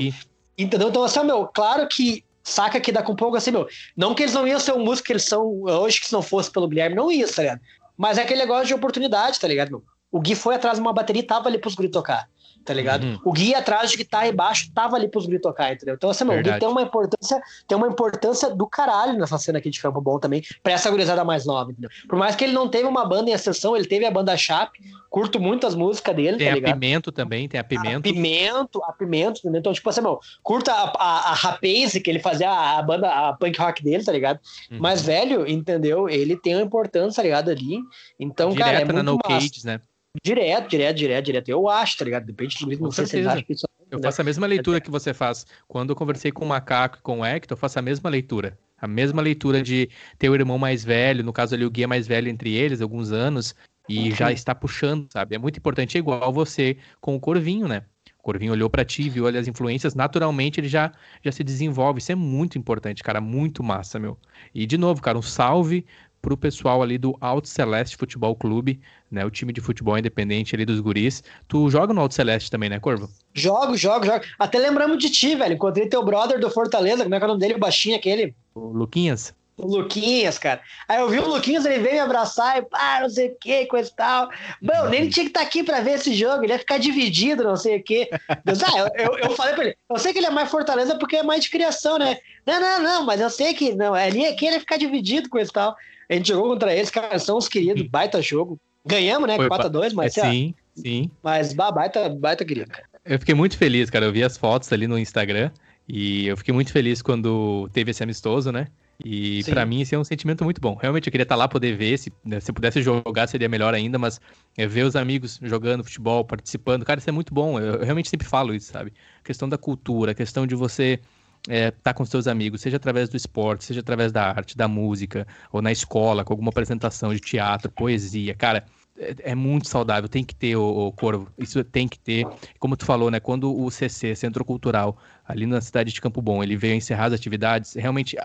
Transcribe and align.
Entendeu? 0.57 0.89
Então, 0.89 1.03
assim, 1.03 1.23
meu, 1.23 1.47
claro 1.47 1.87
que 1.87 2.23
saca 2.43 2.79
que 2.79 2.91
dá 2.91 3.01
com 3.01 3.15
pouco 3.15 3.37
assim, 3.37 3.51
meu. 3.51 3.67
Não 3.95 4.13
que 4.13 4.23
eles 4.23 4.33
não 4.33 4.47
iam 4.47 4.59
ser 4.59 4.73
um 4.73 4.83
músico 4.83 5.07
que 5.07 5.13
eles 5.13 5.23
são 5.23 5.63
hoje, 5.63 5.99
que 5.99 6.07
se 6.07 6.13
não 6.13 6.21
fosse 6.21 6.51
pelo 6.51 6.67
Guilherme, 6.67 6.95
não 6.95 7.11
ia, 7.11 7.27
tá 7.27 7.41
ligado? 7.41 7.61
Mas 7.97 8.17
é 8.17 8.23
aquele 8.23 8.39
negócio 8.39 8.67
de 8.67 8.73
oportunidade, 8.73 9.39
tá 9.39 9.47
ligado, 9.47 9.69
meu? 9.69 9.83
O 10.11 10.19
Gui 10.19 10.35
foi 10.35 10.55
atrás 10.55 10.77
de 10.77 10.81
uma 10.81 10.93
bateria 10.93 11.21
e 11.21 11.25
tava 11.25 11.47
ali 11.47 11.57
pros 11.57 11.75
guri 11.75 11.89
tocar. 11.89 12.27
Tá 12.63 12.73
ligado? 12.73 13.03
Uhum. 13.03 13.19
O 13.25 13.31
Gui 13.31 13.53
atrás 13.53 13.91
de 13.91 13.97
guitarra 13.97 14.27
e 14.27 14.31
baixo 14.31 14.71
tava 14.73 14.95
ali 14.95 15.07
pros 15.07 15.25
Gui 15.25 15.39
tocar, 15.39 15.73
entendeu? 15.73 15.95
Então, 15.95 16.09
assim, 16.09 16.23
meu, 16.23 16.39
o 16.39 16.43
Gui 16.43 16.59
tem 16.59 16.67
uma 16.67 16.81
importância, 16.81 17.41
tem 17.67 17.77
uma 17.77 17.87
importância 17.87 18.49
do 18.49 18.67
caralho 18.67 19.17
nessa 19.17 19.37
cena 19.37 19.59
aqui 19.59 19.69
de 19.69 19.81
Campo 19.81 20.01
Bom 20.01 20.19
também, 20.19 20.43
pra 20.61 20.73
essa 20.73 20.89
gurizada 20.89 21.23
mais 21.23 21.45
nova, 21.45 21.71
entendeu? 21.71 21.89
Por 22.07 22.17
mais 22.17 22.35
que 22.35 22.43
ele 22.43 22.53
não 22.53 22.67
teve 22.67 22.87
uma 22.87 23.05
banda 23.05 23.29
em 23.29 23.33
exceção, 23.33 23.75
ele 23.75 23.85
teve 23.85 24.05
a 24.05 24.11
banda 24.11 24.35
Chape, 24.37 24.79
curto 25.09 25.39
muito 25.39 25.67
as 25.67 25.75
músicas 25.75 26.15
dele, 26.15 26.37
tem 26.37 26.47
tá 26.47 26.55
ligado? 26.55 26.63
Tem 26.63 26.71
a 26.71 26.75
Pimento 26.75 27.11
também, 27.11 27.47
tem 27.47 27.59
a 27.59 27.63
Pimento. 27.63 28.09
A 28.09 28.13
Pimento, 28.13 28.83
a 28.83 28.93
Pimento, 28.93 29.39
entendeu? 29.39 29.59
Então, 29.59 29.73
tipo 29.73 29.89
assim, 29.89 30.01
meu, 30.01 30.19
curta 30.41 30.71
a, 30.71 30.91
a, 30.97 31.31
a 31.31 31.33
Rapaze, 31.33 32.01
que 32.01 32.09
ele 32.09 32.19
fazia 32.19 32.49
a, 32.49 32.79
a, 32.79 32.81
banda, 32.81 33.09
a 33.09 33.33
punk 33.33 33.59
rock 33.59 33.83
dele, 33.83 34.03
tá 34.03 34.11
ligado? 34.11 34.39
Uhum. 34.71 34.77
Mas, 34.79 35.01
velho, 35.01 35.47
entendeu? 35.47 36.09
Ele 36.09 36.35
tem 36.35 36.55
uma 36.55 36.63
importância, 36.63 37.17
tá 37.17 37.23
ligado, 37.23 37.49
ali. 37.49 37.79
Então, 38.19 38.49
Direto 38.49 38.65
cara, 38.65 38.81
é 38.81 38.85
muito 38.85 38.95
na 38.95 39.03
no 39.03 39.17
massa. 39.17 39.27
Cages, 39.27 39.63
né? 39.63 39.79
Direto, 40.21 40.69
direto, 40.69 40.97
direto, 40.97 41.25
direto. 41.25 41.49
Eu 41.49 41.67
acho, 41.67 41.97
tá 41.97 42.05
ligado? 42.05 42.25
Depende 42.25 42.57
do 42.59 42.67
grupo, 42.67 42.83
não 42.83 42.91
sei 42.91 43.05
se 43.05 43.15
eles 43.17 43.27
acham 43.27 43.43
que 43.43 43.53
isso 43.53 43.65
Eu 43.89 43.99
faço 44.01 44.21
a 44.21 44.23
mesma 44.23 44.45
leitura 44.45 44.79
que 44.79 44.91
você 44.91 45.13
faz. 45.13 45.45
Quando 45.67 45.89
eu 45.89 45.95
conversei 45.95 46.31
com 46.31 46.45
o 46.45 46.47
Macaco 46.47 46.97
e 46.99 47.01
com 47.01 47.19
o 47.19 47.25
Hector, 47.25 47.55
eu 47.55 47.59
faço 47.59 47.79
a 47.79 47.81
mesma 47.81 48.09
leitura. 48.09 48.57
A 48.77 48.87
mesma 48.87 49.21
leitura 49.21 49.61
de 49.61 49.89
ter 50.19 50.29
o 50.29 50.35
irmão 50.35 50.59
mais 50.59 50.83
velho, 50.83 51.23
no 51.23 51.33
caso 51.33 51.55
ali 51.55 51.65
o 51.65 51.71
guia 51.71 51.87
mais 51.87 52.05
velho 52.05 52.29
entre 52.29 52.53
eles, 52.53 52.81
alguns 52.81 53.11
anos, 53.11 53.55
e 53.89 54.11
já 54.11 54.31
está 54.31 54.53
puxando, 54.53 55.07
sabe? 55.11 55.35
É 55.35 55.37
muito 55.39 55.57
importante, 55.57 55.97
é 55.97 55.99
igual 55.99 56.31
você 56.31 56.77
com 57.01 57.15
o 57.15 57.19
Corvinho, 57.19 57.67
né? 57.67 57.83
O 58.19 58.23
Corvinho 58.23 58.53
olhou 58.53 58.69
para 58.69 58.85
ti, 58.85 59.09
viu 59.09 59.25
olha 59.25 59.39
as 59.39 59.47
influências, 59.47 59.95
naturalmente 59.95 60.59
ele 60.59 60.69
já, 60.69 60.91
já 61.21 61.31
se 61.31 61.43
desenvolve. 61.43 61.99
Isso 61.99 62.11
é 62.11 62.15
muito 62.15 62.57
importante, 62.57 63.03
cara, 63.03 63.19
muito 63.19 63.63
massa, 63.63 63.99
meu. 63.99 64.17
E 64.53 64.65
de 64.65 64.77
novo, 64.77 65.01
cara, 65.01 65.17
um 65.17 65.21
salve 65.21 65.85
pro 66.23 66.37
pessoal 66.37 66.81
ali 66.81 66.97
do 66.97 67.15
Alto 67.19 67.49
Celeste 67.49 67.97
Futebol 67.97 68.33
Clube, 68.33 68.79
né? 69.11 69.25
O 69.25 69.29
time 69.29 69.51
de 69.51 69.59
futebol 69.59 69.97
independente 69.97 70.55
ali 70.55 70.65
dos 70.65 70.79
guris. 70.79 71.21
Tu 71.49 71.69
joga 71.69 71.93
no 71.93 71.99
Alto 71.99 72.15
Celeste 72.15 72.49
também, 72.49 72.69
né, 72.69 72.79
Corvo? 72.79 73.09
Jogo, 73.33 73.75
jogo, 73.75 74.05
jogo. 74.05 74.23
Até 74.39 74.57
lembramos 74.57 74.97
de 74.97 75.09
ti, 75.09 75.35
velho. 75.35 75.55
Encontrei 75.55 75.87
teu 75.87 76.03
brother 76.03 76.39
do 76.39 76.49
Fortaleza, 76.49 77.03
como 77.03 77.13
é 77.13 77.17
que 77.19 77.23
é 77.23 77.27
o 77.27 77.27
nome 77.27 77.41
dele? 77.41 77.55
O 77.55 77.59
baixinho 77.59 77.97
aquele. 77.97 78.33
O 78.55 78.69
Luquinhas. 78.69 79.35
O 79.57 79.67
Luquinhas, 79.67 80.39
cara. 80.39 80.61
Aí 80.87 80.99
eu 81.01 81.09
vi 81.09 81.19
o 81.19 81.27
Luquinhas, 81.27 81.65
ele 81.65 81.79
veio 81.79 81.95
me 81.95 81.99
abraçar 81.99 82.57
e 82.57 82.61
pá, 82.63 82.99
não 83.01 83.09
sei 83.09 83.27
o 83.27 83.35
que, 83.35 83.65
coisa 83.65 83.89
e 83.89 83.93
tal. 83.93 84.29
Mano, 84.61 84.89
nem 84.89 85.09
tinha 85.09 85.25
que 85.25 85.29
estar 85.29 85.41
tá 85.41 85.45
aqui 85.45 85.61
pra 85.61 85.81
ver 85.81 85.95
esse 85.95 86.13
jogo, 86.13 86.43
ele 86.43 86.53
ia 86.53 86.59
ficar 86.59 86.79
dividido, 86.79 87.43
não 87.43 87.57
sei 87.57 87.77
o 87.77 87.83
que. 87.83 88.09
Deus, 88.45 88.63
ah, 88.63 88.77
eu, 88.77 88.87
eu, 88.95 89.17
eu, 89.19 89.29
falei 89.31 89.53
pra 89.53 89.65
ele, 89.65 89.77
eu 89.89 89.99
sei 89.99 90.13
que 90.13 90.19
ele 90.19 90.27
é 90.27 90.31
mais 90.31 90.49
Fortaleza 90.49 90.97
porque 90.97 91.17
é 91.17 91.23
mais 91.23 91.43
de 91.43 91.51
criação, 91.51 91.99
né? 91.99 92.17
Não, 92.47 92.59
não, 92.59 92.81
não, 92.81 93.05
mas 93.05 93.21
eu 93.21 93.29
sei 93.29 93.53
que 93.53 93.75
não, 93.75 93.93
ali 93.93 94.25
aqui 94.25 94.45
ele 94.45 94.55
ia 94.55 94.59
ficar 94.59 94.77
dividido, 94.77 95.29
coisa 95.29 95.51
e 95.51 95.53
tal. 95.53 95.75
A 96.13 96.15
gente 96.15 96.27
jogou 96.27 96.51
contra 96.51 96.73
eles, 96.73 96.91
cara, 96.91 97.17
são 97.17 97.37
os 97.37 97.47
queridos, 97.47 97.87
baita 97.87 98.21
jogo. 98.21 98.59
Ganhamos, 98.85 99.27
né? 99.27 99.37
4x2, 99.37 99.93
mas. 99.93 100.15
É, 100.17 100.29
sim, 100.29 100.53
sim. 100.75 101.09
Mas 101.23 101.53
baita, 101.53 102.07
baita 102.09 102.45
querido, 102.45 102.69
cara. 102.69 102.85
Eu 103.03 103.17
fiquei 103.17 103.33
muito 103.33 103.57
feliz, 103.57 103.89
cara. 103.89 104.05
Eu 104.05 104.11
vi 104.11 104.23
as 104.23 104.37
fotos 104.37 104.71
ali 104.71 104.85
no 104.85 104.97
Instagram 104.99 105.49
e 105.87 106.27
eu 106.27 106.37
fiquei 106.37 106.53
muito 106.53 106.71
feliz 106.71 107.01
quando 107.01 107.67
teve 107.73 107.91
esse 107.91 108.03
amistoso, 108.03 108.51
né? 108.51 108.67
E 109.03 109.43
para 109.45 109.65
mim 109.65 109.81
esse 109.81 109.95
é 109.95 109.99
um 109.99 110.03
sentimento 110.03 110.43
muito 110.43 110.61
bom. 110.61 110.75
Realmente 110.75 111.07
eu 111.07 111.11
queria 111.11 111.23
estar 111.23 111.35
tá 111.35 111.39
lá 111.39 111.47
poder 111.47 111.75
ver, 111.75 111.97
se, 111.97 112.13
né, 112.23 112.39
se 112.39 112.53
pudesse 112.53 112.81
jogar 112.81 113.27
seria 113.27 113.49
melhor 113.49 113.73
ainda, 113.73 113.97
mas 113.97 114.21
é, 114.55 114.67
ver 114.67 114.85
os 114.85 114.95
amigos 114.95 115.39
jogando 115.41 115.83
futebol, 115.83 116.23
participando, 116.23 116.85
cara, 116.85 116.99
isso 116.99 117.09
é 117.09 117.11
muito 117.11 117.33
bom. 117.33 117.59
Eu, 117.59 117.75
eu 117.75 117.83
realmente 117.83 118.07
sempre 118.07 118.27
falo 118.27 118.53
isso, 118.53 118.71
sabe? 118.71 118.93
A 119.19 119.23
questão 119.25 119.49
da 119.49 119.57
cultura, 119.57 120.11
a 120.11 120.15
questão 120.15 120.45
de 120.45 120.53
você 120.53 120.99
é, 121.47 121.71
tá 121.71 121.93
com 121.93 122.05
seus 122.05 122.27
amigos, 122.27 122.61
seja 122.61 122.77
através 122.77 123.09
do 123.09 123.17
esporte, 123.17 123.65
seja 123.65 123.81
através 123.81 124.11
da 124.11 124.29
arte, 124.29 124.55
da 124.57 124.67
música, 124.67 125.27
ou 125.51 125.61
na 125.61 125.71
escola, 125.71 126.23
com 126.23 126.33
alguma 126.33 126.49
apresentação 126.49 127.13
de 127.13 127.19
teatro, 127.19 127.71
poesia, 127.71 128.33
cara, 128.33 128.65
é, 128.97 129.15
é 129.31 129.35
muito 129.35 129.67
saudável, 129.67 130.07
tem 130.07 130.23
que 130.23 130.35
ter 130.35 130.55
o, 130.55 130.87
o, 130.87 130.91
Corvo, 130.91 131.29
isso 131.37 131.63
tem 131.63 131.87
que 131.87 131.99
ter. 131.99 132.25
Como 132.59 132.77
tu 132.77 132.85
falou, 132.85 133.11
né, 133.11 133.19
quando 133.19 133.53
o 133.53 133.69
CC, 133.69 134.15
Centro 134.15 134.45
Cultural, 134.45 134.97
ali 135.27 135.45
na 135.45 135.59
cidade 135.61 135.91
de 135.91 135.99
Campo 135.99 136.21
Bom, 136.21 136.43
ele 136.43 136.55
veio 136.55 136.75
encerrar 136.75 137.05
as 137.05 137.13
atividades, 137.13 137.73
realmente 137.73 138.17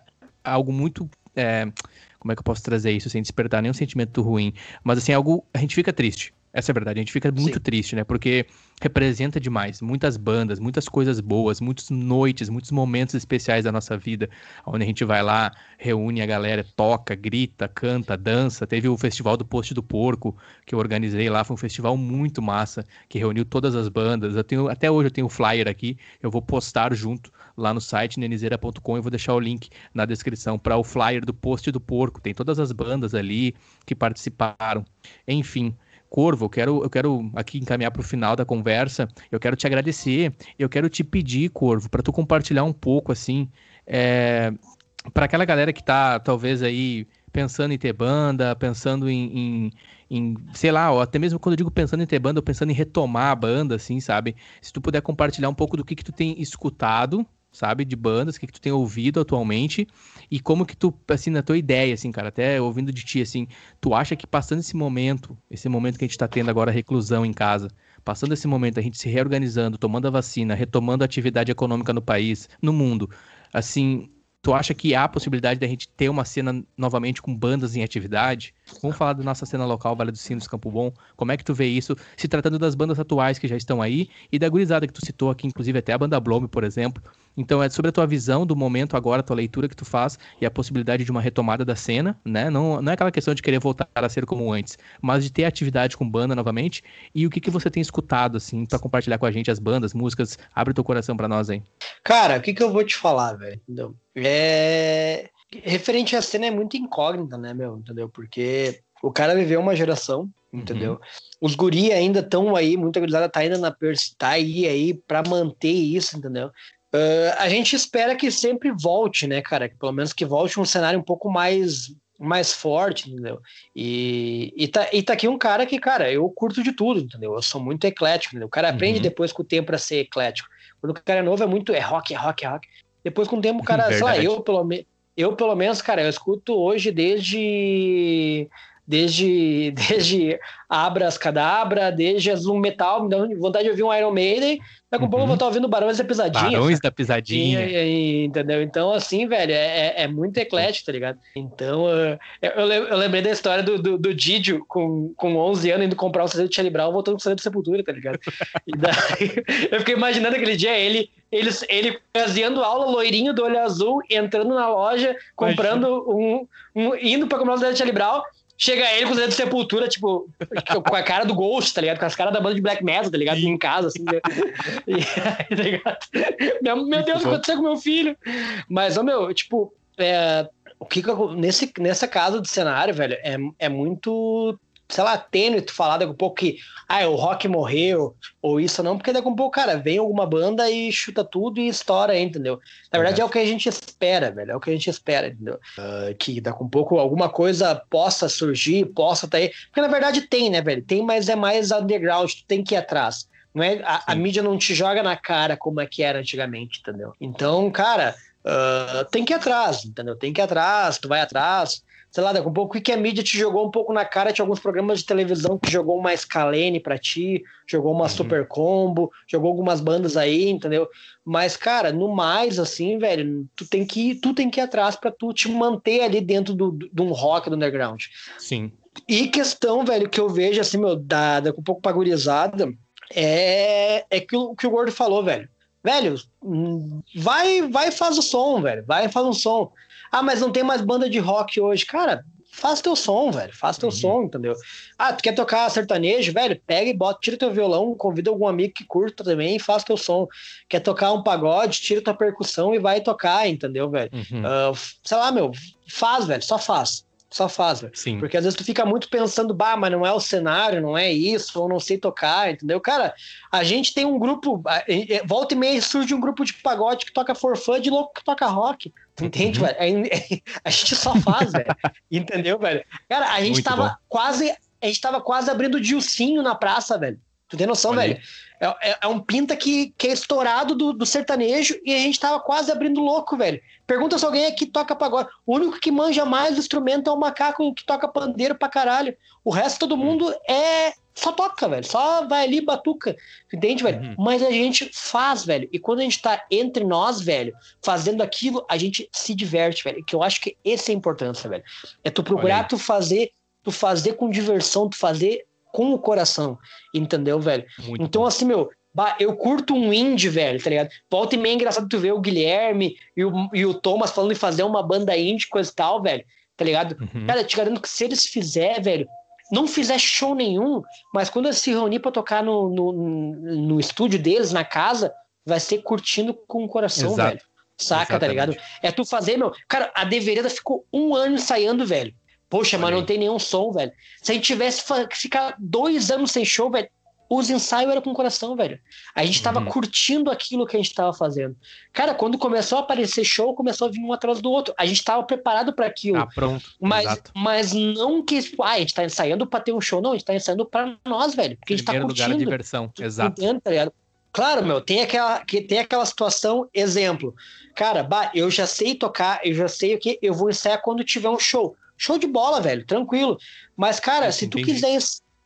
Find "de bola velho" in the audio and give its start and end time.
362.18-362.86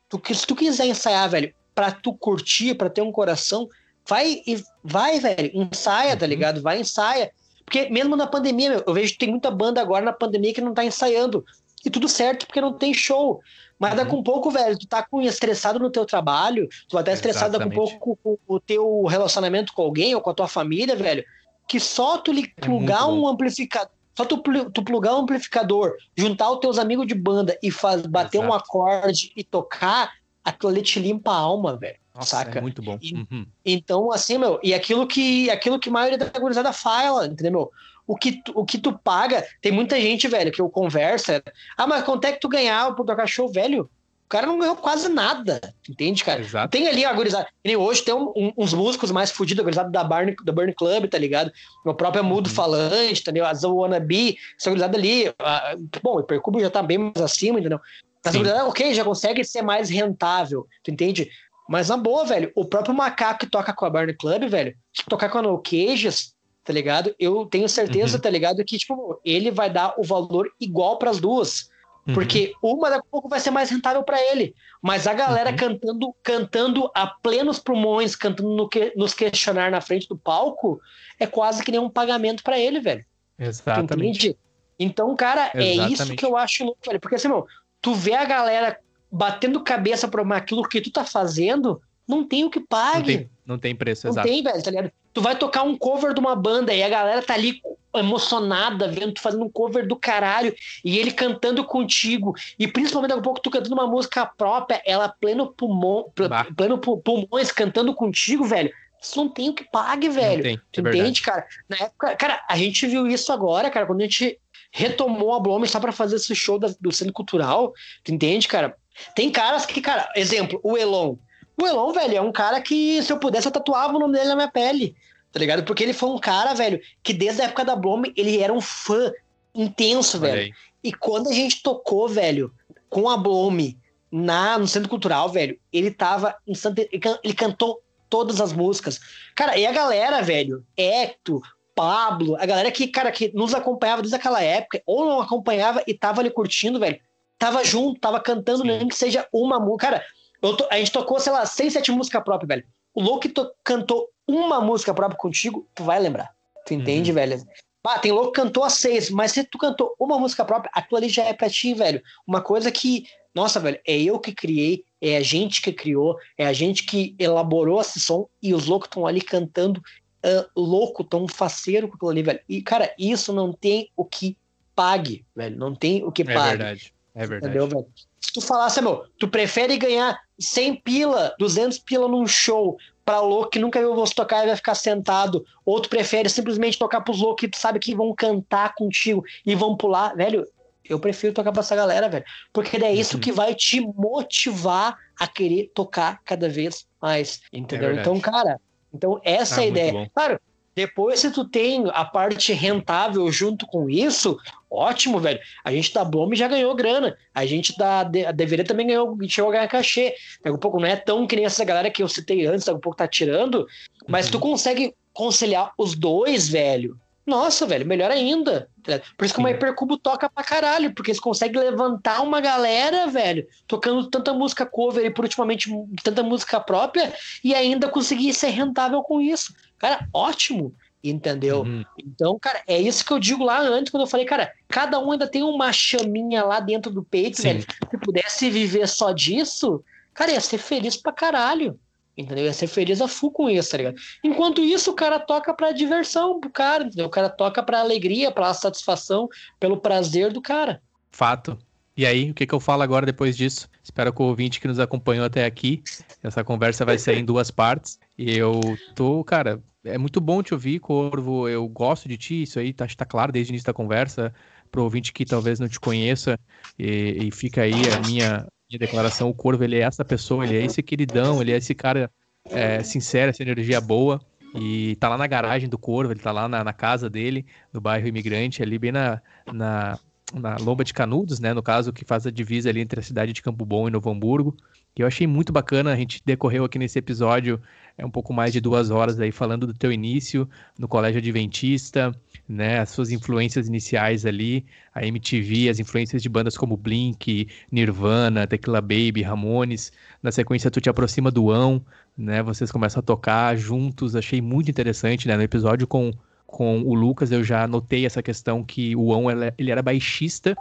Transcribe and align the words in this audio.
tu, 0.08 0.20
se 0.34 0.46
tu 0.46 0.54
quiser 0.54 0.86
ensaiar, 0.86 1.30
velho, 1.30 1.54
pra 1.74 1.90
tu 1.90 2.12
curtir, 2.14 2.74
pra 2.74 2.90
ter 2.90 3.02
um 3.02 3.12
coração, 3.12 3.68
vai 4.08 4.42
e 4.46 4.62
vai, 4.82 5.18
velho, 5.18 5.50
ensaia, 5.54 6.08
tá 6.08 6.12
uhum. 6.12 6.18
tá 6.20 6.26
ligado? 6.26 6.62
Vai, 6.62 6.80
ensaia. 6.80 7.32
Porque 7.64 7.88
mesmo 7.88 8.16
na 8.16 8.26
pandemia, 8.26 8.70
meu, 8.70 8.84
eu 8.86 8.94
vejo 8.94 9.12
que 9.12 9.18
tem 9.18 9.30
muita 9.30 9.50
banda 9.50 9.80
agora 9.80 10.04
na 10.04 10.12
pandemia 10.12 10.52
que 10.52 10.60
não 10.60 10.74
tá 10.74 10.84
ensaiando. 10.84 11.44
E 11.84 11.90
tudo 11.90 12.08
certo, 12.08 12.46
porque 12.46 12.60
não 12.60 12.72
tem 12.72 12.92
show. 12.94 13.40
Mas 13.78 13.92
uhum. 13.92 13.96
daqui 13.96 14.14
um 14.14 14.22
pouco, 14.22 14.50
velho, 14.50 14.78
tu 14.78 14.86
tá 14.86 15.02
com, 15.02 15.20
estressado 15.22 15.78
no 15.78 15.90
teu 15.90 16.04
trabalho, 16.04 16.68
tu 16.88 16.92
vai 16.92 17.02
estar 17.02 17.12
estressado 17.12 17.58
daqui 17.58 17.70
um 17.70 17.74
pouco 17.74 17.98
com, 17.98 18.36
com, 18.36 18.38
o 18.46 18.60
teu 18.60 19.04
relacionamento 19.04 19.72
com 19.72 19.82
alguém 19.82 20.14
ou 20.14 20.20
com 20.20 20.30
a 20.30 20.34
tua 20.34 20.48
família, 20.48 20.94
velho, 20.94 21.24
que 21.66 21.80
só 21.80 22.18
tu 22.18 22.32
lhe 22.32 22.52
é 22.56 22.60
plugar 22.60 23.08
um 23.08 23.26
amplificador 23.26 23.90
só 24.14 24.24
tu, 24.24 24.42
tu 24.72 24.82
plugar 24.82 25.14
um 25.14 25.20
amplificador, 25.20 25.94
juntar 26.16 26.50
os 26.50 26.60
teus 26.60 26.78
amigos 26.78 27.06
de 27.06 27.14
banda 27.14 27.58
e 27.62 27.70
faz, 27.70 28.02
bater 28.02 28.38
Exato. 28.38 28.52
um 28.52 28.54
acorde 28.54 29.32
e 29.34 29.42
tocar, 29.42 30.12
aquilo 30.44 30.70
ali 30.70 30.82
te 30.82 30.98
limpa 31.00 31.30
a 31.30 31.36
alma, 31.36 31.76
velho. 31.76 31.96
Saca? 32.20 32.58
É 32.58 32.62
muito 32.62 32.82
bom. 32.82 32.98
Uhum. 33.02 33.46
Então, 33.64 34.12
assim, 34.12 34.36
meu, 34.36 34.60
e 34.62 34.74
aquilo 34.74 35.06
que, 35.06 35.50
aquilo 35.50 35.78
que 35.78 35.88
a 35.88 35.92
maioria 35.92 36.18
da 36.18 36.26
gurizada 36.38 36.72
fala, 36.72 37.26
entendeu, 37.26 37.52
meu? 37.52 37.70
O 38.06 38.16
que, 38.16 38.42
tu, 38.42 38.52
o 38.54 38.64
que 38.64 38.78
tu 38.78 38.92
paga, 38.98 39.46
tem 39.60 39.72
muita 39.72 39.98
gente, 39.98 40.28
velho, 40.28 40.52
que 40.52 40.60
eu 40.60 40.68
conversa. 40.68 41.42
Ah, 41.76 41.86
mas 41.86 42.04
quanto 42.04 42.24
é 42.24 42.32
que 42.32 42.40
tu 42.40 42.48
ganhava 42.48 42.94
por 42.94 43.06
tocar 43.06 43.26
show, 43.26 43.50
velho? 43.50 43.88
cara 44.32 44.46
não 44.46 44.58
ganhou 44.58 44.74
quase 44.74 45.10
nada, 45.10 45.60
entende, 45.86 46.24
cara? 46.24 46.40
Exato. 46.40 46.70
Tem 46.70 46.88
ali 46.88 47.04
a 47.04 47.12
gurizada. 47.12 47.46
E 47.62 47.76
hoje 47.76 48.02
tem 48.02 48.14
um, 48.14 48.32
um, 48.34 48.52
uns 48.56 48.72
músicos 48.72 49.10
mais 49.10 49.30
fudidos, 49.30 49.60
a 49.60 49.62
gurizada 49.62 49.90
da 49.90 50.02
Burn, 50.02 50.34
da 50.42 50.50
Burn 50.50 50.72
Club, 50.72 51.06
tá 51.06 51.18
ligado? 51.18 51.52
Meu 51.84 51.94
próprio 51.94 52.24
Mudo 52.24 52.48
uhum. 52.48 52.54
Falante, 52.54 53.20
entendeu? 53.20 53.44
A 53.44 53.52
Wannabe, 53.62 54.38
essa 54.58 54.70
gurizada 54.70 54.96
ali. 54.96 55.30
A, 55.38 55.76
bom, 56.02 56.18
o 56.18 56.22
Percubo 56.22 56.60
já 56.60 56.70
tá 56.70 56.82
bem 56.82 56.96
mais 56.96 57.20
acima, 57.20 57.60
entendeu? 57.60 57.78
Mas 58.24 58.34
a 58.34 58.38
gurizada, 58.38 58.66
ok, 58.66 58.94
já 58.94 59.04
consegue 59.04 59.44
ser 59.44 59.62
mais 59.62 59.90
rentável, 59.90 60.66
tu 60.82 60.90
entende? 60.90 61.30
Mas 61.68 61.88
na 61.88 61.96
boa, 61.96 62.24
velho, 62.24 62.52
o 62.54 62.64
próprio 62.64 62.94
Macaco 62.94 63.40
que 63.40 63.46
toca 63.46 63.72
com 63.72 63.84
a 63.84 63.90
Burn 63.90 64.14
Club, 64.14 64.48
velho, 64.48 64.76
que 64.92 65.04
tocar 65.06 65.28
com 65.28 65.38
a 65.38 65.42
No 65.42 65.58
Cages, 65.58 66.34
tá 66.64 66.72
ligado? 66.72 67.14
Eu 67.18 67.46
tenho 67.46 67.68
certeza, 67.68 68.16
uhum. 68.16 68.22
tá 68.22 68.30
ligado, 68.30 68.64
que, 68.64 68.78
tipo, 68.78 69.20
ele 69.24 69.50
vai 69.50 69.70
dar 69.70 69.94
o 69.98 70.04
valor 70.04 70.52
igual 70.60 70.98
para 70.98 71.10
as 71.10 71.20
duas. 71.20 71.70
Uhum. 72.06 72.14
Porque 72.14 72.52
uma 72.62 72.90
daqui 72.90 73.06
a 73.06 73.10
pouco 73.10 73.28
vai 73.28 73.38
ser 73.38 73.50
mais 73.50 73.70
rentável 73.70 74.02
para 74.02 74.20
ele. 74.20 74.54
Mas 74.80 75.06
a 75.06 75.14
galera 75.14 75.50
uhum. 75.50 75.56
cantando 75.56 76.16
cantando 76.22 76.90
a 76.94 77.06
plenos 77.06 77.58
pulmões, 77.58 78.16
cantando 78.16 78.50
no 78.50 78.68
que, 78.68 78.92
nos 78.96 79.14
questionar 79.14 79.70
na 79.70 79.80
frente 79.80 80.08
do 80.08 80.16
palco, 80.16 80.80
é 81.18 81.26
quase 81.26 81.62
que 81.62 81.70
nem 81.70 81.80
um 81.80 81.90
pagamento 81.90 82.42
para 82.42 82.58
ele, 82.58 82.80
velho. 82.80 83.04
Exatamente. 83.38 84.36
Então, 84.78 85.14
cara, 85.14 85.52
Exatamente. 85.54 85.80
é 85.80 85.88
isso 85.88 86.16
que 86.16 86.24
eu 86.24 86.36
acho 86.36 86.64
louco, 86.64 86.80
velho. 86.84 87.00
Porque 87.00 87.14
assim, 87.14 87.28
meu, 87.28 87.46
tu 87.82 87.94
vê 87.94 88.14
a 88.14 88.24
galera 88.24 88.78
batendo 89.10 89.62
cabeça 89.62 90.08
pra 90.08 90.22
aquilo 90.36 90.62
que 90.62 90.80
tu 90.80 90.90
tá 90.90 91.04
fazendo, 91.04 91.82
não 92.08 92.24
tem 92.24 92.44
o 92.44 92.50
que 92.50 92.60
pague. 92.60 93.12
Não 93.12 93.18
tem, 93.18 93.30
não 93.46 93.58
tem 93.58 93.74
preço, 93.74 94.06
não 94.06 94.12
exato. 94.12 94.26
Não 94.26 94.34
tem, 94.34 94.42
velho, 94.42 94.62
tá 94.62 94.70
ligado? 94.70 94.92
tu 95.12 95.20
vai 95.20 95.36
tocar 95.36 95.62
um 95.62 95.76
cover 95.76 96.14
de 96.14 96.20
uma 96.20 96.34
banda 96.34 96.72
e 96.72 96.82
a 96.82 96.88
galera 96.88 97.22
tá 97.22 97.34
ali 97.34 97.60
emocionada 97.94 98.88
vendo 98.88 99.12
tu 99.12 99.20
fazendo 99.20 99.44
um 99.44 99.50
cover 99.50 99.86
do 99.86 99.94
caralho 99.94 100.54
e 100.82 100.98
ele 100.98 101.12
cantando 101.12 101.62
contigo 101.64 102.34
e 102.58 102.66
principalmente 102.66 103.10
daqui 103.10 103.20
a 103.20 103.24
pouco 103.24 103.40
tu 103.40 103.50
cantando 103.50 103.74
uma 103.74 103.86
música 103.86 104.24
própria, 104.24 104.80
ela 104.86 105.08
pleno 105.08 105.52
pulmão, 105.52 106.10
pleno 106.56 106.78
pulmões 106.78 107.52
cantando 107.52 107.94
contigo, 107.94 108.44
velho. 108.44 108.72
Isso 109.00 109.16
não 109.16 109.28
tem 109.28 109.50
o 109.50 109.54
que 109.54 109.64
pague, 109.64 110.08
velho. 110.08 110.42
Tem, 110.42 110.60
é 110.76 110.80
entende, 110.80 111.22
cara? 111.22 111.44
Na 111.68 111.76
época, 111.76 112.16
cara, 112.16 112.44
a 112.48 112.56
gente 112.56 112.86
viu 112.86 113.06
isso 113.06 113.32
agora, 113.32 113.68
cara, 113.68 113.84
quando 113.84 114.00
a 114.00 114.04
gente 114.04 114.38
retomou 114.72 115.34
a 115.34 115.38
Blome 115.38 115.68
só 115.68 115.78
para 115.78 115.92
fazer 115.92 116.16
esse 116.16 116.34
show 116.34 116.58
da, 116.58 116.74
do 116.80 116.90
centro 116.90 117.12
cultural, 117.12 117.72
tu 118.02 118.12
entende, 118.12 118.48
cara? 118.48 118.76
Tem 119.14 119.30
caras 119.30 119.66
que, 119.66 119.80
cara, 119.80 120.10
exemplo, 120.16 120.58
o 120.62 120.76
Elon. 120.76 121.16
O 121.60 121.66
Elon, 121.66 121.92
velho, 121.92 122.16
é 122.16 122.20
um 122.20 122.32
cara 122.32 122.60
que, 122.60 123.02
se 123.02 123.12
eu 123.12 123.18
pudesse, 123.18 123.46
eu 123.46 123.52
tatuava 123.52 123.94
o 123.94 123.98
nome 123.98 124.14
dele 124.14 124.28
na 124.28 124.34
minha 124.34 124.50
pele, 124.50 124.96
tá 125.30 125.38
ligado? 125.38 125.62
Porque 125.62 125.82
ele 125.82 125.92
foi 125.92 126.08
um 126.08 126.18
cara, 126.18 126.54
velho, 126.54 126.80
que 127.02 127.12
desde 127.12 127.42
a 127.42 127.44
época 127.44 127.64
da 127.64 127.76
Blome, 127.76 128.12
ele 128.16 128.38
era 128.38 128.52
um 128.52 128.60
fã 128.60 129.12
intenso, 129.54 130.18
velho. 130.18 130.52
E 130.82 130.92
quando 130.92 131.28
a 131.28 131.32
gente 131.32 131.62
tocou, 131.62 132.08
velho, 132.08 132.52
com 132.88 133.08
a 133.10 133.16
Blome 133.16 133.78
na, 134.10 134.58
no 134.58 134.66
Centro 134.66 134.88
Cultural, 134.88 135.28
velho, 135.28 135.58
ele 135.70 135.90
tava 135.90 136.34
em 136.46 136.54
Santa... 136.54 136.86
Ele 137.22 137.34
cantou 137.34 137.82
todas 138.08 138.40
as 138.40 138.52
músicas. 138.52 139.00
Cara, 139.34 139.58
e 139.58 139.66
a 139.66 139.72
galera, 139.72 140.22
velho, 140.22 140.64
Hector, 140.76 141.42
Pablo, 141.74 142.36
a 142.36 142.46
galera 142.46 142.70
que, 142.70 142.86
cara, 142.86 143.10
que 143.10 143.32
nos 143.34 143.54
acompanhava 143.54 144.02
desde 144.02 144.16
aquela 144.16 144.42
época, 144.42 144.82
ou 144.86 145.06
não 145.06 145.20
acompanhava 145.20 145.82
e 145.86 145.94
tava 145.94 146.20
ali 146.20 146.30
curtindo, 146.30 146.78
velho, 146.78 146.98
tava 147.38 147.64
junto, 147.64 148.00
tava 148.00 148.20
cantando, 148.20 148.64
nem 148.64 148.86
que 148.86 148.96
seja 148.96 149.26
uma 149.32 149.58
música. 149.58 149.90
Cara, 149.90 150.04
to, 150.40 150.66
a 150.70 150.78
gente 150.78 150.92
tocou, 150.92 151.18
sei 151.18 151.32
lá, 151.32 151.44
seis, 151.46 151.72
sete 151.72 151.90
músicas 151.90 152.22
próprias, 152.22 152.48
velho. 152.48 152.64
O 152.94 153.02
Louco 153.02 153.26
cantou 153.64 154.08
uma 154.26 154.60
música 154.60 154.92
própria 154.94 155.18
contigo, 155.18 155.66
tu 155.74 155.82
vai 155.82 155.98
lembrar. 155.98 156.30
Tu 156.66 156.74
entende, 156.74 157.10
uhum. 157.10 157.14
velho? 157.14 157.42
Ah, 157.84 157.98
tem 157.98 158.12
louco 158.12 158.30
que 158.30 158.40
cantou 158.40 158.62
a 158.62 158.70
seis, 158.70 159.10
mas 159.10 159.32
se 159.32 159.42
tu 159.42 159.58
cantou 159.58 159.94
uma 159.98 160.18
música 160.18 160.44
própria, 160.44 160.70
aquilo 160.72 160.98
ali 160.98 161.08
já 161.08 161.24
é 161.24 161.32
pra 161.32 161.50
ti, 161.50 161.74
velho. 161.74 162.00
Uma 162.24 162.40
coisa 162.40 162.70
que, 162.70 163.06
nossa, 163.34 163.58
velho, 163.58 163.80
é 163.84 164.00
eu 164.00 164.20
que 164.20 164.32
criei, 164.32 164.84
é 165.00 165.16
a 165.16 165.20
gente 165.20 165.60
que 165.60 165.72
criou, 165.72 166.16
é 166.38 166.46
a 166.46 166.52
gente 166.52 166.84
que 166.84 167.16
elaborou 167.18 167.80
esse 167.80 167.98
som 167.98 168.28
e 168.40 168.54
os 168.54 168.66
loucos 168.66 168.86
estão 168.86 169.04
ali 169.04 169.20
cantando 169.20 169.82
uh, 170.24 170.60
louco, 170.60 171.04
tão 171.04 171.26
faceiro 171.28 171.88
com 171.88 171.96
aquilo 171.96 172.10
ali, 172.10 172.22
velho. 172.22 172.40
E, 172.48 172.62
cara, 172.62 172.92
isso 172.98 173.32
não 173.32 173.52
tem 173.52 173.90
o 173.96 174.04
que 174.04 174.36
pague, 174.74 175.24
velho. 175.34 175.56
Não 175.56 175.74
tem 175.74 176.04
o 176.04 176.12
que 176.12 176.22
é 176.22 176.26
pague. 176.26 176.38
É 176.38 176.48
verdade. 176.48 176.94
É 177.14 177.26
verdade. 177.26 177.56
Entendeu, 177.56 177.68
velho? 177.68 177.86
Se 178.20 178.32
tu 178.32 178.40
falasse, 178.40 178.80
meu, 178.80 179.04
tu 179.18 179.28
prefere 179.28 179.76
ganhar 179.76 180.18
100 180.38 180.76
pila, 180.76 181.34
200 181.38 181.78
pila 181.78 182.08
num 182.08 182.26
show 182.26 182.78
pra 183.04 183.20
louco 183.20 183.50
que 183.50 183.58
nunca 183.58 183.80
viu 183.80 183.94
você 183.94 184.14
tocar 184.14 184.44
e 184.44 184.46
vai 184.46 184.56
ficar 184.56 184.74
sentado, 184.74 185.44
ou 185.66 185.80
tu 185.80 185.88
prefere 185.88 186.28
simplesmente 186.28 186.78
tocar 186.78 187.00
pros 187.00 187.20
loucos 187.20 187.40
que 187.40 187.48
tu 187.48 187.58
sabe 187.58 187.80
que 187.80 187.94
vão 187.94 188.14
cantar 188.14 188.74
contigo 188.74 189.24
e 189.44 189.54
vão 189.54 189.76
pular, 189.76 190.14
velho, 190.14 190.46
eu 190.88 190.98
prefiro 190.98 191.32
tocar 191.32 191.52
pra 191.52 191.60
essa 191.60 191.76
galera, 191.76 192.08
velho. 192.08 192.24
Porque 192.52 192.76
é 192.76 192.92
isso 192.92 193.16
uhum. 193.16 193.20
que 193.20 193.32
vai 193.32 193.54
te 193.54 193.80
motivar 193.80 194.96
a 195.18 195.26
querer 195.26 195.70
tocar 195.74 196.20
cada 196.24 196.48
vez 196.48 196.86
mais. 197.00 197.40
Entendeu? 197.52 197.90
É 197.90 198.00
então, 198.00 198.18
cara, 198.20 198.60
então, 198.92 199.20
essa 199.24 199.60
ah, 199.60 199.64
é 199.64 199.66
a 199.66 199.68
ideia. 199.68 200.10
Claro, 200.14 200.40
depois, 200.74 201.20
se 201.20 201.30
tu 201.30 201.44
tem 201.44 201.84
a 201.92 202.04
parte 202.04 202.52
rentável 202.52 203.30
junto 203.30 203.66
com 203.66 203.90
isso, 203.90 204.38
ótimo, 204.70 205.20
velho. 205.20 205.38
A 205.62 205.70
gente 205.70 205.92
da 205.92 206.02
Blome 206.02 206.34
já 206.34 206.48
ganhou 206.48 206.74
grana. 206.74 207.16
A 207.34 207.44
gente 207.44 207.76
da 207.76 208.04
deveria 208.04 208.64
também 208.64 208.86
ganhou, 208.86 209.16
chegou 209.28 209.50
a 209.50 209.54
ganhar 209.54 209.68
cachê. 209.68 210.14
Daqui 210.42 210.56
a 210.56 210.58
pouco 210.58 210.80
não 210.80 210.86
é 210.86 210.96
tão 210.96 211.26
que 211.26 211.36
nem 211.36 211.44
essa 211.44 211.64
galera 211.64 211.90
que 211.90 212.02
eu 212.02 212.08
citei 212.08 212.46
antes, 212.46 212.64
daqui 212.64 212.78
a 212.78 212.80
pouco 212.80 212.96
tá 212.96 213.06
tirando. 213.06 213.66
Mas 214.08 214.26
uhum. 214.26 214.32
tu 214.32 214.40
consegue 214.40 214.94
conciliar 215.12 215.72
os 215.76 215.94
dois, 215.94 216.48
velho. 216.48 216.98
Nossa, 217.32 217.64
velho, 217.64 217.86
melhor 217.86 218.10
ainda. 218.10 218.68
Por 219.16 219.24
isso 219.24 219.32
que 219.32 219.40
o 219.40 219.44
Hypercubo 219.44 219.96
toca 219.96 220.28
pra 220.28 220.44
caralho, 220.44 220.94
porque 220.94 221.10
eles 221.10 221.20
conseguem 221.20 221.62
levantar 221.62 222.20
uma 222.20 222.42
galera, 222.42 223.06
velho, 223.06 223.48
tocando 223.66 224.10
tanta 224.10 224.34
música 224.34 224.66
cover 224.66 225.06
e 225.06 225.10
por 225.10 225.24
ultimamente 225.24 225.70
tanta 226.04 226.22
música 226.22 226.60
própria 226.60 227.10
e 227.42 227.54
ainda 227.54 227.88
conseguir 227.88 228.34
ser 228.34 228.50
rentável 228.50 229.02
com 229.02 229.18
isso. 229.18 229.54
Cara, 229.78 230.06
ótimo. 230.12 230.74
Entendeu? 231.02 231.62
Uhum. 231.62 231.82
Então, 231.98 232.38
cara, 232.38 232.62
é 232.66 232.78
isso 232.78 233.02
que 233.02 233.12
eu 233.12 233.18
digo 233.18 233.42
lá 233.42 233.60
antes, 233.60 233.90
quando 233.90 234.02
eu 234.02 234.06
falei, 234.06 234.26
cara, 234.26 234.52
cada 234.68 235.00
um 235.00 235.10
ainda 235.10 235.26
tem 235.26 235.42
uma 235.42 235.72
chaminha 235.72 236.44
lá 236.44 236.60
dentro 236.60 236.92
do 236.92 237.02
peito, 237.02 237.38
Sim. 237.38 237.42
velho. 237.44 237.60
Se 237.90 237.98
pudesse 237.98 238.50
viver 238.50 238.86
só 238.86 239.10
disso, 239.10 239.82
cara, 240.12 240.32
ia 240.32 240.40
ser 240.40 240.58
feliz 240.58 240.96
pra 240.96 241.12
caralho. 241.12 241.80
Entendeu? 242.16 242.44
Ia 242.44 242.52
ser 242.52 242.66
feliz 242.66 243.00
a 243.00 243.08
full 243.08 243.30
com 243.30 243.48
isso, 243.48 243.70
tá 243.70 243.78
ligado? 243.78 243.96
Enquanto 244.22 244.62
isso, 244.62 244.90
o 244.90 244.94
cara 244.94 245.18
toca 245.18 245.54
pra 245.54 245.72
diversão 245.72 246.38
do 246.38 246.50
cara, 246.50 246.84
entendeu? 246.84 247.06
O 247.06 247.10
cara 247.10 247.30
toca 247.30 247.62
pra 247.62 247.80
alegria, 247.80 248.30
pra 248.30 248.52
satisfação, 248.52 249.28
pelo 249.58 249.78
prazer 249.78 250.32
do 250.32 250.42
cara. 250.42 250.82
Fato. 251.10 251.58
E 251.96 252.06
aí, 252.06 252.30
o 252.30 252.34
que, 252.34 252.46
que 252.46 252.54
eu 252.54 252.60
falo 252.60 252.82
agora 252.82 253.04
depois 253.04 253.36
disso? 253.36 253.68
Espero 253.82 254.12
que 254.12 254.22
o 254.22 254.26
ouvinte 254.26 254.60
que 254.60 254.68
nos 254.68 254.78
acompanhou 254.78 255.24
até 255.26 255.44
aqui, 255.44 255.82
essa 256.22 256.42
conversa 256.42 256.84
vai 256.84 256.98
sair 256.98 257.18
em 257.18 257.24
duas 257.24 257.50
partes. 257.50 257.98
E 258.16 258.36
eu 258.36 258.60
tô, 258.94 259.22
cara, 259.24 259.62
é 259.84 259.98
muito 259.98 260.20
bom 260.20 260.42
te 260.42 260.54
ouvir, 260.54 260.78
Corvo. 260.78 261.48
Eu 261.48 261.68
gosto 261.68 262.08
de 262.08 262.16
ti, 262.16 262.42
isso 262.42 262.58
aí 262.58 262.72
tá, 262.72 262.86
tá 262.96 263.04
claro 263.04 263.32
desde 263.32 263.50
o 263.50 263.52
início 263.52 263.66
da 263.66 263.74
conversa. 263.74 264.32
Pro 264.70 264.84
ouvinte 264.84 265.12
que 265.12 265.26
talvez 265.26 265.60
não 265.60 265.68
te 265.68 265.78
conheça, 265.78 266.38
e, 266.78 267.26
e 267.26 267.30
fica 267.30 267.60
aí 267.60 267.74
a 267.90 268.00
minha, 268.00 268.46
de 268.72 268.78
declaração, 268.78 269.28
o 269.28 269.34
Corvo, 269.34 269.62
ele 269.62 269.76
é 269.76 269.82
essa 269.82 270.02
pessoa, 270.02 270.46
ele 270.46 270.56
é 270.56 270.64
esse 270.64 270.82
queridão, 270.82 271.42
ele 271.42 271.52
é 271.52 271.58
esse 271.58 271.74
cara 271.74 272.10
é, 272.46 272.82
sincero, 272.82 273.28
essa 273.28 273.42
energia 273.42 273.80
boa. 273.80 274.18
E 274.54 274.96
tá 274.96 275.10
lá 275.10 275.18
na 275.18 275.26
garagem 275.26 275.68
do 275.68 275.76
Corvo, 275.76 276.12
ele 276.12 276.20
tá 276.20 276.32
lá 276.32 276.48
na, 276.48 276.64
na 276.64 276.72
casa 276.72 277.08
dele, 277.10 277.44
no 277.70 277.82
bairro 277.82 278.06
Imigrante, 278.06 278.62
ali 278.62 278.78
bem 278.78 278.90
na, 278.90 279.20
na, 279.52 279.98
na 280.32 280.56
Lomba 280.56 280.84
de 280.84 280.94
Canudos, 280.94 281.38
né? 281.38 281.52
No 281.52 281.62
caso, 281.62 281.92
que 281.92 282.02
faz 282.02 282.26
a 282.26 282.30
divisa 282.30 282.70
ali 282.70 282.80
entre 282.80 282.98
a 282.98 283.02
cidade 283.02 283.34
de 283.34 283.42
Campo 283.42 283.64
Bom 283.66 283.88
e 283.88 283.90
Novo 283.90 284.10
Hamburgo. 284.10 284.56
Que 284.94 285.02
eu 285.02 285.06
achei 285.06 285.26
muito 285.26 285.52
bacana, 285.52 285.92
a 285.92 285.96
gente 285.96 286.22
decorreu 286.24 286.64
aqui 286.64 286.78
nesse 286.78 286.98
episódio 286.98 287.60
é 287.96 288.04
um 288.04 288.10
pouco 288.10 288.32
mais 288.32 288.52
de 288.52 288.60
duas 288.60 288.90
horas 288.90 289.18
aí 289.20 289.32
falando 289.32 289.66
do 289.66 289.74
teu 289.74 289.92
início 289.92 290.48
no 290.78 290.88
colégio 290.88 291.18
adventista, 291.18 292.14
né, 292.48 292.78
as 292.80 292.90
suas 292.90 293.10
influências 293.10 293.68
iniciais 293.68 294.26
ali, 294.26 294.64
a 294.94 295.06
MTV, 295.06 295.68
as 295.68 295.78
influências 295.78 296.22
de 296.22 296.28
bandas 296.28 296.56
como 296.56 296.76
Blink, 296.76 297.48
Nirvana, 297.70 298.46
Tequila 298.46 298.80
Baby, 298.80 299.22
Ramones. 299.22 299.92
Na 300.22 300.32
sequência 300.32 300.70
tu 300.70 300.80
te 300.80 300.90
aproxima 300.90 301.30
do 301.30 301.50
Ão, 301.50 301.84
né, 302.16 302.42
vocês 302.42 302.70
começam 302.70 303.00
a 303.00 303.02
tocar 303.02 303.56
juntos, 303.56 304.16
achei 304.16 304.40
muito 304.40 304.70
interessante, 304.70 305.28
né, 305.28 305.36
no 305.36 305.42
episódio 305.42 305.86
com 305.86 306.12
com 306.44 306.82
o 306.82 306.92
Lucas 306.94 307.32
eu 307.32 307.42
já 307.42 307.66
notei 307.66 308.04
essa 308.04 308.22
questão 308.22 308.62
que 308.62 308.94
o 308.94 309.10
Ão 309.10 309.30
ele 309.56 309.70
era 309.70 309.80
baixista 309.80 310.54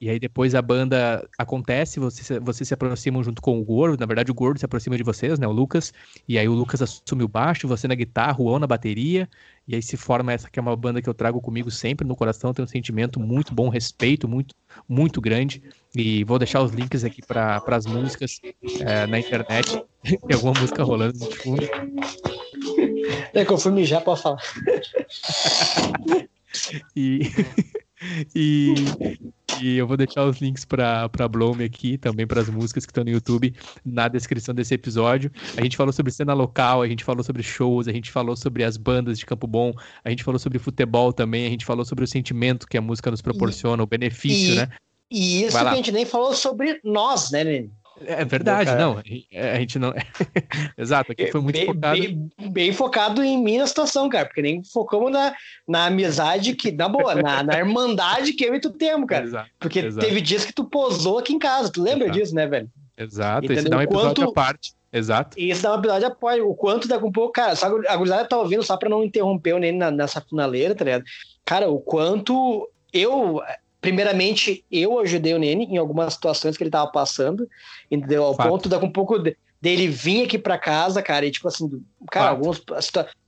e 0.00 0.08
aí 0.08 0.18
depois 0.18 0.54
a 0.54 0.62
banda 0.62 1.28
acontece, 1.36 1.98
vocês, 1.98 2.40
vocês 2.42 2.68
se 2.68 2.74
aproximam 2.74 3.22
junto 3.22 3.42
com 3.42 3.58
o 3.58 3.64
Gordo, 3.64 3.98
na 3.98 4.06
verdade 4.06 4.30
o 4.30 4.34
Gordo 4.34 4.58
se 4.58 4.64
aproxima 4.64 4.96
de 4.96 5.02
vocês, 5.02 5.38
né, 5.38 5.46
o 5.46 5.52
Lucas, 5.52 5.92
e 6.28 6.38
aí 6.38 6.48
o 6.48 6.52
Lucas 6.52 6.82
assume 6.82 7.24
o 7.24 7.28
baixo, 7.28 7.66
você 7.66 7.88
na 7.88 7.94
guitarra, 7.94 8.40
o 8.40 8.46
On 8.46 8.58
na 8.58 8.66
bateria, 8.66 9.28
e 9.66 9.74
aí 9.74 9.82
se 9.82 9.96
forma 9.96 10.32
essa 10.32 10.48
que 10.48 10.58
é 10.58 10.62
uma 10.62 10.76
banda 10.76 11.02
que 11.02 11.08
eu 11.08 11.14
trago 11.14 11.40
comigo 11.40 11.70
sempre 11.70 12.06
no 12.06 12.14
coração, 12.14 12.54
tem 12.54 12.64
um 12.64 12.68
sentimento 12.68 13.18
muito 13.18 13.54
bom, 13.54 13.68
respeito 13.68 14.28
muito, 14.28 14.54
muito 14.88 15.20
grande, 15.20 15.62
e 15.94 16.22
vou 16.24 16.38
deixar 16.38 16.62
os 16.62 16.72
links 16.72 17.04
aqui 17.04 17.20
para 17.20 17.62
as 17.66 17.86
músicas 17.86 18.40
é, 18.80 19.06
na 19.06 19.18
internet, 19.18 19.82
tem 20.02 20.34
alguma 20.34 20.58
música 20.60 20.84
rolando 20.84 21.18
de 21.18 21.36
fundo. 21.36 21.68
É 23.34 23.44
que 23.44 23.52
eu 23.52 23.58
fui 23.58 23.72
mijar 23.72 24.02
pra 24.02 24.16
falar. 24.16 24.42
e... 26.94 27.22
e, 28.34 28.74
e 29.60 29.76
eu 29.76 29.86
vou 29.86 29.96
deixar 29.96 30.24
os 30.24 30.40
links 30.40 30.64
para 30.64 31.08
pra 31.08 31.26
Blome 31.26 31.64
aqui, 31.64 31.98
também 31.98 32.26
para 32.26 32.40
as 32.40 32.48
músicas 32.48 32.84
que 32.84 32.90
estão 32.90 33.04
no 33.04 33.10
YouTube, 33.10 33.54
na 33.84 34.08
descrição 34.08 34.54
desse 34.54 34.74
episódio. 34.74 35.30
A 35.56 35.62
gente 35.62 35.76
falou 35.76 35.92
sobre 35.92 36.12
cena 36.12 36.34
local, 36.34 36.82
a 36.82 36.88
gente 36.88 37.04
falou 37.04 37.24
sobre 37.24 37.42
shows, 37.42 37.88
a 37.88 37.92
gente 37.92 38.10
falou 38.10 38.36
sobre 38.36 38.64
as 38.64 38.76
bandas 38.76 39.18
de 39.18 39.26
Campo 39.26 39.46
Bom, 39.46 39.72
a 40.04 40.10
gente 40.10 40.22
falou 40.22 40.38
sobre 40.38 40.58
futebol 40.58 41.12
também, 41.12 41.46
a 41.46 41.50
gente 41.50 41.64
falou 41.64 41.84
sobre 41.84 42.04
o 42.04 42.08
sentimento 42.08 42.66
que 42.66 42.78
a 42.78 42.82
música 42.82 43.10
nos 43.10 43.22
proporciona, 43.22 43.82
e, 43.82 43.84
o 43.84 43.86
benefício, 43.86 44.54
e, 44.54 44.56
né? 44.56 44.68
E 45.10 45.44
isso 45.44 45.58
que 45.58 45.64
a 45.64 45.74
gente 45.74 45.92
nem 45.92 46.04
falou 46.04 46.34
sobre 46.34 46.80
nós, 46.84 47.30
né, 47.30 47.42
Nene? 47.42 47.72
É 48.04 48.24
verdade, 48.24 48.74
não. 48.74 48.98
A 48.98 49.58
gente 49.58 49.78
não. 49.78 49.92
Exato, 50.76 51.12
aqui 51.12 51.30
foi 51.30 51.40
muito 51.40 51.56
bem, 51.56 51.66
focado. 51.66 52.00
Bem, 52.00 52.30
bem, 52.50 52.72
focado 52.72 53.22
em 53.22 53.42
mim 53.42 53.58
na 53.58 53.66
situação, 53.66 54.08
cara, 54.08 54.26
porque 54.26 54.42
nem 54.42 54.62
focamos 54.64 55.10
na, 55.10 55.34
na 55.66 55.86
amizade 55.86 56.54
que, 56.54 56.70
na 56.72 56.88
boa, 56.88 57.14
na, 57.14 57.42
na 57.42 57.58
irmandade 57.58 58.32
que 58.32 58.44
eu 58.44 58.54
e 58.54 58.60
tu 58.60 58.70
temos, 58.70 59.08
cara. 59.08 59.24
Exato, 59.24 59.50
porque 59.58 59.80
exato. 59.80 60.06
teve 60.06 60.20
dias 60.20 60.44
que 60.44 60.52
tu 60.52 60.64
posou 60.64 61.18
aqui 61.18 61.32
em 61.32 61.38
casa, 61.38 61.70
tu 61.70 61.82
lembra 61.82 62.04
exato. 62.04 62.18
disso, 62.18 62.34
né, 62.34 62.46
velho? 62.46 62.70
Exato, 62.96 63.44
Entendeu? 63.44 63.62
esse 63.62 63.70
dá 63.70 63.76
um 63.76 63.82
episódio 63.82 64.24
quanto... 64.24 64.30
à 64.30 64.32
parte. 64.32 64.72
Exato. 64.92 65.38
E 65.38 65.50
esse 65.50 65.62
dá 65.62 65.74
um 65.74 65.78
episódio 65.78 66.06
à 66.06 66.10
parte. 66.10 66.40
O 66.40 66.54
quanto 66.54 66.92
um 67.04 67.12
pouco, 67.12 67.32
cara, 67.32 67.54
só 67.54 67.66
a 67.66 67.96
gurizada 67.96 68.24
tá 68.26 68.38
ouvindo 68.38 68.62
só 68.62 68.76
pra 68.76 68.88
não 68.88 69.04
interromper 69.04 69.54
o 69.54 69.58
Nene 69.58 69.78
nessa 69.90 70.20
finaleira, 70.20 70.74
tá 70.74 70.84
ligado? 70.84 71.04
Cara, 71.44 71.70
o 71.70 71.78
quanto 71.78 72.68
eu 72.92 73.40
primeiramente, 73.80 74.64
eu 74.70 74.98
ajudei 74.98 75.34
o 75.34 75.38
Nene 75.38 75.64
em 75.64 75.76
algumas 75.76 76.14
situações 76.14 76.56
que 76.56 76.62
ele 76.62 76.68
estava 76.68 76.90
passando, 76.90 77.48
entendeu? 77.90 78.24
Ao 78.24 78.34
Fato. 78.34 78.48
ponto 78.48 78.68
de 78.68 78.76
um 78.76 78.90
pouco 78.90 79.18
de, 79.18 79.36
dele 79.60 79.88
vir 79.88 80.24
aqui 80.24 80.38
para 80.38 80.58
casa, 80.58 81.02
cara, 81.02 81.26
e 81.26 81.30
tipo 81.30 81.48
assim, 81.48 81.82
cara, 82.10 82.30
alguns, 82.30 82.62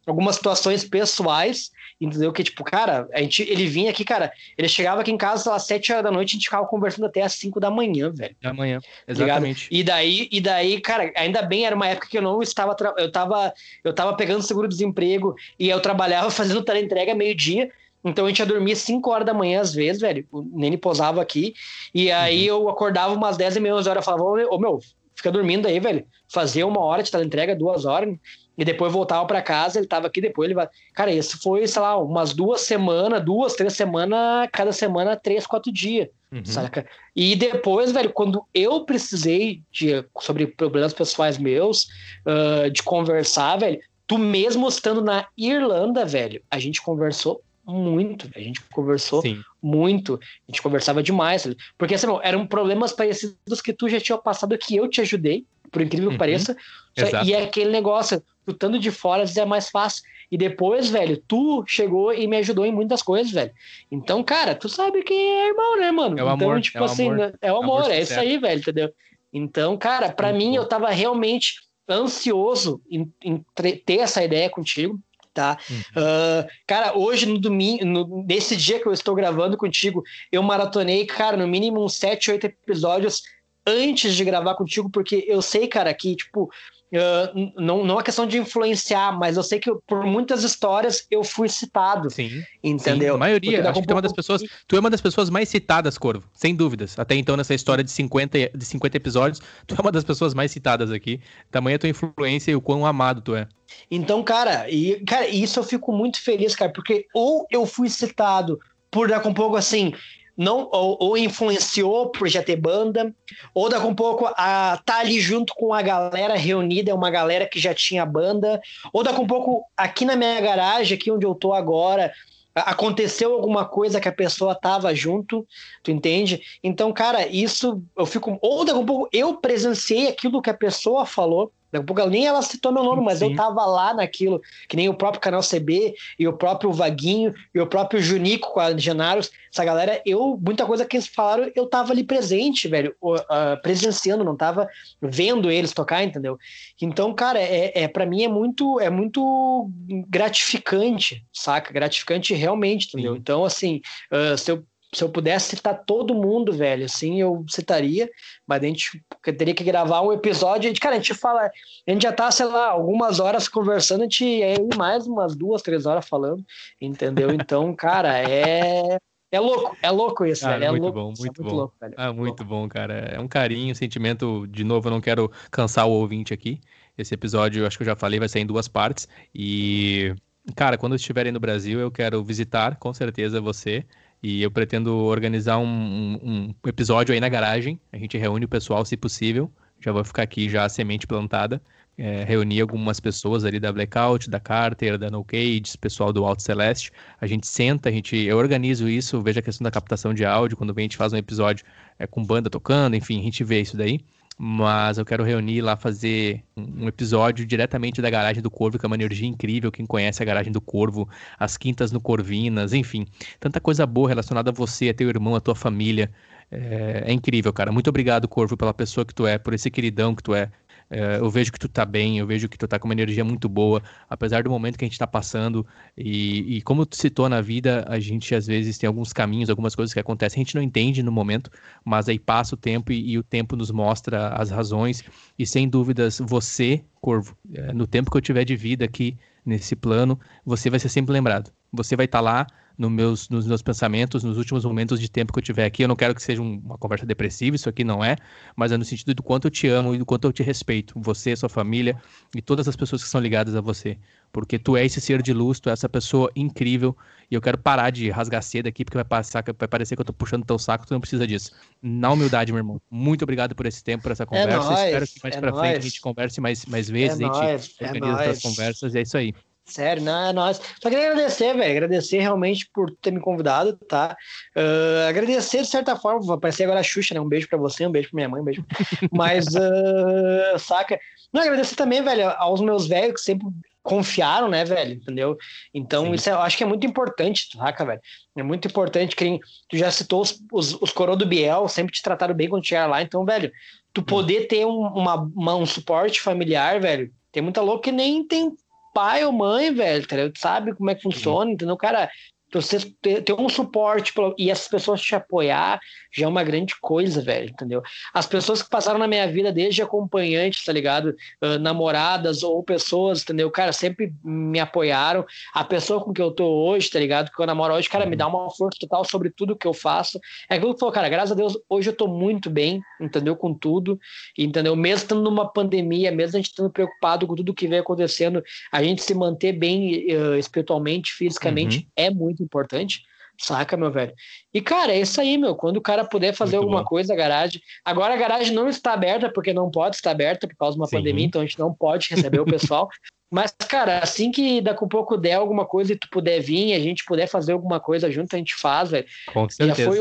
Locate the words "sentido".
248.86-249.15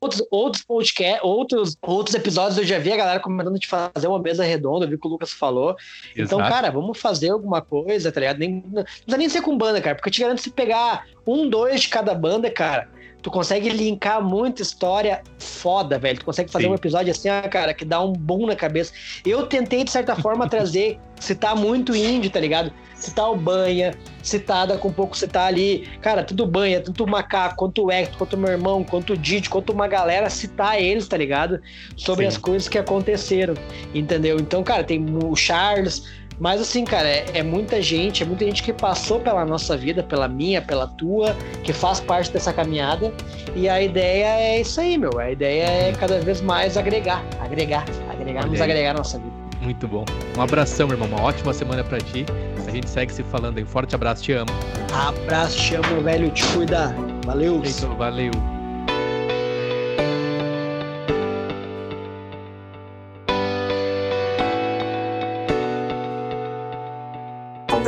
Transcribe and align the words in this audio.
outros, 0.00 0.26
outros 0.30 0.64
podcast, 0.64 1.20
outros, 1.22 1.76
outros 1.82 2.14
episódios 2.14 2.58
eu 2.58 2.64
já 2.64 2.78
vi 2.78 2.92
a 2.92 2.96
galera 2.96 3.20
comentando 3.20 3.58
de 3.58 3.66
fazer 3.66 4.06
uma 4.06 4.18
mesa 4.18 4.44
redonda, 4.44 4.86
eu 4.86 4.90
vi 4.90 4.98
que 4.98 5.06
o 5.06 5.10
Lucas 5.10 5.32
falou. 5.32 5.76
Então, 6.12 6.22
Exato. 6.22 6.34
Então, 6.34 6.38
cara, 6.48 6.70
vamos 6.70 6.98
fazer 6.98 7.30
alguma 7.30 7.60
coisa, 7.60 8.10
tá 8.10 8.20
ligado? 8.20 8.38
Nem, 8.38 8.64
não 8.72 8.82
precisa 8.82 9.16
nem 9.16 9.28
ser 9.28 9.42
com 9.42 9.56
banda, 9.56 9.80
cara, 9.80 9.94
porque 9.94 10.08
eu 10.08 10.12
te 10.12 10.20
garanto 10.20 10.40
se 10.40 10.50
pegar 10.50 11.06
um, 11.26 11.48
dois 11.48 11.82
de 11.82 11.88
cada 11.88 12.14
banda, 12.14 12.50
cara 12.50 12.88
tu 13.22 13.30
consegue 13.30 13.68
linkar 13.68 14.22
muita 14.22 14.62
história 14.62 15.22
foda, 15.38 15.98
velho. 15.98 16.18
Tu 16.18 16.24
consegue 16.24 16.50
fazer 16.50 16.64
Sim. 16.64 16.70
um 16.70 16.74
episódio 16.74 17.10
assim, 17.10 17.28
cara, 17.50 17.74
que 17.74 17.84
dá 17.84 18.00
um 18.00 18.12
boom 18.12 18.46
na 18.46 18.56
cabeça. 18.56 18.92
Eu 19.24 19.46
tentei, 19.46 19.84
de 19.84 19.90
certa 19.90 20.16
forma, 20.16 20.48
trazer, 20.50 20.98
citar 21.18 21.54
muito 21.54 21.94
indie, 21.94 22.30
tá 22.30 22.40
ligado? 22.40 22.72
Citar 22.96 23.30
o 23.30 23.36
Banha, 23.36 23.94
citada 24.22 24.76
com 24.76 24.88
um 24.88 24.92
pouco 24.92 25.16
citar 25.16 25.46
ali, 25.46 25.88
cara, 26.02 26.22
tudo 26.22 26.46
Banha, 26.46 26.80
tanto 26.80 27.04
o 27.04 27.08
Macaco, 27.08 27.56
quanto 27.56 27.84
o 27.84 27.90
Hector, 27.90 28.18
quanto 28.18 28.34
o 28.34 28.38
meu 28.38 28.50
irmão, 28.50 28.84
quanto 28.84 29.14
o 29.14 29.16
Didi, 29.16 29.48
quanto 29.48 29.72
uma 29.72 29.88
galera, 29.88 30.28
citar 30.28 30.80
eles, 30.80 31.08
tá 31.08 31.16
ligado? 31.16 31.60
Sobre 31.96 32.24
Sim. 32.24 32.28
as 32.28 32.36
coisas 32.36 32.68
que 32.68 32.78
aconteceram, 32.78 33.54
entendeu? 33.94 34.38
Então, 34.38 34.62
cara, 34.62 34.84
tem 34.84 35.04
o 35.24 35.34
Charles, 35.34 36.04
mas 36.40 36.58
assim, 36.58 36.86
cara, 36.86 37.06
é, 37.06 37.26
é, 37.34 37.42
muita 37.42 37.82
gente, 37.82 38.22
é 38.22 38.26
muita 38.26 38.46
gente 38.46 38.62
que 38.62 38.72
passou 38.72 39.20
pela 39.20 39.44
nossa 39.44 39.76
vida, 39.76 40.02
pela 40.02 40.26
minha, 40.26 40.62
pela 40.62 40.86
tua, 40.86 41.36
que 41.62 41.70
faz 41.70 42.00
parte 42.00 42.32
dessa 42.32 42.50
caminhada. 42.50 43.12
E 43.54 43.68
a 43.68 43.82
ideia 43.82 44.40
é 44.40 44.60
isso 44.62 44.80
aí, 44.80 44.96
meu. 44.96 45.18
A 45.18 45.30
ideia 45.30 45.64
é 45.64 45.92
cada 45.92 46.18
vez 46.18 46.40
mais 46.40 46.78
agregar, 46.78 47.22
agregar, 47.40 47.84
agregar, 48.10 48.46
nos 48.46 48.58
agregar 48.58 48.92
a 48.92 48.94
nossa 48.94 49.18
vida. 49.18 49.34
Muito 49.60 49.86
bom. 49.86 50.06
Um 50.34 50.40
abração, 50.40 50.88
irmão. 50.88 51.06
Uma 51.08 51.20
ótima 51.20 51.52
semana 51.52 51.84
para 51.84 51.98
ti. 51.98 52.24
A 52.66 52.70
gente 52.70 52.88
segue 52.88 53.12
se 53.12 53.22
falando 53.24 53.58
aí. 53.58 53.64
Forte 53.66 53.94
abraço, 53.94 54.22
te 54.22 54.32
amo. 54.32 54.50
Abraço, 54.94 55.58
te 55.58 55.74
amo, 55.74 56.00
velho. 56.00 56.30
Te 56.30 56.46
cuida. 56.54 56.94
Valeu. 57.26 57.60
Feito, 57.62 57.94
valeu. 57.96 58.59